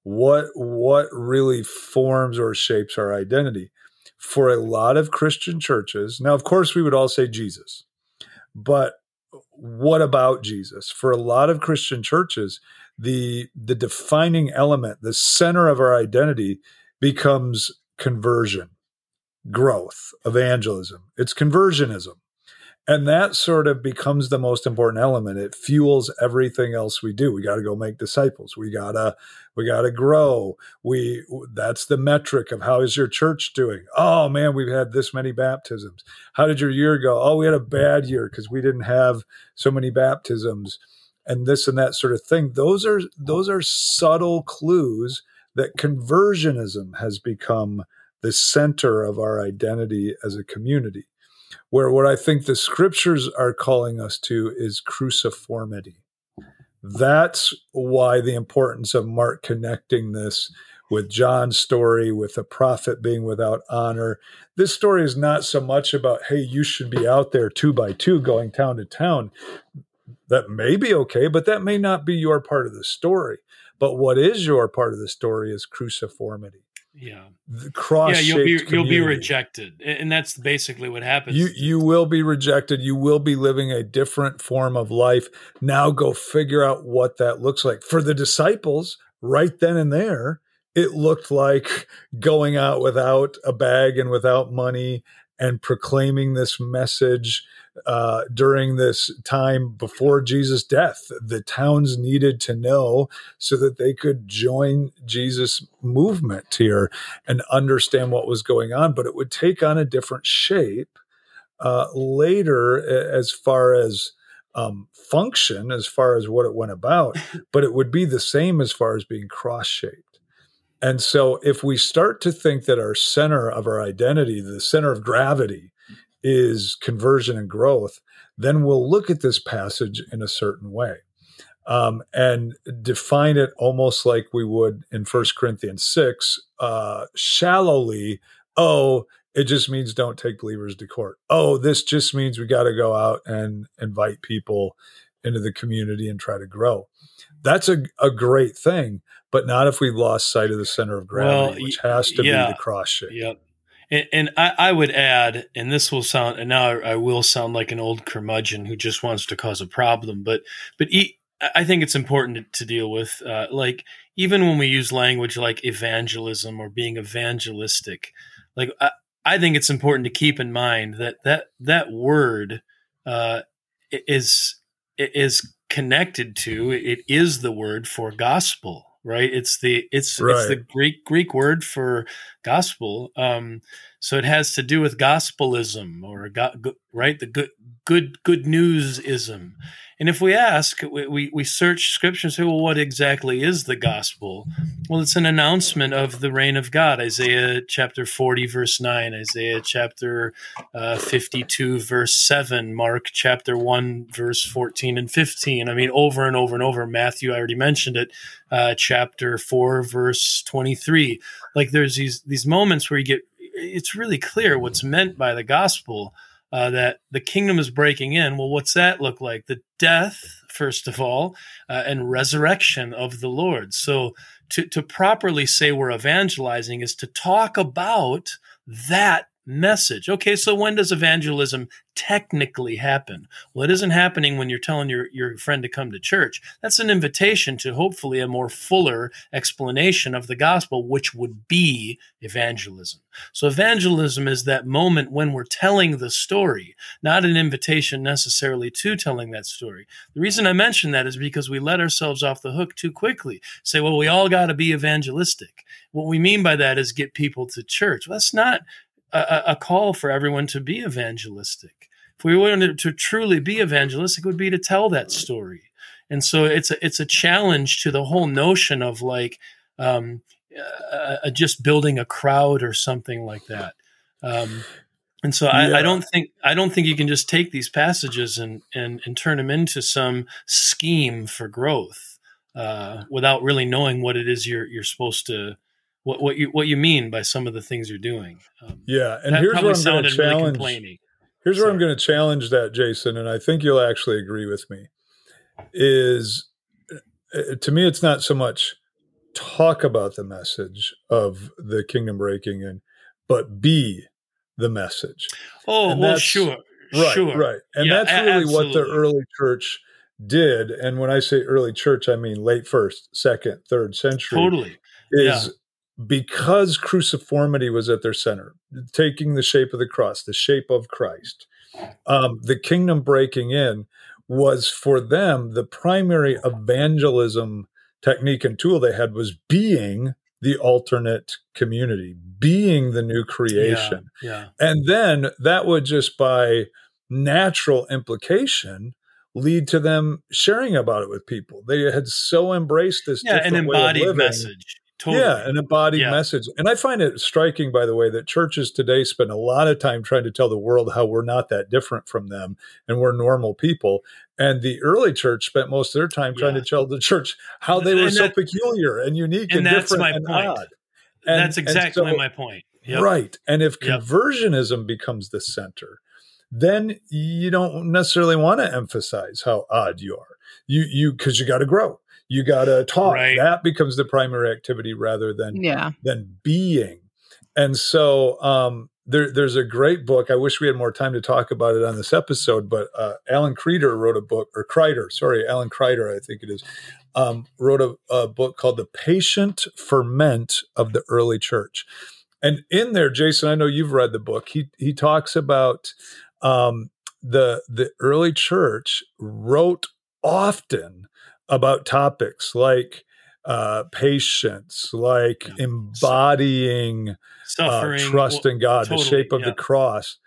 What 0.04 0.48
what 0.56 1.08
really 1.12 1.64
forms 1.64 2.40
or 2.40 2.56
shapes 2.56 2.98
our 2.98 3.14
identity? 3.14 3.72
For 4.18 4.50
a 4.50 4.58
lot 4.58 4.98
of 4.98 5.12
Christian 5.12 5.60
churches, 5.60 6.22
now 6.22 6.34
of 6.36 6.44
course 6.44 6.76
we 6.76 6.84
would 6.84 6.96
all 6.96 7.10
say 7.10 7.28
Jesus, 7.28 7.86
but 8.56 8.96
what 9.58 10.02
about 10.02 10.44
Jesus? 10.44 10.92
For 10.92 11.12
a 11.12 11.18
lot 11.18 11.50
of 11.50 11.60
Christian 11.62 12.04
churches, 12.04 12.60
the 12.98 13.50
the 13.56 13.76
defining 13.76 14.52
element, 14.52 15.00
the 15.02 15.14
center 15.14 15.68
of 15.68 15.80
our 15.80 15.96
identity 15.96 16.60
becomes 17.02 17.72
conversion, 17.98 18.70
growth, 19.52 20.12
evangelism. 20.26 21.04
It's 21.18 21.34
conversionism. 21.34 22.16
And 22.88 23.08
that 23.08 23.36
sort 23.36 23.68
of 23.68 23.82
becomes 23.82 24.30
the 24.30 24.38
most 24.38 24.68
important 24.68 25.02
element. 25.02 25.40
It 25.40 25.56
fuels 25.56 26.14
everything 26.22 26.76
else 26.76 27.02
we 27.02 27.14
do. 27.14 27.34
We 27.34 27.42
got 27.42 27.56
to 27.56 27.64
go 27.64 27.76
make 27.76 27.98
disciples. 27.98 28.56
We 28.56 28.72
got 28.72 28.92
to 28.92 29.16
we 29.56 29.66
got 29.66 29.82
to 29.82 29.92
grow. 29.92 30.56
We 30.84 31.24
that's 31.52 31.86
the 31.86 31.98
metric 31.98 32.52
of 32.52 32.62
how 32.62 32.82
is 32.82 32.96
your 32.96 33.08
church 33.08 33.54
doing? 33.54 33.86
Oh 33.98 34.30
man, 34.30 34.54
we've 34.54 34.72
had 34.72 34.92
this 34.92 35.16
many 35.16 35.32
baptisms. 35.32 36.04
How 36.34 36.46
did 36.46 36.60
your 36.60 36.70
year 36.70 37.00
go? 37.00 37.20
Oh, 37.20 37.38
we 37.38 37.46
had 37.46 37.56
a 37.56 37.60
bad 37.60 38.06
year 38.06 38.30
because 38.30 38.52
we 38.52 38.62
didn't 38.62 38.82
have 38.82 39.24
so 39.56 39.72
many 39.72 39.90
baptisms 39.90 40.78
and 41.26 41.48
this 41.48 41.68
and 41.68 41.78
that 41.80 41.96
sort 41.96 42.14
of 42.14 42.22
thing. 42.22 42.52
Those 42.54 42.86
are 42.86 43.02
those 43.18 43.50
are 43.50 43.64
subtle 43.64 44.44
clues 44.44 45.24
that 45.56 45.76
conversionism 45.76 47.00
has 47.00 47.18
become 47.18 47.84
the 48.22 48.32
center 48.32 49.02
of 49.02 49.18
our 49.18 49.42
identity 49.42 50.14
as 50.24 50.36
a 50.36 50.44
community 50.44 51.06
where 51.70 51.92
what 51.92 52.06
I 52.06 52.16
think 52.16 52.46
the 52.46 52.56
scriptures 52.56 53.30
are 53.38 53.54
calling 53.54 54.00
us 54.00 54.18
to 54.20 54.54
is 54.56 54.82
cruciformity. 54.82 55.98
That's 56.82 57.54
why 57.72 58.22
the 58.22 58.36
importance 58.36 58.94
of 58.94 59.08
Mark 59.08 59.42
connecting 59.42 60.12
this 60.12 60.52
with 60.90 61.10
John's 61.10 61.58
story, 61.58 62.12
with 62.12 62.38
a 62.38 62.44
prophet 62.44 63.02
being 63.02 63.24
without 63.24 63.62
honor. 63.70 64.20
This 64.56 64.74
story 64.74 65.04
is 65.04 65.18
not 65.18 65.44
so 65.44 65.60
much 65.60 65.94
about, 65.94 66.22
hey, 66.30 66.38
you 66.38 66.64
should 66.64 66.92
be 66.92 67.08
out 67.08 67.32
there 67.32 67.50
two 67.50 67.74
by 67.74 67.92
two 67.92 68.22
going 68.22 68.52
town 68.52 68.78
to 68.78 68.86
town. 68.86 69.32
That 70.28 70.50
may 70.50 70.76
be 70.76 70.94
okay, 70.94 71.28
but 71.28 71.46
that 71.46 71.64
may 71.64 71.80
not 71.80 72.06
be 72.06 72.14
your 72.14 72.40
part 72.40 72.68
of 72.68 72.76
the 72.76 72.84
story. 72.84 73.40
But 73.80 73.96
what 73.96 74.18
is 74.18 74.46
your 74.46 74.68
part 74.68 74.94
of 74.94 75.00
the 75.00 75.08
story 75.08 75.52
is 75.52 75.68
cruciformity 75.68 76.65
yeah. 76.96 77.26
Cross 77.74 78.16
yeah 78.16 78.20
you'll 78.20 78.46
be 78.46 78.66
you'll 78.70 78.88
be 78.88 79.02
rejected 79.02 79.82
and 79.84 80.12
that's 80.12 80.38
basically 80.38 80.90
what 80.90 81.04
happens. 81.04 81.38
You 81.38 81.50
you 81.56 81.80
will 81.80 82.06
be 82.06 82.24
rejected. 82.24 82.82
You 82.82 82.96
will 82.96 83.20
be 83.20 83.36
living 83.36 83.72
a 83.72 83.84
different 83.84 84.42
form 84.42 84.78
of 84.78 84.92
life. 84.92 85.28
Now 85.62 85.92
go 85.92 86.14
figure 86.14 86.64
out 86.64 86.86
what 86.86 87.18
that 87.18 87.42
looks 87.42 87.66
like. 87.66 87.84
For 87.84 88.02
the 88.02 88.14
disciples 88.14 88.98
right 89.22 89.60
then 89.60 89.78
and 89.78 89.92
there 89.92 90.42
it 90.76 90.92
looked 90.92 91.32
like 91.32 91.88
going 92.20 92.58
out 92.58 92.82
without 92.82 93.38
a 93.44 93.54
bag 93.54 93.98
and 93.98 94.10
without 94.10 94.52
money 94.52 95.04
and 95.40 95.62
proclaiming 95.62 96.34
this 96.34 96.60
message 96.60 97.44
uh, 97.86 98.24
during 98.34 98.78
this 98.78 99.12
time 99.24 99.70
before 99.74 100.22
Jesus' 100.22 100.64
death. 100.64 101.12
The 101.22 101.42
towns 101.42 101.98
needed 101.98 102.40
to 102.42 102.56
know 102.56 103.10
so 103.38 103.58
that 103.58 103.78
they 103.78 103.94
could 103.94 104.28
join 104.28 104.92
Jesus' 105.06 105.66
movement 105.82 106.56
here 106.56 106.90
and 107.28 107.42
understand 107.52 108.12
what 108.12 108.28
was 108.28 108.42
going 108.42 108.72
on. 108.72 108.94
But 108.94 109.06
it 109.06 109.16
would 109.16 109.32
take 109.32 109.62
on 109.62 109.78
a 109.78 109.86
different 109.86 110.26
shape 110.26 110.98
uh, 111.60 111.88
later, 111.94 112.78
as 113.14 113.32
far 113.32 113.74
as 113.74 114.12
um, 114.56 114.88
function, 114.94 115.72
as 115.72 115.88
far 115.88 116.16
as 116.16 116.30
what 116.30 116.46
it 116.46 116.56
went 116.56 116.72
about, 116.72 117.18
but 117.52 117.64
it 117.64 117.74
would 117.74 117.92
be 117.92 118.06
the 118.06 118.20
same 118.20 118.62
as 118.62 118.72
far 118.72 118.96
as 118.96 119.04
being 119.04 119.28
cross 119.28 119.68
shaped. 119.68 120.05
And 120.86 121.02
so, 121.02 121.40
if 121.42 121.64
we 121.64 121.78
start 121.78 122.22
to 122.22 122.32
think 122.32 122.66
that 122.66 122.78
our 122.78 122.94
center 122.94 123.50
of 123.50 123.66
our 123.66 123.82
identity, 123.82 124.40
the 124.40 124.62
center 124.62 124.92
of 124.92 125.04
gravity, 125.04 125.72
is 126.22 126.78
conversion 126.80 127.40
and 127.40 127.50
growth, 127.50 128.00
then 128.38 128.64
we'll 128.64 128.88
look 128.88 129.10
at 129.10 129.22
this 129.22 129.40
passage 129.40 130.04
in 130.12 130.22
a 130.22 130.28
certain 130.28 130.72
way 130.72 130.98
um, 131.66 132.04
and 132.14 132.54
define 132.84 133.36
it 133.36 133.50
almost 133.58 134.06
like 134.06 134.28
we 134.32 134.46
would 134.46 134.84
in 134.92 135.06
First 135.06 135.36
Corinthians 135.36 135.84
6, 135.84 136.40
uh, 136.60 137.08
shallowly. 137.16 138.20
Oh, 138.56 139.08
it 139.34 139.46
just 139.46 139.72
means 139.72 139.92
don't 139.92 140.20
take 140.20 140.40
believers 140.40 140.76
to 140.76 140.86
court. 140.86 141.18
Oh, 141.32 141.58
this 141.58 141.82
just 141.82 142.14
means 142.14 142.38
we 142.38 142.46
got 142.46 142.66
to 142.66 142.76
go 142.76 142.94
out 142.94 143.22
and 143.26 143.66
invite 143.82 144.22
people 144.22 144.76
into 145.24 145.40
the 145.40 145.52
community 145.52 146.08
and 146.08 146.20
try 146.20 146.38
to 146.38 146.46
grow. 146.46 146.88
That's 147.42 147.70
a, 147.70 147.86
a 148.00 148.12
great 148.12 148.56
thing, 148.56 149.02
but 149.36 149.46
not 149.46 149.68
if 149.68 149.82
we've 149.82 149.96
lost 149.96 150.32
sight 150.32 150.50
of 150.50 150.58
the 150.58 150.66
center 150.66 150.98
of 150.98 151.08
gravity, 151.08 151.60
well, 151.60 151.62
which 151.62 151.80
has 151.84 152.10
to 152.10 152.24
yeah, 152.24 152.46
be 152.46 152.54
the 152.54 152.58
cross 152.58 152.88
shape. 152.88 153.10
Yep. 153.12 153.42
And, 153.92 154.06
and 154.14 154.30
I, 154.38 154.54
I, 154.58 154.72
would 154.72 154.92
add, 154.92 155.48
and 155.54 155.74
this 155.74 155.92
will 155.92 156.04
sound, 156.04 156.40
and 156.40 156.48
now 156.48 156.70
I, 156.70 156.92
I, 156.92 156.96
will 156.96 157.22
sound 157.22 157.54
like 157.54 157.74
an 157.74 157.80
old 157.82 158.06
curmudgeon 158.06 158.66
who 158.66 158.78
just 158.78 159.04
wants 159.04 159.26
to 159.26 159.36
cause 159.36 159.60
a 159.60 159.68
problem, 159.68 160.24
but 160.24 160.44
but 160.80 160.88
e- 160.90 161.20
I 161.54 161.66
think 161.66 161.84
it's 161.84 161.96
important 161.96 162.54
to, 162.54 162.66
deal 162.66 162.90
with, 162.90 163.22
uh, 163.26 163.48
like 163.52 163.84
even 164.16 164.48
when 164.48 164.58
we 164.58 164.68
use 164.68 164.94
language 164.94 165.36
like 165.36 165.66
evangelism 165.66 166.62
or 166.62 166.70
being 166.70 166.96
evangelistic, 166.96 168.14
like 168.56 168.72
I, 168.80 168.92
I 169.26 169.38
think 169.38 169.58
it's 169.58 169.70
important 169.70 170.06
to 170.06 170.12
keep 170.12 170.40
in 170.40 170.54
mind 170.54 170.94
that 170.94 171.18
that 171.26 171.48
that 171.60 171.92
word 171.92 172.62
uh, 173.06 173.42
is 173.92 174.62
is 174.98 175.54
connected 175.70 176.38
to 176.38 176.72
it 176.72 177.00
is 177.10 177.42
the 177.42 177.52
word 177.52 177.86
for 177.86 178.12
gospel 178.12 178.95
right? 179.06 179.32
It's 179.32 179.60
the 179.60 179.88
it's 179.92 180.20
right. 180.20 180.36
it's 180.36 180.48
the 180.50 180.56
greek 180.58 181.06
greek 181.06 181.34
word 181.34 181.64
for 181.64 182.06
gospel 182.44 183.12
um 183.16 183.62
so 184.00 184.18
it 184.18 184.26
has 184.26 184.54
to 184.54 184.64
do 184.64 184.82
with 184.82 184.98
gospelism 184.98 186.04
or 186.04 186.28
go, 186.30 186.52
right? 186.92 187.18
The 187.18 187.28
good 187.28 187.50
good 187.86 188.22
good 188.24 188.46
newsism 188.46 189.56
and 189.98 190.10
if 190.10 190.20
we 190.20 190.34
ask, 190.34 190.82
we, 190.82 191.08
we, 191.08 191.30
we 191.34 191.44
search 191.46 191.90
scripture 191.90 192.28
and 192.28 192.34
say, 192.34 192.44
well, 192.44 192.60
what 192.60 192.78
exactly 192.78 193.42
is 193.42 193.64
the 193.64 193.78
gospel? 193.78 194.46
Well, 194.90 195.00
it's 195.00 195.16
an 195.16 195.26
announcement 195.26 195.94
of 195.94 196.20
the 196.20 196.34
reign 196.34 196.58
of 196.58 196.70
God. 196.70 197.00
Isaiah 197.00 197.62
chapter 197.66 198.06
40, 198.06 198.46
verse 198.46 198.82
9, 198.82 199.14
Isaiah 199.14 199.62
chapter 199.62 200.34
uh, 200.74 200.98
52, 200.98 201.80
verse 201.80 202.14
7, 202.14 202.76
Mark 202.76 203.06
chapter 203.14 203.58
1, 203.58 204.08
verse 204.12 204.44
14 204.44 204.98
and 204.98 205.10
15. 205.10 205.70
I 205.70 205.74
mean, 205.74 205.90
over 205.94 206.28
and 206.28 206.36
over 206.36 206.56
and 206.56 206.64
over. 206.64 206.86
Matthew, 206.86 207.32
I 207.32 207.38
already 207.38 207.56
mentioned 207.56 207.96
it, 207.96 208.12
uh, 208.52 208.76
chapter 208.76 209.38
4, 209.38 209.82
verse 209.84 210.44
23. 210.46 211.22
Like 211.56 211.72
there's 211.72 211.96
these, 211.96 212.22
these 212.24 212.46
moments 212.46 212.90
where 212.90 213.00
you 213.00 213.06
get, 213.06 213.22
it's 213.40 213.96
really 213.96 214.18
clear 214.18 214.60
what's 214.60 214.84
meant 214.84 215.18
by 215.18 215.34
the 215.34 215.44
gospel 215.44 216.14
uh, 216.56 216.70
that 216.70 217.00
the 217.12 217.20
kingdom 217.20 217.60
is 217.60 217.70
breaking 217.70 218.14
in. 218.14 218.38
Well, 218.38 218.48
what's 218.48 218.74
that 218.76 219.02
look 219.02 219.20
like? 219.20 219.48
The 219.48 219.60
death, 219.78 220.24
first 220.48 220.88
of 220.88 221.02
all, 221.02 221.36
uh, 221.68 221.84
and 221.86 222.10
resurrection 222.10 222.94
of 222.94 223.20
the 223.20 223.28
Lord. 223.28 223.74
So 223.74 224.14
to, 224.52 224.66
to 224.68 224.82
properly 224.82 225.46
say 225.46 225.74
we're 225.74 225.92
evangelizing 225.92 226.80
is 226.80 226.96
to 226.96 227.08
talk 227.08 227.58
about 227.58 228.30
that 228.88 229.26
message. 229.46 230.10
Okay, 230.10 230.36
so 230.36 230.56
when 230.56 230.76
does 230.76 230.92
evangelism 230.92 231.68
technically 231.96 232.76
happen? 232.76 233.28
Well, 233.54 233.64
it 233.64 233.72
isn't 233.72 233.92
happening 233.92 234.38
when 234.38 234.50
you're 234.50 234.60
telling 234.60 234.90
your, 234.90 235.08
your 235.12 235.38
friend 235.38 235.64
to 235.64 235.70
come 235.70 235.92
to 235.92 236.00
church. 236.00 236.42
That's 236.62 236.80
an 236.80 236.90
invitation 236.90 237.58
to 237.58 237.74
hopefully 237.74 238.20
a 238.20 238.28
more 238.28 238.50
fuller 238.50 239.12
explanation 239.32 240.14
of 240.14 240.28
the 240.28 240.36
gospel, 240.36 240.88
which 240.88 241.14
would 241.14 241.48
be 241.48 242.00
evangelism. 242.22 243.02
So, 243.32 243.48
evangelism 243.48 244.28
is 244.28 244.44
that 244.44 244.68
moment 244.68 245.12
when 245.12 245.32
we're 245.32 245.46
telling 245.46 245.98
the 245.98 246.10
story, 246.10 246.76
not 247.02 247.24
an 247.24 247.38
invitation 247.38 248.04
necessarily 248.04 248.70
to 248.72 248.96
telling 248.96 249.32
that 249.32 249.46
story. 249.46 249.88
The 250.14 250.22
reason 250.22 250.46
I 250.46 250.54
mention 250.54 250.92
that 250.92 251.08
is 251.08 251.18
because 251.18 251.50
we 251.50 251.60
let 251.60 251.80
ourselves 251.80 252.24
off 252.24 252.42
the 252.42 252.52
hook 252.52 252.76
too 252.76 252.92
quickly. 252.92 253.42
Say, 253.64 253.80
well, 253.80 253.98
we 253.98 254.08
all 254.08 254.28
got 254.28 254.48
to 254.48 254.54
be 254.54 254.74
evangelistic. 254.74 255.64
What 255.92 256.08
we 256.08 256.20
mean 256.20 256.44
by 256.44 256.58
that 256.58 256.78
is 256.78 256.92
get 256.92 257.14
people 257.14 257.48
to 257.48 257.64
church. 257.64 258.08
Well, 258.08 258.16
that's 258.16 258.34
not 258.34 258.62
a, 259.20 259.44
a 259.52 259.56
call 259.56 259.94
for 259.94 260.12
everyone 260.12 260.48
to 260.48 260.60
be 260.60 260.80
evangelistic. 260.80 261.90
If 262.18 262.24
we 262.24 262.38
wanted 262.38 262.80
to 262.80 262.92
truly 262.92 263.40
be 263.40 263.60
evangelistic, 263.60 264.26
it 264.26 264.28
would 264.28 264.38
be 264.38 264.50
to 264.50 264.58
tell 264.58 264.90
that 264.90 265.12
story. 265.12 265.64
And 266.10 266.24
so 266.24 266.46
it's 266.46 266.72
a, 266.72 266.86
it's 266.86 267.00
a 267.00 267.06
challenge 267.06 267.82
to 267.84 267.92
the 267.92 268.06
whole 268.06 268.28
notion 268.28 268.82
of 268.82 269.02
like 269.02 269.40
um, 269.80 270.22
uh, 270.58 271.18
uh, 271.26 271.30
just 271.32 271.64
building 271.64 272.00
a 272.00 272.06
crowd 272.06 272.64
or 272.64 272.74
something 272.74 273.26
like 273.26 273.46
that. 273.48 273.74
Um, 274.22 274.64
and 275.24 275.34
so 275.34 275.48
I, 275.48 275.70
yeah. 275.70 275.78
I, 275.78 275.82
don't 275.82 276.04
think 276.04 276.30
I 276.44 276.54
don't 276.54 276.72
think 276.72 276.88
you 276.88 276.96
can 276.96 277.08
just 277.08 277.28
take 277.28 277.52
these 277.52 277.70
passages 277.70 278.38
and 278.38 278.62
and, 278.74 279.02
and 279.06 279.18
turn 279.18 279.38
them 279.38 279.50
into 279.50 279.82
some 279.82 280.28
scheme 280.46 281.26
for 281.26 281.48
growth 281.48 282.20
uh, 282.56 283.04
without 283.10 283.42
really 283.42 283.66
knowing 283.66 284.02
what 284.02 284.16
it 284.16 284.30
is 284.30 284.48
you're 284.48 284.68
you're 284.68 284.84
supposed 284.84 285.26
to 285.28 285.58
what 286.06 286.22
what 286.22 286.38
you 286.38 286.48
what 286.52 286.68
you 286.68 286.78
mean 286.78 287.10
by 287.10 287.24
some 287.24 287.48
of 287.48 287.54
the 287.54 287.62
things 287.62 287.90
you're 287.90 287.98
doing. 288.00 288.40
Um, 288.62 288.82
yeah, 288.86 289.18
and 289.24 289.36
here's 289.36 289.56
what 289.56 289.78
I'm 289.78 289.84
going 289.84 290.04
to 290.04 290.10
challenge. 290.10 290.58
Really 290.58 291.00
Here's 291.44 291.60
where 291.60 291.70
I'm 291.70 291.78
going 291.78 291.96
to 291.96 292.04
challenge 292.04 292.50
that, 292.50 292.74
Jason, 292.74 293.18
and 293.18 293.30
I 293.30 293.38
think 293.38 293.62
you'll 293.62 293.80
actually 293.80 294.18
agree 294.18 294.48
with 294.48 294.66
me. 294.70 294.88
Is 295.74 296.48
uh, 297.36 297.56
to 297.62 297.72
me, 297.72 297.88
it's 297.88 298.02
not 298.02 298.24
so 298.24 298.34
much 298.34 298.76
talk 299.36 299.84
about 299.84 300.16
the 300.16 300.24
message 300.24 300.96
of 301.10 301.52
the 301.58 301.84
kingdom 301.84 302.18
breaking 302.18 302.62
in, 302.62 302.82
but 303.28 303.62
be 303.62 304.06
the 304.58 304.70
message. 304.70 305.28
Oh, 305.68 305.92
And 305.92 306.02
well, 306.02 306.18
sure, 306.18 306.58
Right, 306.94 307.14
sure. 307.14 307.38
right. 307.38 307.60
And 307.76 307.88
Yeah, 307.88 308.04
that's 308.04 308.26
really 308.26 308.46
what 308.46 308.74
the 308.74 308.84
early 308.84 309.24
church 309.38 309.80
did. 310.26 310.72
And 310.72 311.00
when 311.00 311.12
I 311.12 311.20
say 311.20 311.42
early 311.42 311.74
church, 311.74 312.08
I 312.08 312.16
mean 312.16 312.38
late 312.44 312.68
first, 312.68 313.10
second, 313.14 313.62
third 313.70 313.96
century. 313.96 314.40
Totally. 314.40 314.78
Is 315.12 315.54
because 316.04 316.78
cruciformity 316.78 317.72
was 317.72 317.90
at 317.90 318.02
their 318.02 318.14
center, 318.14 318.56
taking 318.92 319.36
the 319.36 319.44
shape 319.44 319.74
of 319.74 319.80
the 319.80 319.88
cross, 319.88 320.24
the 320.24 320.34
shape 320.34 320.70
of 320.70 320.88
Christ. 320.88 321.48
Um, 322.06 322.40
the 322.42 322.58
kingdom 322.58 323.02
breaking 323.02 323.52
in 323.52 323.86
was 324.28 324.70
for 324.70 325.00
them 325.00 325.54
the 325.54 325.64
primary 325.64 326.38
evangelism 326.44 327.68
technique 328.02 328.44
and 328.44 328.58
tool 328.58 328.80
they 328.80 328.94
had 328.94 329.14
was 329.14 329.38
being 329.48 330.14
the 330.42 330.58
alternate 330.58 331.34
community, 331.54 332.16
being 332.40 332.92
the 332.92 333.02
new 333.02 333.24
creation. 333.24 334.10
Yeah. 334.22 334.48
And 334.60 334.88
then 334.88 335.28
that 335.40 335.66
would 335.66 335.86
just 335.86 336.18
by 336.18 336.66
natural 337.10 337.88
implication 337.88 338.94
lead 339.34 339.68
to 339.68 339.80
them 339.80 340.24
sharing 340.32 340.76
about 340.76 341.04
it 341.04 341.10
with 341.10 341.26
people. 341.26 341.62
They 341.68 341.82
had 341.92 342.08
so 342.08 342.54
embraced 342.54 343.04
this 343.06 343.24
Yeah. 343.24 343.38
An 343.38 343.44
different 343.44 343.68
way 343.68 343.78
of 343.78 343.96
embodied 343.96 344.16
message. 344.16 344.78
Totally. 344.98 345.22
Yeah, 345.24 345.48
an 345.48 345.58
embodied 345.58 346.00
Yeah. 346.02 346.12
message. 346.12 346.48
And 346.58 346.70
I 346.70 346.76
find 346.76 347.02
it 347.02 347.20
striking, 347.20 347.72
by 347.72 347.86
the 347.86 347.96
way, 347.96 348.10
that 348.12 348.28
churches 348.28 348.72
today 348.72 349.04
spend 349.04 349.30
a 349.30 349.36
lot 349.36 349.68
of 349.68 349.78
time 349.80 350.04
trying 350.04 350.24
to 350.24 350.32
tell 350.32 350.48
the 350.48 350.58
world 350.58 350.94
how 350.96 351.06
we're 351.06 351.22
not 351.22 351.50
that 351.50 351.70
different 351.70 352.08
from 352.08 352.28
them 352.28 352.56
and 352.88 353.00
we're 353.00 353.12
normal 353.12 353.54
people. 353.54 354.04
And 354.40 354.62
the 354.62 354.82
early 354.82 355.12
church 355.12 355.46
spent 355.48 355.70
most 355.70 355.94
of 355.94 356.00
their 356.00 356.08
time 356.08 356.34
trying 356.36 356.56
to 356.56 356.62
tell 356.62 356.86
the 356.86 357.00
church 357.00 357.36
how 357.62 357.82
they 357.82 357.94
were 357.94 358.04
And 358.04 358.14
so 358.14 358.24
that- 358.24 358.36
peculiar 358.36 358.98
and 358.98 359.18
unique 359.18 359.52
and, 359.52 359.60
and 359.60 359.66
that's 359.68 359.90
different 359.92 360.02
my 360.02 360.10
and 360.12 360.26
point. 360.26 360.48
odd. 360.48 360.68
And- 361.28 361.40
That's 361.42 361.58
exactly 361.58 362.12
so- 362.12 362.18
my 362.18 362.30
point. 362.30 362.64
Yep. 362.86 363.02
Right. 363.02 363.38
And 363.48 363.62
if 363.64 363.76
Yep. 363.82 364.02
conversionism 364.02 364.86
becomes 364.88 365.30
the 365.30 365.42
center, 365.42 366.00
then 366.52 367.00
you 367.10 367.50
don't 367.50 367.92
necessarily 367.92 368.36
want 368.36 368.60
to 368.62 368.74
emphasize 368.74 369.42
how 369.44 369.66
odd 369.70 370.00
you 370.02 370.16
are. 370.18 370.38
You 370.68 370.86
you 370.90 371.12
because 371.12 371.40
you 371.40 371.46
got 371.46 371.58
to 371.58 371.66
grow. 371.66 372.00
You 372.28 372.44
got 372.44 372.66
to 372.66 372.86
talk. 372.86 373.14
Right. 373.14 373.38
That 373.38 373.64
becomes 373.64 373.96
the 373.98 374.06
primary 374.06 374.52
activity 374.52 374.94
rather 374.94 375.34
than 375.34 375.56
Yeah. 375.64 375.92
than 376.04 376.38
being. 376.44 377.02
And 377.56 377.78
so 377.78 378.42
um, 378.42 378.90
there, 379.06 379.32
there's 379.32 379.56
a 379.56 379.64
great 379.64 380.06
book. 380.06 380.30
I 380.32 380.36
wish 380.36 380.60
we 380.60 380.68
had 380.68 380.76
more 380.76 380.92
time 380.92 381.14
to 381.14 381.22
talk 381.22 381.52
about 381.52 381.76
it 381.76 381.84
on 381.84 381.96
this 381.96 382.12
episode, 382.14 382.70
but 382.70 382.88
uh, 382.98 383.14
Alan 383.30 383.56
Kreider 383.56 383.98
wrote 383.98 384.18
a 384.18 384.22
book, 384.22 384.50
or 384.56 384.66
Kreider, 384.66 385.12
sorry, 385.12 385.48
Alan 385.48 385.70
Kreider, 385.70 386.14
I 386.14 386.20
think 386.20 386.42
it 386.44 386.50
is, 386.50 386.64
um, 387.14 387.46
wrote 387.60 387.82
a, 387.82 387.96
a 388.14 388.28
book 388.28 388.58
called 388.58 388.78
The 388.78 388.86
Patient 388.86 389.68
Ferment 389.78 390.62
of 390.76 390.92
the 390.92 391.04
Early 391.08 391.40
Church. 391.40 391.86
And 392.42 392.64
in 392.70 392.92
there, 392.94 393.10
Jason, 393.10 393.48
I 393.50 393.56
know 393.56 393.66
you've 393.68 393.94
read 393.94 394.12
the 394.12 394.20
book. 394.20 394.50
He 394.50 394.70
he 394.78 394.94
talks 394.94 395.36
about 395.36 395.94
um, 396.42 396.90
the 397.24 397.64
the 397.70 397.92
early 398.00 398.34
church 398.34 399.04
wrote 399.18 399.88
often 400.22 401.08
about 401.50 401.86
topics 401.86 402.56
like 402.56 403.04
uh, 403.46 403.84
patience, 403.92 404.90
like 404.92 405.48
Yeah. 405.48 405.66
embodying 405.66 407.16
uh, 407.60 407.98
trust 408.00 408.44
well, 408.44 408.54
in 408.54 408.60
God, 408.60 408.88
the 408.88 408.98
shape 408.98 409.32
of 409.32 409.42
yeah. 409.42 409.48
the 409.48 409.54
cross. 409.54 410.18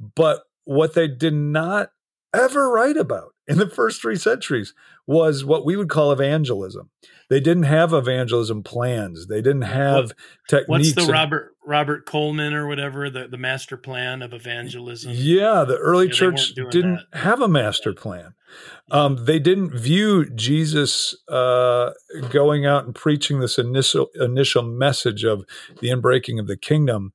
But 0.00 0.42
what 0.64 0.94
they 0.94 1.06
did 1.08 1.34
not 1.34 1.90
ever 2.34 2.70
write 2.70 2.96
about 2.96 3.33
in 3.46 3.58
the 3.58 3.68
first 3.68 4.00
three 4.00 4.16
centuries 4.16 4.74
was 5.06 5.44
what 5.44 5.64
we 5.66 5.76
would 5.76 5.90
call 5.90 6.12
evangelism. 6.12 6.90
They 7.28 7.40
didn't 7.40 7.64
have 7.64 7.92
evangelism 7.92 8.62
plans. 8.62 9.26
They 9.26 9.42
didn't 9.42 9.62
have 9.62 10.12
techniques. 10.48 10.68
What's 10.68 10.94
the 10.94 11.02
and- 11.02 11.10
Robert 11.10 11.50
Robert 11.66 12.04
Coleman 12.04 12.52
or 12.52 12.66
whatever 12.68 13.08
the, 13.08 13.26
the 13.26 13.38
master 13.38 13.76
plan 13.76 14.20
of 14.22 14.34
evangelism? 14.34 15.12
Yeah, 15.14 15.64
the 15.64 15.78
early 15.78 16.06
Yeah, 16.06 16.12
church 16.12 16.54
didn't 16.54 17.00
have 17.14 17.40
a 17.40 17.48
master 17.48 17.94
plan. 17.94 18.34
Um, 18.90 19.24
they 19.24 19.38
didn't 19.38 19.76
view 19.76 20.28
Jesus 20.30 21.16
uh, 21.28 21.92
going 22.30 22.66
out 22.66 22.84
and 22.84 22.94
preaching 22.94 23.40
this 23.40 23.58
initial 23.58 24.08
initial 24.14 24.62
message 24.62 25.24
of 25.24 25.44
the 25.80 25.88
inbreaking 25.88 26.38
of 26.38 26.46
the 26.46 26.56
kingdom 26.56 27.12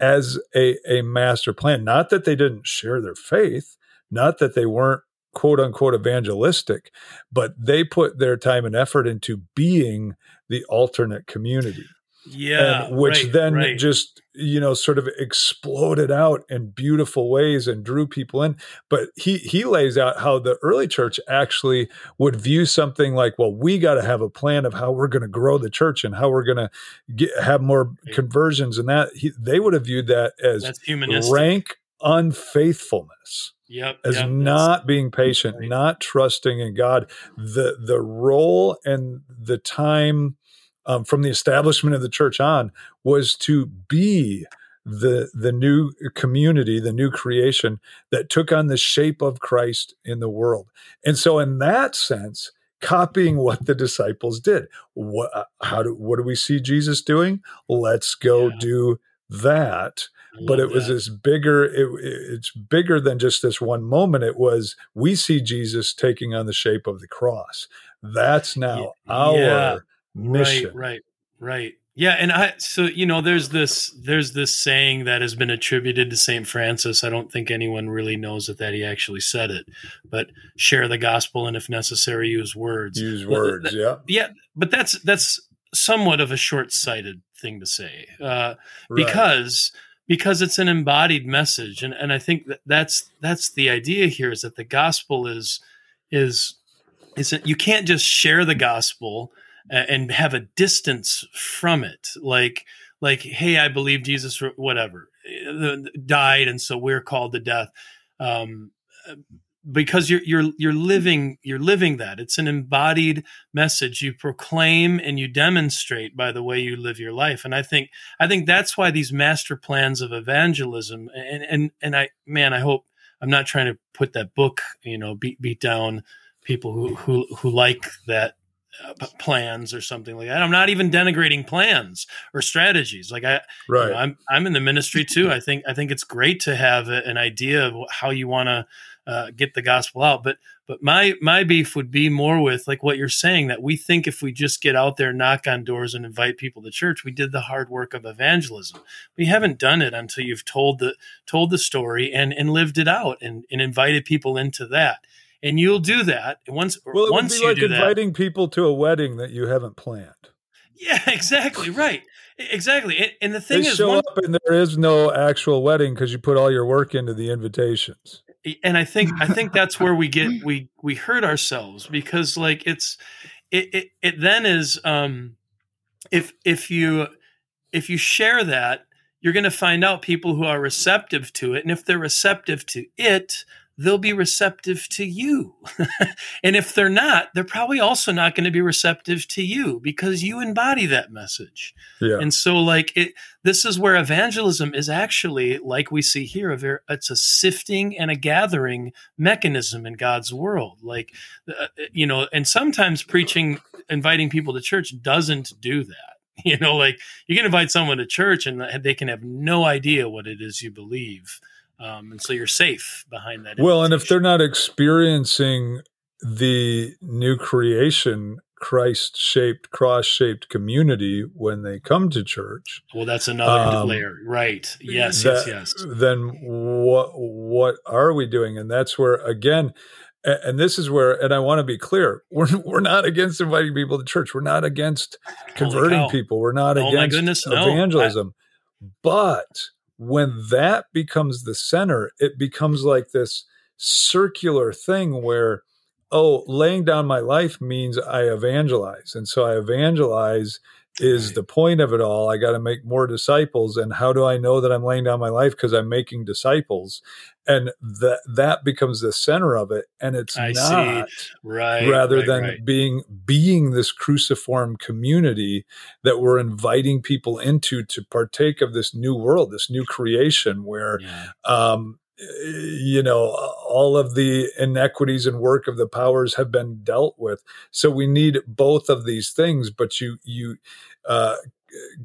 as 0.00 0.38
a, 0.54 0.76
a 0.86 1.02
master 1.02 1.52
plan. 1.52 1.84
Not 1.84 2.10
that 2.10 2.24
they 2.24 2.34
didn't 2.36 2.66
share 2.66 3.00
their 3.00 3.14
faith, 3.14 3.76
not 4.10 4.38
that 4.38 4.54
they 4.54 4.66
weren't 4.66 5.02
quote 5.34 5.60
unquote 5.60 5.94
evangelistic, 5.94 6.90
but 7.32 7.52
they 7.58 7.84
put 7.84 8.18
their 8.18 8.36
time 8.36 8.64
and 8.64 8.76
effort 8.76 9.06
into 9.06 9.38
being 9.54 10.14
the 10.48 10.64
alternate 10.68 11.26
community 11.26 11.86
Yeah, 12.26 12.86
and 12.86 12.96
which 12.96 13.24
right, 13.24 13.32
then 13.32 13.54
right. 13.54 13.78
just 13.78 14.20
you 14.34 14.60
know 14.60 14.74
sort 14.74 14.98
of 14.98 15.08
exploded 15.18 16.10
out 16.10 16.42
in 16.48 16.70
beautiful 16.70 17.30
ways 17.30 17.66
and 17.68 17.84
drew 17.84 18.06
people 18.06 18.42
in 18.42 18.56
but 18.88 19.10
he 19.16 19.36
he 19.38 19.64
lays 19.64 19.98
out 19.98 20.18
how 20.20 20.38
the 20.38 20.56
early 20.62 20.88
church 20.88 21.20
actually 21.28 21.88
would 22.18 22.36
view 22.36 22.64
something 22.64 23.14
like 23.14 23.34
well 23.38 23.54
we 23.54 23.78
got 23.78 23.94
to 23.94 24.02
have 24.02 24.20
a 24.22 24.30
plan 24.30 24.64
of 24.64 24.72
how 24.74 24.90
we're 24.90 25.06
going 25.08 25.22
to 25.22 25.28
grow 25.28 25.58
the 25.58 25.68
church 25.68 26.02
and 26.04 26.14
how 26.14 26.30
we're 26.30 26.44
going 26.44 26.68
to 27.18 27.28
have 27.42 27.60
more 27.60 27.84
Right. 28.06 28.14
conversions 28.14 28.78
and 28.78 28.88
that 28.88 29.10
he, 29.14 29.32
they 29.38 29.60
would 29.60 29.74
have 29.74 29.84
viewed 29.84 30.06
that 30.06 30.32
as 30.42 30.62
that's 30.62 30.80
humanistic. 30.82 31.32
rank 31.34 31.76
unfaithfulness 32.02 33.52
Yep, 33.68 34.00
as 34.04 34.16
yep, 34.16 34.28
not 34.28 34.86
being 34.86 35.10
patient, 35.10 35.56
right. 35.58 35.68
not 35.68 36.00
trusting 36.00 36.60
in 36.60 36.74
God. 36.74 37.10
The 37.38 37.76
the 37.82 38.00
role 38.00 38.76
and 38.84 39.22
the 39.28 39.56
time 39.58 40.36
um, 40.84 41.04
from 41.04 41.22
the 41.22 41.30
establishment 41.30 41.94
of 41.96 42.02
the 42.02 42.08
church 42.10 42.38
on 42.40 42.72
was 43.02 43.34
to 43.38 43.66
be 43.66 44.46
the 44.84 45.30
the 45.32 45.52
new 45.52 45.92
community, 46.14 46.80
the 46.80 46.92
new 46.92 47.10
creation 47.10 47.80
that 48.10 48.28
took 48.28 48.52
on 48.52 48.66
the 48.66 48.76
shape 48.76 49.22
of 49.22 49.40
Christ 49.40 49.94
in 50.04 50.20
the 50.20 50.28
world. 50.28 50.68
And 51.04 51.16
so, 51.16 51.38
in 51.38 51.58
that 51.58 51.94
sense, 51.94 52.50
copying 52.82 53.38
what 53.38 53.64
the 53.64 53.74
disciples 53.74 54.40
did. 54.40 54.66
What 54.94 55.30
how 55.62 55.82
do 55.82 55.94
what 55.94 56.16
do 56.16 56.24
we 56.24 56.34
see 56.34 56.60
Jesus 56.60 57.00
doing? 57.00 57.40
Let's 57.68 58.14
go 58.14 58.48
Yeah. 58.48 58.56
do 58.58 59.00
that 59.30 60.08
but 60.46 60.58
it 60.58 60.70
was 60.70 60.86
that. 60.86 60.94
this 60.94 61.08
bigger 61.08 61.64
it, 61.64 61.88
it's 62.02 62.50
bigger 62.50 63.00
than 63.00 63.18
just 63.18 63.42
this 63.42 63.60
one 63.60 63.82
moment 63.82 64.24
it 64.24 64.36
was 64.38 64.76
we 64.94 65.14
see 65.14 65.40
jesus 65.40 65.92
taking 65.92 66.34
on 66.34 66.46
the 66.46 66.52
shape 66.52 66.86
of 66.86 67.00
the 67.00 67.06
cross 67.06 67.68
that's 68.02 68.56
now 68.56 68.92
Yeah, 69.06 69.14
our 69.14 69.36
yeah, 69.38 69.78
mission 70.14 70.70
Right, 70.74 71.00
right, 71.00 71.00
right. 71.38 71.72
Yeah, 71.94 72.16
and 72.18 72.32
I 72.32 72.54
so 72.56 72.84
you 72.84 73.04
know 73.04 73.20
there's 73.20 73.50
this 73.50 73.94
there's 74.02 74.32
this 74.32 74.56
saying 74.56 75.04
that 75.04 75.20
has 75.20 75.34
been 75.34 75.50
attributed 75.50 76.08
to 76.08 76.16
Saint 76.16 76.46
Francis. 76.46 77.04
I 77.04 77.10
don't 77.10 77.30
think 77.30 77.50
anyone 77.50 77.90
really 77.90 78.16
knows 78.16 78.46
that 78.46 78.56
that 78.58 78.72
he 78.72 78.82
actually 78.82 79.20
said 79.20 79.50
it, 79.50 79.66
but 80.10 80.28
share 80.56 80.88
the 80.88 80.96
gospel 80.96 81.46
and 81.46 81.54
if 81.54 81.68
necessary 81.68 82.28
use 82.28 82.56
words. 82.56 82.98
use 82.98 83.26
words 83.26 83.64
that- 83.64 83.74
yeah 83.74 83.96
Yeah, 84.08 84.28
but 84.56 84.70
that's 84.70 84.98
that's 85.02 85.38
somewhat 85.74 86.20
of 86.20 86.30
a 86.32 86.36
short-sighted 86.36 87.20
thing 87.40 87.60
to 87.60 87.66
say. 87.66 88.06
Uh, 88.20 88.54
right. 88.88 89.06
because 89.06 89.70
because 90.06 90.42
it's 90.42 90.58
an 90.58 90.68
embodied 90.68 91.26
message. 91.26 91.82
And, 91.82 91.94
and 91.94 92.12
i 92.12 92.18
think 92.18 92.46
that 92.46 92.60
that's 92.66 93.10
that's 93.20 93.50
the 93.50 93.70
idea 93.70 94.06
here 94.06 94.32
is 94.32 94.42
that 94.42 94.56
the 94.56 94.64
gospel 94.64 95.26
is 95.26 95.60
is 96.10 96.56
is 97.16 97.34
you 97.44 97.56
can't 97.56 97.86
just 97.86 98.04
share 98.06 98.44
the 98.44 98.54
gospel 98.54 99.32
and 99.70 100.10
have 100.10 100.34
a 100.34 100.40
distance 100.40 101.24
from 101.32 101.84
it. 101.84 102.08
Like 102.20 102.64
like 103.00 103.20
hey 103.20 103.58
i 103.58 103.68
believe 103.68 104.02
jesus 104.02 104.40
whatever 104.56 105.08
uh, 105.48 105.76
died 106.06 106.48
and 106.48 106.60
so 106.60 106.76
we're 106.78 107.00
called 107.00 107.32
to 107.32 107.40
death. 107.40 107.68
Um 108.20 108.70
because 109.70 110.10
you're 110.10 110.22
you're 110.24 110.50
you're 110.58 110.72
living 110.72 111.38
you're 111.42 111.58
living 111.58 111.98
that. 111.98 112.18
It's 112.18 112.38
an 112.38 112.48
embodied 112.48 113.24
message. 113.54 114.02
You 114.02 114.12
proclaim 114.12 114.98
and 114.98 115.18
you 115.18 115.28
demonstrate 115.28 116.16
by 116.16 116.32
the 116.32 116.42
way 116.42 116.58
you 116.58 116.76
live 116.76 116.98
your 116.98 117.12
life. 117.12 117.44
And 117.44 117.54
i 117.54 117.62
think 117.62 117.90
i 118.18 118.26
think 118.26 118.46
that's 118.46 118.76
why 118.76 118.90
these 118.90 119.12
master 119.12 119.56
plans 119.56 120.00
of 120.00 120.12
evangelism 120.12 121.08
and 121.14 121.42
and 121.44 121.70
and 121.80 121.96
i 121.96 122.10
man 122.26 122.52
i 122.52 122.60
hope 122.60 122.86
i'm 123.20 123.30
not 123.30 123.46
trying 123.46 123.66
to 123.66 123.78
put 123.94 124.12
that 124.12 124.34
book 124.34 124.60
you 124.82 124.98
know 124.98 125.14
beat 125.14 125.40
beat 125.40 125.60
down 125.60 126.02
people 126.44 126.72
who 126.72 126.94
who 126.94 127.26
who 127.36 127.50
like 127.50 127.84
that 128.06 128.34
uh, 128.82 128.94
plans 129.18 129.74
or 129.74 129.82
something 129.82 130.16
like 130.16 130.28
that. 130.28 130.42
I'm 130.42 130.50
not 130.50 130.70
even 130.70 130.90
denigrating 130.90 131.46
plans 131.46 132.06
or 132.32 132.40
strategies. 132.40 133.12
Like 133.12 133.22
i 133.22 133.34
you 133.34 133.40
right. 133.68 133.90
Know, 133.90 133.96
I'm 133.96 134.18
I'm 134.30 134.46
in 134.46 134.54
the 134.54 134.60
ministry 134.60 135.04
too. 135.04 135.30
I 135.30 135.40
think 135.40 135.64
I 135.68 135.74
think 135.74 135.90
it's 135.90 136.04
great 136.04 136.40
to 136.40 136.56
have 136.56 136.88
a, 136.88 137.06
an 137.06 137.18
idea 137.18 137.66
of 137.66 137.74
how 137.90 138.10
you 138.10 138.28
want 138.28 138.48
to 138.48 138.66
uh, 139.06 139.30
get 139.34 139.54
the 139.54 139.62
gospel 139.62 140.02
out. 140.02 140.22
But 140.22 140.38
but 140.66 140.82
my 140.82 141.14
my 141.20 141.44
beef 141.44 141.74
would 141.74 141.90
be 141.90 142.08
more 142.08 142.40
with 142.40 142.68
like 142.68 142.82
what 142.82 142.96
you're 142.96 143.08
saying 143.08 143.48
that 143.48 143.62
we 143.62 143.76
think 143.76 144.06
if 144.06 144.22
we 144.22 144.32
just 144.32 144.62
get 144.62 144.76
out 144.76 144.96
there, 144.96 145.12
knock 145.12 145.46
on 145.46 145.64
doors, 145.64 145.94
and 145.94 146.04
invite 146.04 146.36
people 146.36 146.62
to 146.62 146.70
church, 146.70 147.04
we 147.04 147.10
did 147.10 147.32
the 147.32 147.42
hard 147.42 147.68
work 147.68 147.94
of 147.94 148.04
evangelism. 148.04 148.80
We 149.16 149.26
haven't 149.26 149.58
done 149.58 149.82
it 149.82 149.94
until 149.94 150.24
you've 150.24 150.44
told 150.44 150.78
the 150.78 150.94
told 151.26 151.50
the 151.50 151.58
story 151.58 152.12
and 152.12 152.32
and 152.32 152.50
lived 152.50 152.78
it 152.78 152.88
out 152.88 153.18
and, 153.20 153.44
and 153.50 153.60
invited 153.60 154.04
people 154.04 154.36
into 154.36 154.66
that. 154.68 154.98
And 155.42 155.58
you'll 155.58 155.80
do 155.80 156.04
that 156.04 156.38
once. 156.46 156.78
Well, 156.86 157.06
it 157.06 157.12
once 157.12 157.40
would 157.40 157.56
be 157.56 157.62
like 157.62 157.72
inviting 157.72 158.08
that, 158.08 158.16
people 158.16 158.48
to 158.48 158.64
a 158.64 158.72
wedding 158.72 159.16
that 159.16 159.30
you 159.30 159.48
haven't 159.48 159.76
planned. 159.76 160.14
Yeah, 160.74 161.00
exactly 161.06 161.70
right. 161.70 162.02
Exactly. 162.38 162.98
And, 162.98 163.12
and 163.20 163.34
the 163.34 163.40
thing 163.40 163.62
they 163.62 163.68
is, 163.68 163.76
show 163.76 163.88
one, 163.88 163.98
up 163.98 164.18
and 164.18 164.34
there 164.34 164.58
is 164.58 164.78
no 164.78 165.12
actual 165.12 165.62
wedding 165.62 165.94
because 165.94 166.12
you 166.12 166.18
put 166.18 166.36
all 166.36 166.50
your 166.50 166.64
work 166.64 166.94
into 166.94 167.14
the 167.14 167.30
invitations. 167.30 168.22
And 168.62 168.76
I 168.76 168.84
think 168.84 169.10
I 169.20 169.26
think 169.26 169.52
that's 169.52 169.78
where 169.78 169.94
we 169.94 170.08
get 170.08 170.30
we 170.44 170.68
we 170.82 170.94
hurt 170.94 171.24
ourselves 171.24 171.86
because 171.86 172.36
like 172.36 172.62
it's 172.66 172.98
it 173.50 173.74
it, 173.74 173.88
it 174.02 174.20
then 174.20 174.46
is 174.46 174.80
um 174.84 175.36
if 176.10 176.32
if 176.44 176.70
you 176.70 177.08
if 177.72 177.88
you 177.88 177.96
share 177.96 178.44
that 178.44 178.86
you're 179.20 179.32
going 179.32 179.44
to 179.44 179.50
find 179.50 179.84
out 179.84 180.02
people 180.02 180.34
who 180.34 180.44
are 180.44 180.60
receptive 180.60 181.32
to 181.32 181.54
it 181.54 181.62
and 181.62 181.70
if 181.70 181.84
they're 181.84 181.98
receptive 181.98 182.66
to 182.66 182.84
it 182.96 183.44
they'll 183.78 183.98
be 183.98 184.12
receptive 184.12 184.88
to 184.90 185.04
you. 185.04 185.54
and 186.44 186.56
if 186.56 186.74
they're 186.74 186.88
not, 186.88 187.28
they're 187.34 187.44
probably 187.44 187.80
also 187.80 188.12
not 188.12 188.34
going 188.34 188.44
to 188.44 188.50
be 188.50 188.60
receptive 188.60 189.26
to 189.28 189.42
you 189.42 189.80
because 189.80 190.22
you 190.22 190.40
embody 190.40 190.86
that 190.86 191.12
message. 191.12 191.74
Yeah. 192.00 192.18
And 192.20 192.32
so 192.32 192.56
like 192.56 192.92
it 192.96 193.14
this 193.44 193.64
is 193.64 193.78
where 193.78 193.96
evangelism 193.96 194.74
is 194.74 194.88
actually 194.88 195.58
like 195.58 195.90
we 195.90 196.02
see 196.02 196.24
here 196.24 196.50
a 196.50 196.56
very, 196.56 196.78
it's 196.88 197.10
a 197.10 197.16
sifting 197.16 197.98
and 197.98 198.10
a 198.10 198.16
gathering 198.16 198.92
mechanism 199.16 199.86
in 199.86 199.94
God's 199.94 200.32
world. 200.32 200.78
Like 200.82 201.12
uh, 201.48 201.68
you 201.92 202.06
know, 202.06 202.28
and 202.32 202.46
sometimes 202.46 203.02
preaching 203.02 203.58
inviting 203.88 204.30
people 204.30 204.54
to 204.54 204.60
church 204.60 204.94
doesn't 205.02 205.52
do 205.60 205.84
that. 205.84 205.96
You 206.44 206.56
know, 206.56 206.76
like 206.76 206.98
you 207.28 207.36
can 207.36 207.44
invite 207.44 207.70
someone 207.70 207.98
to 207.98 208.06
church 208.06 208.46
and 208.46 208.62
they 208.82 208.94
can 208.94 209.08
have 209.08 209.22
no 209.22 209.64
idea 209.64 210.08
what 210.08 210.26
it 210.26 210.40
is 210.40 210.62
you 210.62 210.70
believe 210.72 211.38
um, 211.82 212.12
and 212.12 212.20
so 212.22 212.32
you're 212.32 212.46
safe 212.46 213.04
behind 213.10 213.44
that. 213.46 213.56
Well, 213.58 213.82
and 213.84 213.92
if 213.92 214.08
they're 214.08 214.20
not 214.20 214.40
experiencing 214.40 215.80
the 216.20 216.94
new 217.00 217.36
creation, 217.36 218.38
Christ 218.60 219.16
shaped, 219.16 219.70
cross 219.70 220.06
shaped 220.06 220.48
community 220.48 221.24
when 221.34 221.62
they 221.62 221.80
come 221.80 222.10
to 222.10 222.22
church, 222.22 222.82
well, 222.94 223.04
that's 223.04 223.26
another 223.26 223.76
um, 223.78 223.88
layer, 223.88 224.14
right? 224.24 224.66
Yes, 224.80 225.22
that- 225.24 225.44
yes, 225.46 225.74
yes. 225.78 225.86
then 225.98 226.28
what 226.40 227.10
what 227.14 227.76
are 227.86 228.12
we 228.14 228.26
doing? 228.26 228.56
And 228.58 228.70
that's 228.70 228.96
where 228.98 229.14
again, 229.14 229.72
and 230.24 230.60
this 230.60 230.78
is 230.78 230.88
where, 230.88 231.20
and 231.20 231.34
I 231.34 231.40
want 231.40 231.58
to 231.58 231.64
be 231.64 231.76
clear, 231.76 232.22
we're 232.30 232.46
we're 232.64 232.80
not 232.80 233.04
against 233.04 233.40
inviting 233.40 233.74
people 233.74 233.98
to 233.98 234.04
church. 234.04 234.32
We're 234.32 234.42
not 234.42 234.64
against 234.64 235.18
converting 235.56 236.08
people. 236.10 236.38
We're 236.38 236.52
not 236.52 236.78
Oh, 236.78 236.88
against 236.88 237.16
goodness, 237.16 237.44
no. 237.46 237.68
evangelism. 237.68 238.34
but 239.02 239.46
when 240.06 240.44
that 240.50 240.86
becomes 240.92 241.44
the 241.44 241.54
center, 241.54 242.10
it 242.18 242.38
becomes 242.38 242.84
like 242.84 243.10
this 243.12 243.44
circular 243.76 244.72
thing 244.72 245.22
where, 245.22 245.62
oh, 246.10 246.44
laying 246.46 246.84
down 246.84 247.06
my 247.06 247.20
life 247.20 247.60
means 247.60 247.98
I 247.98 248.22
evangelize. 248.22 249.14
And 249.14 249.28
so 249.28 249.44
I 249.44 249.56
evangelize 249.56 250.60
is 251.00 251.28
Right. 251.28 251.34
the 251.36 251.42
point 251.42 251.80
of 251.80 251.92
it 251.94 252.00
all. 252.02 252.30
I 252.30 252.36
got 252.36 252.52
to 252.52 252.58
make 252.60 252.84
more 252.84 253.06
disciples. 253.06 253.76
And 253.78 253.94
how 253.94 254.12
do 254.12 254.24
I 254.26 254.36
know 254.36 254.60
that 254.60 254.70
I'm 254.70 254.84
laying 254.84 255.04
down 255.04 255.20
my 255.20 255.30
life? 255.30 255.52
Because 255.52 255.72
I'm 255.72 255.88
making 255.88 256.26
disciples. 256.26 257.00
And 257.46 257.72
that 257.80 258.20
that 258.36 258.62
becomes 258.62 259.00
the 259.00 259.12
center 259.12 259.56
of 259.56 259.70
it. 259.72 259.86
And 260.00 260.14
it's 260.16 260.36
I 260.36 260.52
see. 260.52 260.60
not 260.60 261.08
Right. 261.42 261.88
rather 261.88 262.18
right, 262.18 262.26
than 262.26 262.42
right. 262.42 262.64
being 262.64 263.02
being 263.24 263.70
this 263.70 263.90
cruciform 263.90 264.76
community 264.76 265.64
that 266.04 266.20
we're 266.20 266.38
inviting 266.38 267.00
people 267.02 267.38
into 267.38 267.82
to 267.84 268.04
partake 268.10 268.60
of 268.60 268.74
this 268.74 268.94
new 268.94 269.14
world 269.16 269.50
this 269.50 269.68
new 269.70 269.84
creation 269.84 270.64
where 270.64 271.00
Yeah. 271.00 271.28
um 271.46 271.98
you 272.44 273.02
know 273.02 273.30
all 273.68 273.96
of 273.96 274.14
the 274.14 274.50
inequities 274.58 275.26
and 275.26 275.38
work 275.40 275.66
of 275.68 275.76
the 275.76 275.88
powers 275.88 276.34
have 276.34 276.50
been 276.50 276.82
dealt 276.82 277.14
with. 277.18 277.42
So 277.70 277.90
we 277.90 278.06
need 278.06 278.38
both 278.46 278.88
of 278.88 279.04
these 279.06 279.30
things 279.30 279.70
but 279.70 280.00
you 280.00 280.18
you 280.24 280.56
uh 281.08 281.36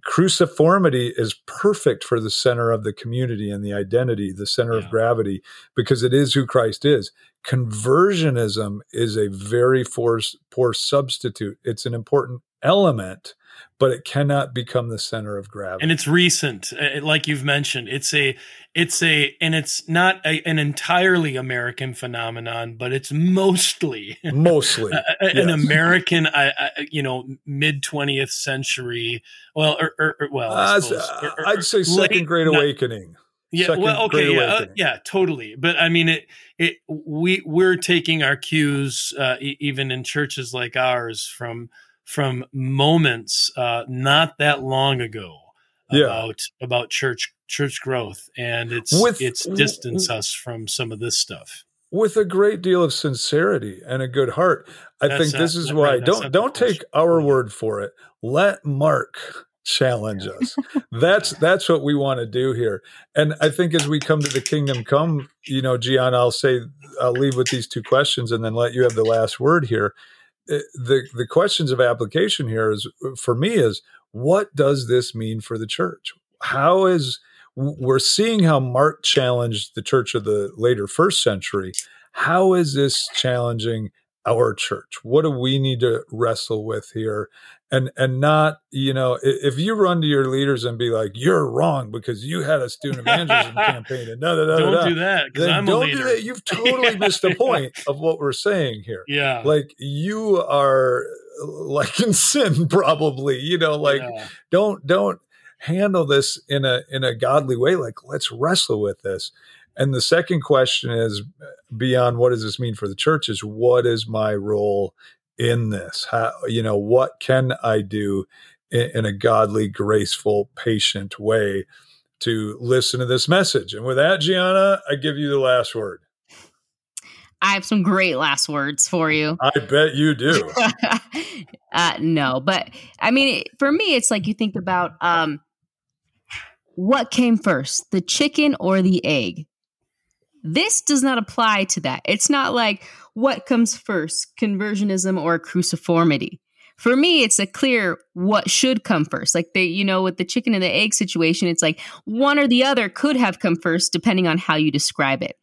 cruciformity 0.08 1.12
is 1.18 1.34
perfect 1.46 2.04
for 2.04 2.20
the 2.22 2.30
center 2.30 2.72
of 2.72 2.84
the 2.86 2.94
community 2.94 3.52
and 3.52 3.64
the 3.66 3.74
identity 3.74 4.32
the 4.32 4.46
center 4.48 4.78
Yeah. 4.78 4.86
of 4.86 4.90
gravity 4.90 5.42
because 5.76 6.04
it 6.04 6.14
is 6.14 6.34
who 6.34 6.46
christ 6.46 6.86
is. 6.86 7.12
Conversionism 7.46 8.80
is 8.92 9.16
a 9.18 9.28
very 9.30 9.84
force, 9.84 10.36
poor 10.52 10.74
substitute. 10.74 11.58
It's 11.64 11.86
an 11.86 11.94
important 11.94 12.42
element 12.64 13.34
but 13.80 13.92
it 13.92 14.04
cannot 14.04 14.56
become 14.56 14.90
the 14.90 14.98
center 14.98 15.38
of 15.38 15.50
gravity. 15.50 15.84
And 15.84 15.92
it's 15.92 16.08
recent 16.08 16.74
uh, 16.74 17.00
like 17.06 17.28
you've 17.28 17.44
mentioned 17.44 17.88
it's 17.90 18.12
a 18.14 18.36
it's 18.74 19.02
a 19.04 19.36
and 19.40 19.54
it's 19.56 19.88
not 19.88 20.18
a, 20.26 20.42
an 20.48 20.58
entirely 20.60 21.36
american 21.36 21.94
phenomenon 21.94 22.76
but 22.78 22.92
it's 22.92 23.12
mostly 23.12 24.18
mostly 24.24 24.92
a- 24.94 25.04
a- 25.26 25.28
an 25.42 25.50
Yes. 25.50 25.64
american 25.64 26.28
I, 26.28 26.50
I, 26.58 26.70
you 26.92 27.04
know 27.04 27.28
mid 27.46 27.84
20th 27.84 28.32
century 28.32 29.24
well 29.56 29.78
or, 29.80 29.94
or, 30.00 30.16
or- 30.20 30.30
well 30.32 30.54
I 30.54 30.76
Uh, 30.78 30.82
suppose, 30.82 31.10
or- 31.24 31.30
or- 31.40 31.48
i'd 31.50 31.64
say 31.64 31.84
second 31.84 32.26
great 32.26 32.48
ni- 32.48 32.56
awakening. 32.56 33.16
Yeah 33.52 33.68
Second 33.68 33.84
well 33.84 34.02
okay 34.06 34.34
yeah, 34.34 34.42
uh, 34.42 34.66
yeah 34.76 34.98
totally 35.06 35.56
but 35.58 35.80
i 35.80 35.88
mean 35.88 36.10
it 36.10 36.26
it 36.58 36.78
we 36.88 37.42
we're 37.46 37.78
taking 37.78 38.24
our 38.24 38.36
cues 38.36 39.14
uh, 39.20 39.36
e- 39.40 39.56
even 39.60 39.90
in 39.92 40.04
churches 40.04 40.54
like 40.54 40.76
ours 40.76 41.26
from 41.26 41.70
from 42.08 42.46
moments 42.54 43.52
uh, 43.58 43.84
not 43.90 44.38
that 44.40 44.64
long 44.64 45.02
ago 45.02 45.38
Yeah. 45.92 46.06
about 46.06 46.40
about 46.62 46.90
church 46.90 47.34
church 47.48 47.82
growth 47.82 48.28
and 48.38 48.72
it's 48.72 48.92
With- 48.94 49.22
it's 49.22 49.46
distanced 49.46 50.10
us 50.10 50.32
from 50.34 50.68
some 50.68 50.92
of 50.92 51.00
this 51.00 51.18
stuff 51.20 51.64
with 51.92 52.18
a 52.18 52.26
great 52.26 52.62
deal 52.62 52.84
of 52.84 52.92
sincerity 52.94 53.82
and 53.88 54.02
a 54.02 54.08
good 54.08 54.32
heart. 54.32 54.68
I 55.02 55.08
That's 55.08 55.32
think 55.32 55.38
this 55.42 55.56
is 55.56 55.72
why 55.74 55.98
that's 56.00 56.20
don't 56.20 56.32
don't 56.32 56.56
take 56.56 56.84
our 56.94 57.22
word 57.22 57.54
for 57.54 57.82
it. 57.82 57.92
Let 58.22 58.66
Mark 58.66 59.16
challenge 59.66 60.28
us. 60.28 60.56
that's 60.92 61.32
that's 61.42 61.68
what 61.70 61.84
we 61.84 61.94
want 61.94 62.20
to 62.20 62.26
do 62.26 62.54
here. 62.54 62.82
And 63.16 63.36
I 63.42 63.50
think 63.50 63.74
as 63.74 63.88
we 63.88 64.00
come 64.00 64.22
to 64.22 64.30
the 64.30 64.42
kingdom 64.42 64.84
come, 64.86 65.30
you 65.46 65.62
know, 65.62 65.78
Gian, 65.78 66.14
I'll 66.14 66.32
say 66.32 66.62
I'll 67.02 67.12
leave 67.14 67.36
with 67.36 67.50
these 67.50 67.68
two 67.68 67.84
questions 67.84 68.32
and 68.32 68.44
then 68.46 68.54
let 68.54 68.74
you 68.74 68.84
have 68.84 68.96
the 68.96 69.04
last 69.06 69.40
word 69.42 69.66
here. 69.68 69.94
Uh, 70.52 70.60
The 70.76 71.08
the 71.14 71.28
questions 71.28 71.72
of 71.72 71.82
application 71.82 72.48
here 72.48 72.72
is 72.72 72.88
for 73.18 73.36
me 73.36 73.50
is 73.52 73.82
what 74.12 74.56
does 74.56 74.88
this 74.88 75.14
mean 75.14 75.42
for 75.42 75.58
the 75.58 75.68
church? 75.68 76.14
How 76.42 76.86
is 76.86 77.20
we're 77.56 78.00
seeing 78.00 78.44
how 78.44 78.60
Mark 78.60 79.04
challenged 79.04 79.74
the 79.74 79.82
church 79.82 80.14
of 80.14 80.26
the 80.26 80.52
later 80.56 80.88
first 80.88 81.24
century. 81.24 81.72
How 82.12 82.54
is 82.54 82.76
this 82.76 83.08
challenging 83.16 83.90
our 84.28 84.54
church? 84.54 85.00
What 85.02 85.24
do 85.24 85.32
we 85.32 85.58
need 85.58 85.80
to 85.80 86.04
wrestle 86.12 86.66
with 86.66 86.92
here? 86.94 87.30
And 87.70 87.92
and 87.98 88.22
not, 88.22 88.60
you 88.72 88.94
know, 88.94 89.20
if 89.22 89.60
you 89.60 89.74
run 89.74 90.00
to 90.00 90.08
your 90.08 90.30
leaders 90.30 90.64
and 90.64 90.78
be 90.78 90.90
like, 90.90 91.12
"You're 91.16 91.46
wrong 91.46 91.92
because 91.92 92.24
you 92.24 92.44
had 92.44 92.62
a 92.62 92.70
student 92.70 93.02
evangelism 93.02 93.56
campaign," 93.56 94.08
and 94.08 94.22
da 94.22 94.36
da 94.36 94.46
don't 94.58 94.72
da," 94.72 94.86
do 94.86 94.96
that 94.96 95.26
because 95.34 95.50
i'm 95.50 95.66
don't 95.66 95.82
leader 95.82 95.98
do 95.98 96.04
that. 96.06 96.24
You've 96.24 96.46
totally 96.46 96.96
missed 97.00 97.24
the 97.24 97.36
point 97.36 97.74
of 97.86 98.00
what 98.00 98.20
we're 98.20 98.32
saying 98.32 98.84
here. 98.86 99.04
yeah 99.10 99.42
Like 99.44 99.76
you 99.78 100.38
are 100.38 101.04
uh, 101.44 101.46
like 101.46 102.00
in 102.00 102.14
sin, 102.14 102.68
probably. 102.70 103.40
You 103.40 103.58
know, 103.58 103.76
like 103.76 104.02
yeah. 104.02 104.28
don't 104.50 104.88
don't 104.88 105.20
handle 105.60 106.06
this 106.06 106.40
in 106.48 106.64
a 106.64 106.84
in 106.90 107.04
a 107.04 107.16
godly 107.16 107.58
way 107.58 107.76
like 107.76 108.04
let's 108.06 108.32
wrestle 108.32 108.80
with 108.80 109.02
this 109.02 109.32
and 109.76 109.94
the 109.94 110.02
second 110.02 110.42
question 110.42 110.92
is 110.92 111.22
uh, 111.42 111.46
beyond 111.76 112.18
what 112.18 112.30
does 112.30 112.44
this 112.44 112.60
mean 112.60 112.76
for 112.76 112.88
the 112.88 112.96
church 112.96 113.30
is 113.30 113.44
what 113.44 113.86
is 113.86 114.08
my 114.08 114.34
role 114.34 114.94
in 115.38 115.70
this 115.70 116.08
how 116.12 116.32
you 116.48 116.64
know 116.64 116.78
what 116.78 117.20
can 117.20 117.54
i 117.64 117.82
do 117.82 118.26
in, 118.72 118.90
in 118.94 119.06
a 119.06 119.14
godly 119.14 119.68
graceful 119.68 120.50
patient 120.56 121.20
way 121.20 121.66
to 122.20 122.58
listen 122.60 123.00
to 123.00 123.06
this 123.06 123.28
message 123.28 123.74
and 123.74 123.86
with 123.86 123.98
that 123.98 124.20
gianna 124.20 124.82
i 124.90 124.96
give 124.96 125.18
you 125.18 125.30
the 125.30 125.40
last 125.40 125.76
word 125.76 126.02
I 127.40 127.54
have 127.54 127.64
some 127.64 127.84
great 127.84 128.18
last 128.18 128.50
words 128.50 128.88
for 128.88 129.12
you. 129.12 129.38
i 129.40 129.52
bet 129.60 129.94
you 129.94 130.16
do 130.16 130.52
uh, 131.72 131.94
no, 132.00 132.40
but 132.40 132.72
I 133.00 133.12
mean, 133.12 133.44
for 133.60 133.72
me, 133.72 133.96
it's 133.96 134.10
like 134.10 134.26
you 134.26 134.34
think 134.34 134.56
about 134.56 134.94
um, 135.02 135.40
what 136.78 137.10
came 137.10 137.38
first, 137.38 137.90
the 137.92 138.02
chicken 138.02 138.56
or 138.60 138.82
the 138.82 139.04
egg. 139.04 139.48
This 140.44 140.82
does 140.82 141.04
not 141.04 141.18
apply 141.18 141.66
to 141.66 141.82
that. 141.82 142.02
It's 142.06 142.30
not 142.30 142.54
like 142.54 142.84
what 143.18 143.48
comes 143.48 143.76
first, 143.76 144.38
conversionism 144.40 145.20
or 145.20 145.40
cruciformity. 145.40 146.38
For 146.76 146.96
me, 146.96 147.24
it's 147.24 147.40
a 147.40 147.48
clear 147.48 147.98
what 148.14 148.48
should 148.48 148.84
come 148.84 149.06
first. 149.06 149.34
Like 149.34 149.54
the, 149.56 149.64
you 149.64 149.84
know, 149.84 150.04
with 150.04 150.18
the 150.18 150.24
chicken 150.24 150.54
and 150.54 150.62
the 150.62 150.72
egg 150.72 150.94
situation, 150.94 151.48
it's 151.48 151.64
like 151.64 151.80
one 152.06 152.38
or 152.38 152.48
the 152.48 152.64
other 152.64 152.90
could 152.90 153.16
have 153.16 153.40
come 153.40 153.56
first, 153.56 153.92
depending 153.92 154.28
on 154.28 154.38
how 154.38 154.56
you 154.56 154.70
describe 154.70 155.24
it. 155.24 155.36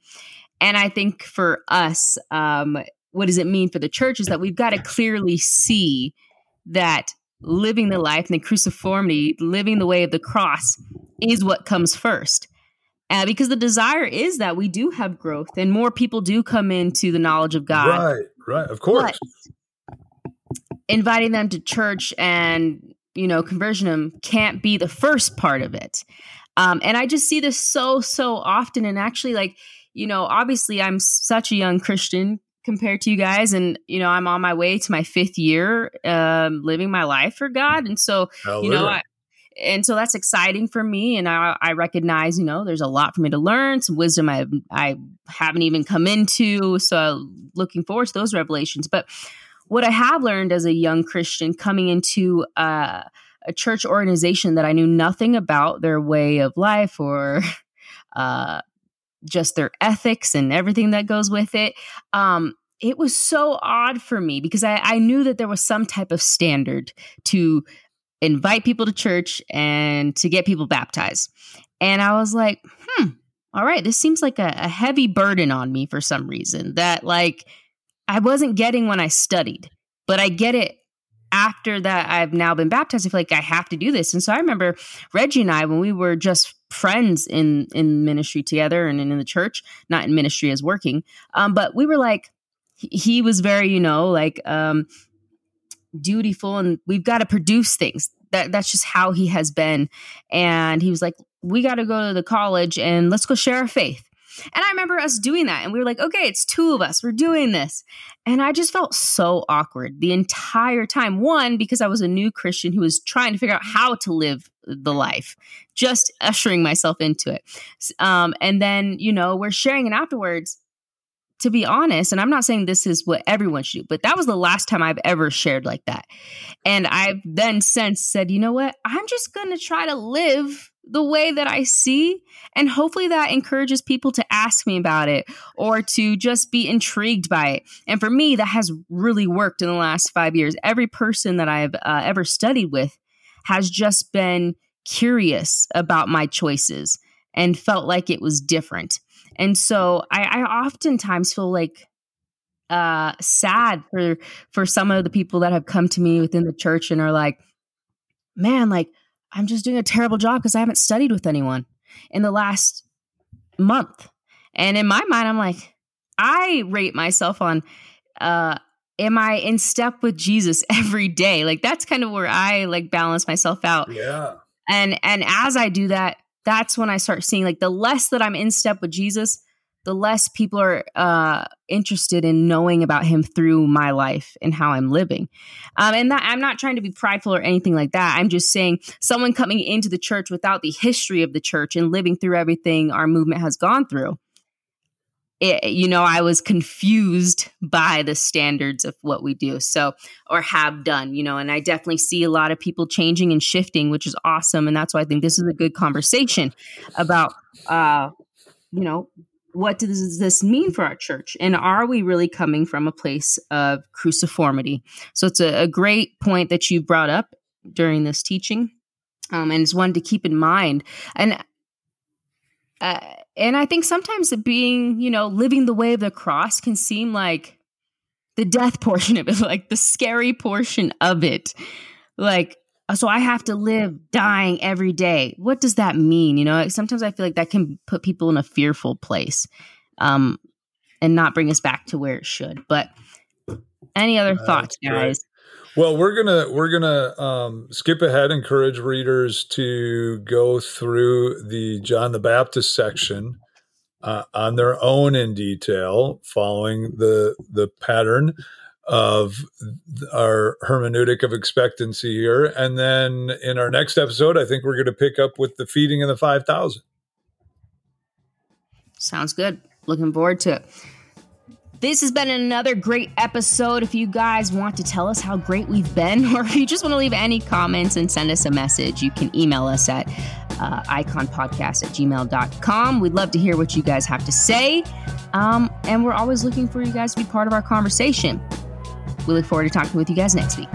And 0.61 0.77
I 0.77 0.89
think 0.89 1.25
for 1.25 1.65
us, 1.67 2.17
um, 2.31 2.79
what 3.11 3.27
does 3.27 3.39
it 3.39 3.47
mean 3.49 3.69
for 3.71 3.81
the 3.81 3.89
church 3.89 4.21
is 4.21 4.27
that 4.27 4.39
we've 4.39 4.55
got 4.55 4.71
to 4.71 4.81
clearly 4.81 5.37
see 5.37 6.15
that 6.67 7.13
living 7.41 7.89
the 7.89 7.99
life 7.99 8.31
and 8.31 8.41
the 8.41 8.47
cruciformity, 8.47 9.35
living 9.41 9.81
the 9.81 9.87
way 9.87 10.05
of 10.05 10.13
the 10.13 10.21
cross, 10.21 10.81
is 11.21 11.43
what 11.43 11.67
comes 11.67 11.97
first. 11.97 12.47
Uh, 13.15 13.25
because 13.25 13.49
the 13.49 13.55
desire 13.55 14.03
is 14.03 14.39
that 14.39 14.57
we 14.57 14.67
do 14.67 14.91
have 14.91 15.21
growth 15.21 15.57
and 15.57 15.71
more 15.71 15.93
people 15.93 16.21
do 16.21 16.43
come 16.43 16.73
into 16.73 17.13
the 17.13 17.19
knowledge 17.21 17.55
of 17.55 17.65
God. 17.65 17.87
Right, 17.87 18.27
right, 18.49 18.69
of 18.69 18.81
course. 18.81 19.17
But 19.89 19.99
inviting 20.89 21.31
them 21.31 21.49
to 21.51 21.61
church 21.61 22.13
and 22.19 22.93
you 23.15 23.29
know 23.29 23.45
conversion 23.45 23.87
them 23.87 24.13
can't 24.23 24.61
be 24.61 24.79
the 24.79 24.89
first 24.89 25.37
part 25.37 25.63
of 25.63 25.77
it. 25.77 26.05
Um, 26.57 26.81
and 26.83 26.97
I 26.97 27.07
just 27.07 27.29
see 27.29 27.39
this 27.39 27.57
so 27.57 28.01
so 28.01 28.35
often. 28.39 28.85
And 28.85 28.99
actually, 28.99 29.35
like 29.35 29.57
you 29.93 30.09
know, 30.09 30.25
obviously, 30.25 30.83
I'm 30.83 30.99
such 30.99 31.53
a 31.53 31.57
young 31.57 31.79
Christian 31.79 32.41
compared 32.65 33.01
to 33.03 33.11
you 33.13 33.17
guys 33.17 33.53
and 33.53 33.79
you 33.87 33.99
know 33.99 34.09
i'm 34.09 34.27
on 34.27 34.41
my 34.41 34.55
way 34.55 34.79
to 34.79 34.91
my 34.91 35.03
fifth 35.03 35.37
year 35.37 35.93
um, 36.03 36.63
living 36.65 36.91
my 36.91 37.05
life 37.05 37.35
for 37.35 37.51
god 37.51 37.85
and 37.85 38.01
so 38.01 38.31
Hallelujah. 38.43 38.65
you 38.65 38.75
know 38.75 38.87
I, 38.87 39.03
and 39.63 39.87
so 39.87 39.95
that's 39.95 40.15
exciting 40.15 40.69
for 40.69 40.83
me 40.83 41.17
and 41.17 41.29
I, 41.29 41.57
I 41.61 41.73
recognize 41.73 42.39
you 42.39 42.45
know 42.45 42.65
there's 42.65 42.81
a 42.81 42.87
lot 42.87 43.15
for 43.15 43.21
me 43.21 43.31
to 43.31 43.39
learn 43.39 43.83
some 43.83 43.97
wisdom 43.97 44.29
i 44.29 44.47
i 44.71 44.97
haven't 45.29 45.63
even 45.63 45.85
come 45.85 46.07
into 46.07 46.79
so 46.79 47.29
looking 47.55 47.85
forward 47.85 48.07
to 48.09 48.15
those 48.15 48.35
revelations 48.35 48.89
but 48.89 49.07
what 49.69 49.85
i 49.85 49.91
have 49.91 50.23
learned 50.23 50.53
as 50.53 50.65
a 50.65 50.73
young 50.73 51.05
christian 51.05 51.55
coming 51.55 51.89
into 51.89 52.47
uh, 52.57 53.03
a 53.47 53.53
church 53.53 53.85
organization 53.85 54.55
that 54.55 54.65
i 54.65 54.73
knew 54.73 54.87
nothing 54.87 55.37
about 55.37 55.81
their 55.81 56.01
way 56.01 56.39
of 56.39 56.53
life 56.57 56.99
or 56.99 57.41
uh, 58.17 58.61
just 59.25 59.57
their 59.57 59.71
ethics 59.81 60.35
and 60.35 60.53
everything 60.53 60.91
that 60.91 61.07
goes 61.07 61.31
with 61.31 61.55
it. 61.55 61.75
Um, 62.13 62.55
it 62.81 62.99
was 62.99 63.17
so 63.17 63.59
odd 63.63 64.03
for 64.03 64.21
me 64.21 64.41
because 64.41 64.65
I, 64.65 64.81
I 64.83 64.99
knew 64.99 65.25
that 65.25 65.39
there 65.39 65.49
was 65.49 65.61
some 65.61 65.87
type 65.87 66.13
of 66.13 66.21
standard 66.21 66.93
to 67.25 67.65
invite 68.25 68.65
people 68.65 68.87
to 68.87 68.93
church 68.93 69.43
and 69.51 70.15
to 70.17 70.29
get 70.29 70.47
people 70.47 70.67
baptized. 70.67 71.31
And 71.81 72.01
I 72.03 72.19
was 72.19 72.35
like, 72.35 72.61
hmm, 72.65 73.09
all 73.53 73.65
right, 73.65 73.85
this 73.85 73.99
seems 73.99 74.23
like 74.23 74.39
a, 74.39 74.53
a 74.57 74.69
heavy 74.69 75.07
burden 75.07 75.51
on 75.51 75.73
me 75.73 75.87
for 75.87 76.01
some 76.01 76.29
reason 76.29 76.75
that 76.75 77.05
like 77.05 77.45
I 78.09 78.19
wasn't 78.19 78.57
getting 78.57 78.87
when 78.87 79.01
I 79.01 79.09
studied, 79.09 79.71
but 80.07 80.21
I 80.21 80.29
get 80.29 80.55
it 80.55 80.79
after 81.35 81.81
that 81.81 82.09
I've 82.09 82.33
now 82.33 82.55
been 82.55 82.69
baptized, 82.69 83.07
I 83.07 83.11
feel 83.11 83.19
like 83.21 83.33
I 83.33 83.37
have 83.37 83.69
to 83.71 83.77
do 83.77 83.91
this. 83.91 84.15
And 84.15 84.23
so 84.23 84.33
I 84.33 84.37
remember 84.37 84.77
Reggie 85.13 85.41
and 85.41 85.51
I, 85.51 85.65
when 85.65 85.81
we 85.81 85.91
were 85.91 86.15
just 86.15 86.55
friends 86.71 87.27
in 87.27 87.67
in 87.75 88.05
ministry 88.05 88.43
together 88.43 88.87
and 88.87 89.01
in 89.01 89.17
the 89.19 89.25
church, 89.25 89.65
not 89.89 90.05
in 90.05 90.15
ministry 90.15 90.51
as 90.53 90.63
working, 90.63 91.03
um, 91.35 91.53
but 91.53 91.75
we 91.75 91.87
were 91.87 91.97
like, 91.97 92.31
he 92.77 93.21
was 93.21 93.41
very, 93.41 93.69
you 93.69 93.81
know, 93.81 94.11
like 94.11 94.41
um, 94.45 94.87
dutiful, 96.01 96.59
and 96.59 96.79
we've 96.87 97.05
got 97.05 97.19
to 97.19 97.27
produce 97.27 97.77
things. 97.77 98.11
That 98.33 98.53
that's 98.53 98.71
just 98.71 98.85
how 98.85 99.13
he 99.13 99.29
has 99.29 99.51
been. 99.51 99.89
And 100.31 100.83
he 100.83 100.91
was 100.91 101.01
like, 101.01 101.15
we 101.43 101.63
got 101.63 101.77
to 101.77 101.85
go 101.85 102.09
to 102.09 102.15
the 102.15 102.23
college 102.23 102.79
and 102.79 103.11
let's 103.11 103.27
go 103.27 103.35
share 103.35 103.59
our 103.59 103.69
faith. 103.69 104.03
And 104.53 104.65
I 104.65 104.71
remember 104.71 104.99
us 104.99 105.19
doing 105.19 105.47
that. 105.47 105.63
And 105.63 105.73
we 105.73 105.79
were 105.79 105.85
like, 105.85 106.01
okay, 106.01 106.27
it's 106.27 106.45
two 106.45 106.75
of 106.75 106.83
us. 106.83 107.03
We're 107.03 107.13
doing 107.13 107.53
this. 107.53 107.85
And 108.27 108.43
I 108.43 108.53
just 108.53 108.73
felt 108.73 108.95
so 108.95 109.45
awkward 109.49 110.01
the 110.01 110.13
entire 110.13 110.87
time. 110.87 111.21
One, 111.21 111.57
because 111.57 111.81
I 111.81 111.87
was 111.87 112.01
a 112.01 112.09
new 112.09 112.33
Christian 112.33 112.73
who 112.73 112.81
was 112.81 113.01
trying 113.01 113.33
to 113.33 113.39
figure 113.39 113.55
out 113.55 113.65
how 113.65 113.95
to 113.97 114.13
live 114.13 114.51
the 114.67 114.95
life, 114.95 115.37
just 115.75 116.13
ushering 116.21 116.63
myself 116.63 116.97
into 117.01 117.33
it. 117.33 117.45
Um, 117.99 118.35
and 118.41 118.61
then, 118.61 118.97
you 118.99 119.13
know, 119.13 119.37
we're 119.37 119.51
sharing 119.51 119.87
it 119.87 119.93
afterwards. 119.93 120.59
To 121.41 121.51
be 121.51 121.67
honest, 121.67 122.13
and 122.13 122.21
I'm 122.21 122.31
not 122.31 122.45
saying 122.45 122.65
this 122.65 122.87
is 122.87 123.07
what 123.07 123.23
everyone 123.27 123.65
should 123.65 123.83
do, 123.83 123.87
but 123.89 124.03
that 124.03 124.17
was 124.17 124.25
the 124.25 124.37
last 124.37 124.67
time 124.69 124.83
I've 124.83 125.01
ever 125.05 125.31
shared 125.31 125.67
like 125.67 125.85
that. 125.87 126.07
And 126.65 126.87
I've 126.87 127.21
then 127.25 127.61
since 127.61 128.01
said, 128.07 128.31
you 128.31 128.39
know 128.39 128.53
what? 128.53 128.75
I'm 128.85 129.07
just 129.09 129.35
going 129.35 129.51
to 129.51 129.59
try 129.59 129.87
to 129.87 129.95
live 129.95 130.71
the 130.87 131.03
way 131.03 131.33
that 131.33 131.47
I 131.47 131.65
see. 131.65 132.23
And 132.55 132.69
hopefully 132.69 133.09
that 133.09 133.31
encourages 133.31 133.83
people 133.83 134.13
to 134.13 134.33
ask 134.33 134.67
me 134.67 134.77
about 134.77 135.09
it 135.09 135.27
or 135.57 135.83
to 135.83 136.17
just 136.17 136.51
be 136.51 136.69
intrigued 136.69 137.29
by 137.29 137.49
it. 137.49 137.63
And 137.87 138.01
for 138.01 138.11
me, 138.11 138.37
that 138.37 138.49
has 138.49 138.71
really 138.89 139.27
worked 139.27 139.63
in 139.63 139.69
the 139.69 139.75
last 139.75 140.11
five 140.13 140.37
years. 140.37 140.55
Every 140.63 140.87
person 140.87 141.39
that 141.39 141.49
I've 141.49 141.75
uh, 141.75 142.03
ever 142.05 142.25
studied 142.25 142.71
with 142.71 142.97
has 143.47 143.71
just 143.71 144.13
been 144.13 144.55
curious 144.85 145.67
about 145.75 146.09
my 146.09 146.27
choices 146.27 146.99
and 147.35 147.59
felt 147.59 147.87
like 147.87 148.11
it 148.11 148.21
was 148.21 148.41
different. 148.41 149.01
And 149.37 149.57
so 149.57 150.03
I, 150.11 150.23
I 150.23 150.67
oftentimes 150.67 151.33
feel 151.33 151.51
like 151.53 151.89
uh 152.71 153.13
sad 153.21 153.85
for 153.91 154.17
for 154.53 154.65
some 154.65 154.91
of 154.91 155.05
the 155.05 155.11
people 155.11 155.41
that 155.41 155.53
have 155.53 155.67
come 155.67 155.87
to 155.87 156.01
me 156.01 156.21
within 156.21 156.45
the 156.45 156.53
church 156.53 156.91
and 156.91 156.99
are 156.99 157.13
like 157.13 157.39
man 158.37 158.71
like 158.71 158.89
I'm 159.35 159.47
just 159.47 159.65
doing 159.65 159.77
a 159.77 159.83
terrible 159.83 160.17
job 160.17 160.41
because 160.41 160.55
I 160.55 160.61
haven't 160.61 160.79
studied 160.79 161.11
with 161.11 161.27
anyone 161.27 161.67
in 162.11 162.23
the 162.23 162.31
last 162.31 162.87
month. 163.59 164.09
And 164.55 164.77
in 164.77 164.87
my 164.87 165.03
mind, 165.09 165.27
I'm 165.29 165.39
like, 165.39 165.75
I 166.17 166.63
rate 166.69 166.95
myself 166.95 167.43
on 167.43 167.63
uh 168.21 168.57
am 168.97 169.19
I 169.19 169.35
in 169.35 169.59
step 169.59 170.03
with 170.03 170.17
Jesus 170.17 170.65
every 170.71 171.09
day? 171.09 171.45
Like 171.45 171.63
that's 171.63 171.85
kind 171.85 172.05
of 172.05 172.13
where 172.13 172.29
I 172.29 172.67
like 172.67 172.91
balance 172.91 173.27
myself 173.27 173.65
out. 173.65 173.93
Yeah. 173.93 174.35
And 174.69 174.99
and 175.03 175.25
as 175.27 175.57
I 175.57 175.69
do 175.69 175.89
that, 175.89 176.17
that's 176.45 176.79
when 176.79 176.91
I 176.91 176.99
start 176.99 177.25
seeing 177.25 177.45
like 177.45 177.61
the 177.61 177.71
less 177.71 178.09
that 178.09 178.23
I'm 178.23 178.35
in 178.35 178.51
step 178.51 178.81
with 178.81 178.91
Jesus, 178.91 179.43
the 179.85 179.95
less 179.95 180.29
people 180.29 180.61
are 180.61 180.85
uh, 180.95 181.45
interested 181.69 182.25
in 182.25 182.49
knowing 182.49 182.83
about 182.83 183.05
him 183.05 183.23
through 183.23 183.67
my 183.67 183.91
life 183.91 184.37
and 184.41 184.55
how 184.55 184.71
I'm 184.71 184.91
living. 184.91 185.29
Um, 185.77 185.95
and 185.95 186.11
that 186.11 186.23
I'm 186.25 186.41
not 186.41 186.59
trying 186.59 186.77
to 186.77 186.83
be 186.83 186.91
prideful 186.91 187.35
or 187.35 187.41
anything 187.41 187.75
like 187.75 187.93
that. 187.93 188.17
I'm 188.19 188.29
just 188.29 188.51
saying 188.51 188.81
someone 189.01 189.35
coming 189.35 189.61
into 189.61 189.89
the 189.89 189.99
church 189.99 190.31
without 190.31 190.63
the 190.63 190.71
history 190.71 191.23
of 191.23 191.33
the 191.33 191.41
church 191.41 191.77
and 191.77 191.93
living 191.93 192.17
through 192.17 192.37
everything 192.37 192.91
our 192.91 193.07
movement 193.07 193.43
has 193.43 193.57
gone 193.57 193.87
through. 193.87 194.19
It, 195.45 195.73
you 195.73 195.89
know, 195.89 196.03
I 196.03 196.23
was 196.23 196.41
confused 196.41 197.51
by 197.61 198.03
the 198.03 198.15
standards 198.15 198.87
of 198.87 198.97
what 199.03 199.23
we 199.23 199.35
do, 199.35 199.61
so 199.61 199.93
or 200.31 200.41
have 200.41 200.85
done, 200.85 201.13
you 201.15 201.23
know, 201.23 201.37
and 201.37 201.53
I 201.53 201.61
definitely 201.61 201.99
see 201.99 202.23
a 202.23 202.31
lot 202.31 202.51
of 202.51 202.59
people 202.59 202.87
changing 202.87 203.31
and 203.31 203.43
shifting, 203.43 203.91
which 203.91 204.07
is 204.07 204.17
awesome, 204.25 204.67
and 204.67 204.75
that's 204.75 204.95
why 204.95 205.01
I 205.01 205.05
think 205.05 205.23
this 205.23 205.39
is 205.39 205.47
a 205.47 205.53
good 205.53 205.75
conversation 205.75 206.55
about, 206.97 207.35
uh, 207.67 208.09
you 208.73 208.81
know, 208.81 209.11
what 209.53 209.79
does 209.79 210.19
this 210.19 210.43
mean 210.43 210.73
for 210.73 210.83
our 210.83 210.97
church? 210.97 211.37
And 211.41 211.55
are 211.55 211.87
we 211.87 212.01
really 212.01 212.29
coming 212.29 212.65
from 212.65 212.89
a 212.89 212.93
place 212.93 213.39
of 213.51 213.81
cruciformity? 213.93 214.83
So 215.13 215.27
it's 215.27 215.41
a, 215.41 215.63
a 215.63 215.69
great 215.69 216.19
point 216.21 216.49
that 216.49 216.71
you 216.71 216.81
brought 216.81 217.11
up 217.11 217.35
during 217.71 218.05
this 218.05 218.23
teaching. 218.23 218.71
Um, 219.31 219.51
and 219.51 219.63
it's 219.63 219.75
one 219.75 219.93
to 219.93 220.01
keep 220.01 220.25
in 220.25 220.37
mind. 220.37 220.85
And 221.17 221.39
uh, 222.81 223.01
and 223.37 223.57
I 223.57 223.67
think 223.67 223.85
sometimes 223.85 224.35
being, 224.37 225.01
you 225.01 225.11
know, 225.11 225.27
living 225.27 225.67
the 225.67 225.75
way 225.75 225.95
of 225.95 226.01
the 226.01 226.11
cross 226.11 226.61
can 226.61 226.77
seem 226.77 227.13
like 227.13 227.59
the 228.37 228.45
death 228.45 228.81
portion 228.81 229.17
of 229.17 229.29
it, 229.29 229.41
like 229.41 229.69
the 229.69 229.77
scary 229.77 230.33
portion 230.33 230.93
of 231.01 231.25
it. 231.25 231.55
Like, 232.17 232.57
so 232.95 233.09
I 233.09 233.19
have 233.19 233.45
to 233.45 233.55
live 233.55 234.11
dying 234.11 234.63
every 234.63 234.93
day. 234.93 235.35
What 235.39 235.61
does 235.61 235.77
that 235.77 235.97
mean? 235.97 236.37
You 236.37 236.45
know, 236.45 236.69
sometimes 236.69 237.03
I 237.03 237.11
feel 237.11 237.27
like 237.27 237.37
that 237.37 237.51
can 237.51 237.79
put 237.87 238.03
people 238.03 238.29
in 238.31 238.37
a 238.37 238.43
fearful 238.43 238.97
place 238.97 239.47
um, 239.99 240.39
and 241.01 241.15
not 241.15 241.35
bring 241.35 241.51
us 241.51 241.61
back 241.61 241.87
to 241.87 241.99
where 241.99 242.17
it 242.17 242.27
should. 242.27 242.61
But 242.69 242.91
any 243.97 244.19
other 244.19 244.37
uh, 244.39 244.45
thoughts, 244.45 244.77
guys? 244.85 245.25
Well, 245.77 245.97
we're 245.97 246.15
gonna 246.15 246.53
we're 246.53 246.69
gonna 246.69 247.21
um, 247.21 247.69
skip 247.73 248.01
ahead, 248.01 248.31
encourage 248.31 248.79
readers 248.79 249.45
to 249.47 250.19
go 250.21 250.61
through 250.61 251.43
the 251.49 251.81
John 251.81 252.13
the 252.13 252.21
Baptist 252.21 252.77
section 252.77 253.41
uh, 254.01 254.23
on 254.33 254.55
their 254.55 254.81
own 254.81 255.17
in 255.17 255.35
detail, 255.35 256.21
following 256.23 256.93
the 256.97 257.35
the 257.51 257.67
pattern 257.81 258.35
of 258.87 259.45
our 260.13 260.57
hermeneutic 260.63 261.23
of 261.23 261.33
expectancy 261.33 262.21
here. 262.21 262.45
And 262.45 262.79
then 262.79 263.31
in 263.43 263.59
our 263.59 263.71
next 263.71 263.99
episode, 263.99 264.37
I 264.37 264.45
think 264.45 264.63
we're 264.63 264.77
going 264.77 264.87
to 264.87 264.93
pick 264.93 265.19
up 265.19 265.39
with 265.39 265.57
the 265.57 265.67
feeding 265.67 266.03
of 266.03 266.09
the 266.09 266.19
5,000. 266.19 266.83
Sounds 268.99 269.33
good. 269.33 269.61
Looking 269.87 270.13
forward 270.13 270.39
to 270.41 270.57
it. 270.57 270.65
This 271.85 272.01
has 272.01 272.11
been 272.11 272.31
another 272.31 272.75
great 272.75 273.11
episode. 273.19 273.83
If 273.83 273.95
you 273.95 274.07
guys 274.07 274.51
want 274.51 274.75
to 274.79 274.83
tell 274.83 275.07
us 275.07 275.21
how 275.21 275.37
great 275.37 275.69
we've 275.69 275.95
been, 275.95 276.25
or 276.35 276.41
if 276.41 276.57
you 276.57 276.65
just 276.65 276.83
want 276.83 276.95
to 276.95 276.97
leave 276.97 277.13
any 277.13 277.41
comments 277.41 277.97
and 277.97 278.11
send 278.11 278.31
us 278.31 278.47
a 278.47 278.51
message, 278.51 279.03
you 279.03 279.11
can 279.11 279.31
email 279.37 279.67
us 279.67 279.87
at 279.91 280.09
uh, 280.59 280.83
iconpodcast 280.85 281.85
at 281.85 281.91
gmail.com. 281.91 283.01
We'd 283.01 283.13
love 283.13 283.33
to 283.33 283.39
hear 283.39 283.59
what 283.59 283.77
you 283.77 283.83
guys 283.83 284.07
have 284.07 284.25
to 284.25 284.33
say. 284.33 284.83
Um, 285.35 285.71
and 285.85 286.03
we're 286.03 286.15
always 286.15 286.43
looking 286.43 286.69
for 286.69 286.81
you 286.81 286.91
guys 286.91 287.15
to 287.17 287.23
be 287.23 287.31
part 287.31 287.49
of 287.49 287.53
our 287.53 287.61
conversation. 287.61 288.41
We 289.29 289.35
look 289.35 289.45
forward 289.45 289.65
to 289.65 289.71
talking 289.71 289.99
with 289.99 290.09
you 290.09 290.17
guys 290.17 290.35
next 290.35 290.57
week. 290.57 290.71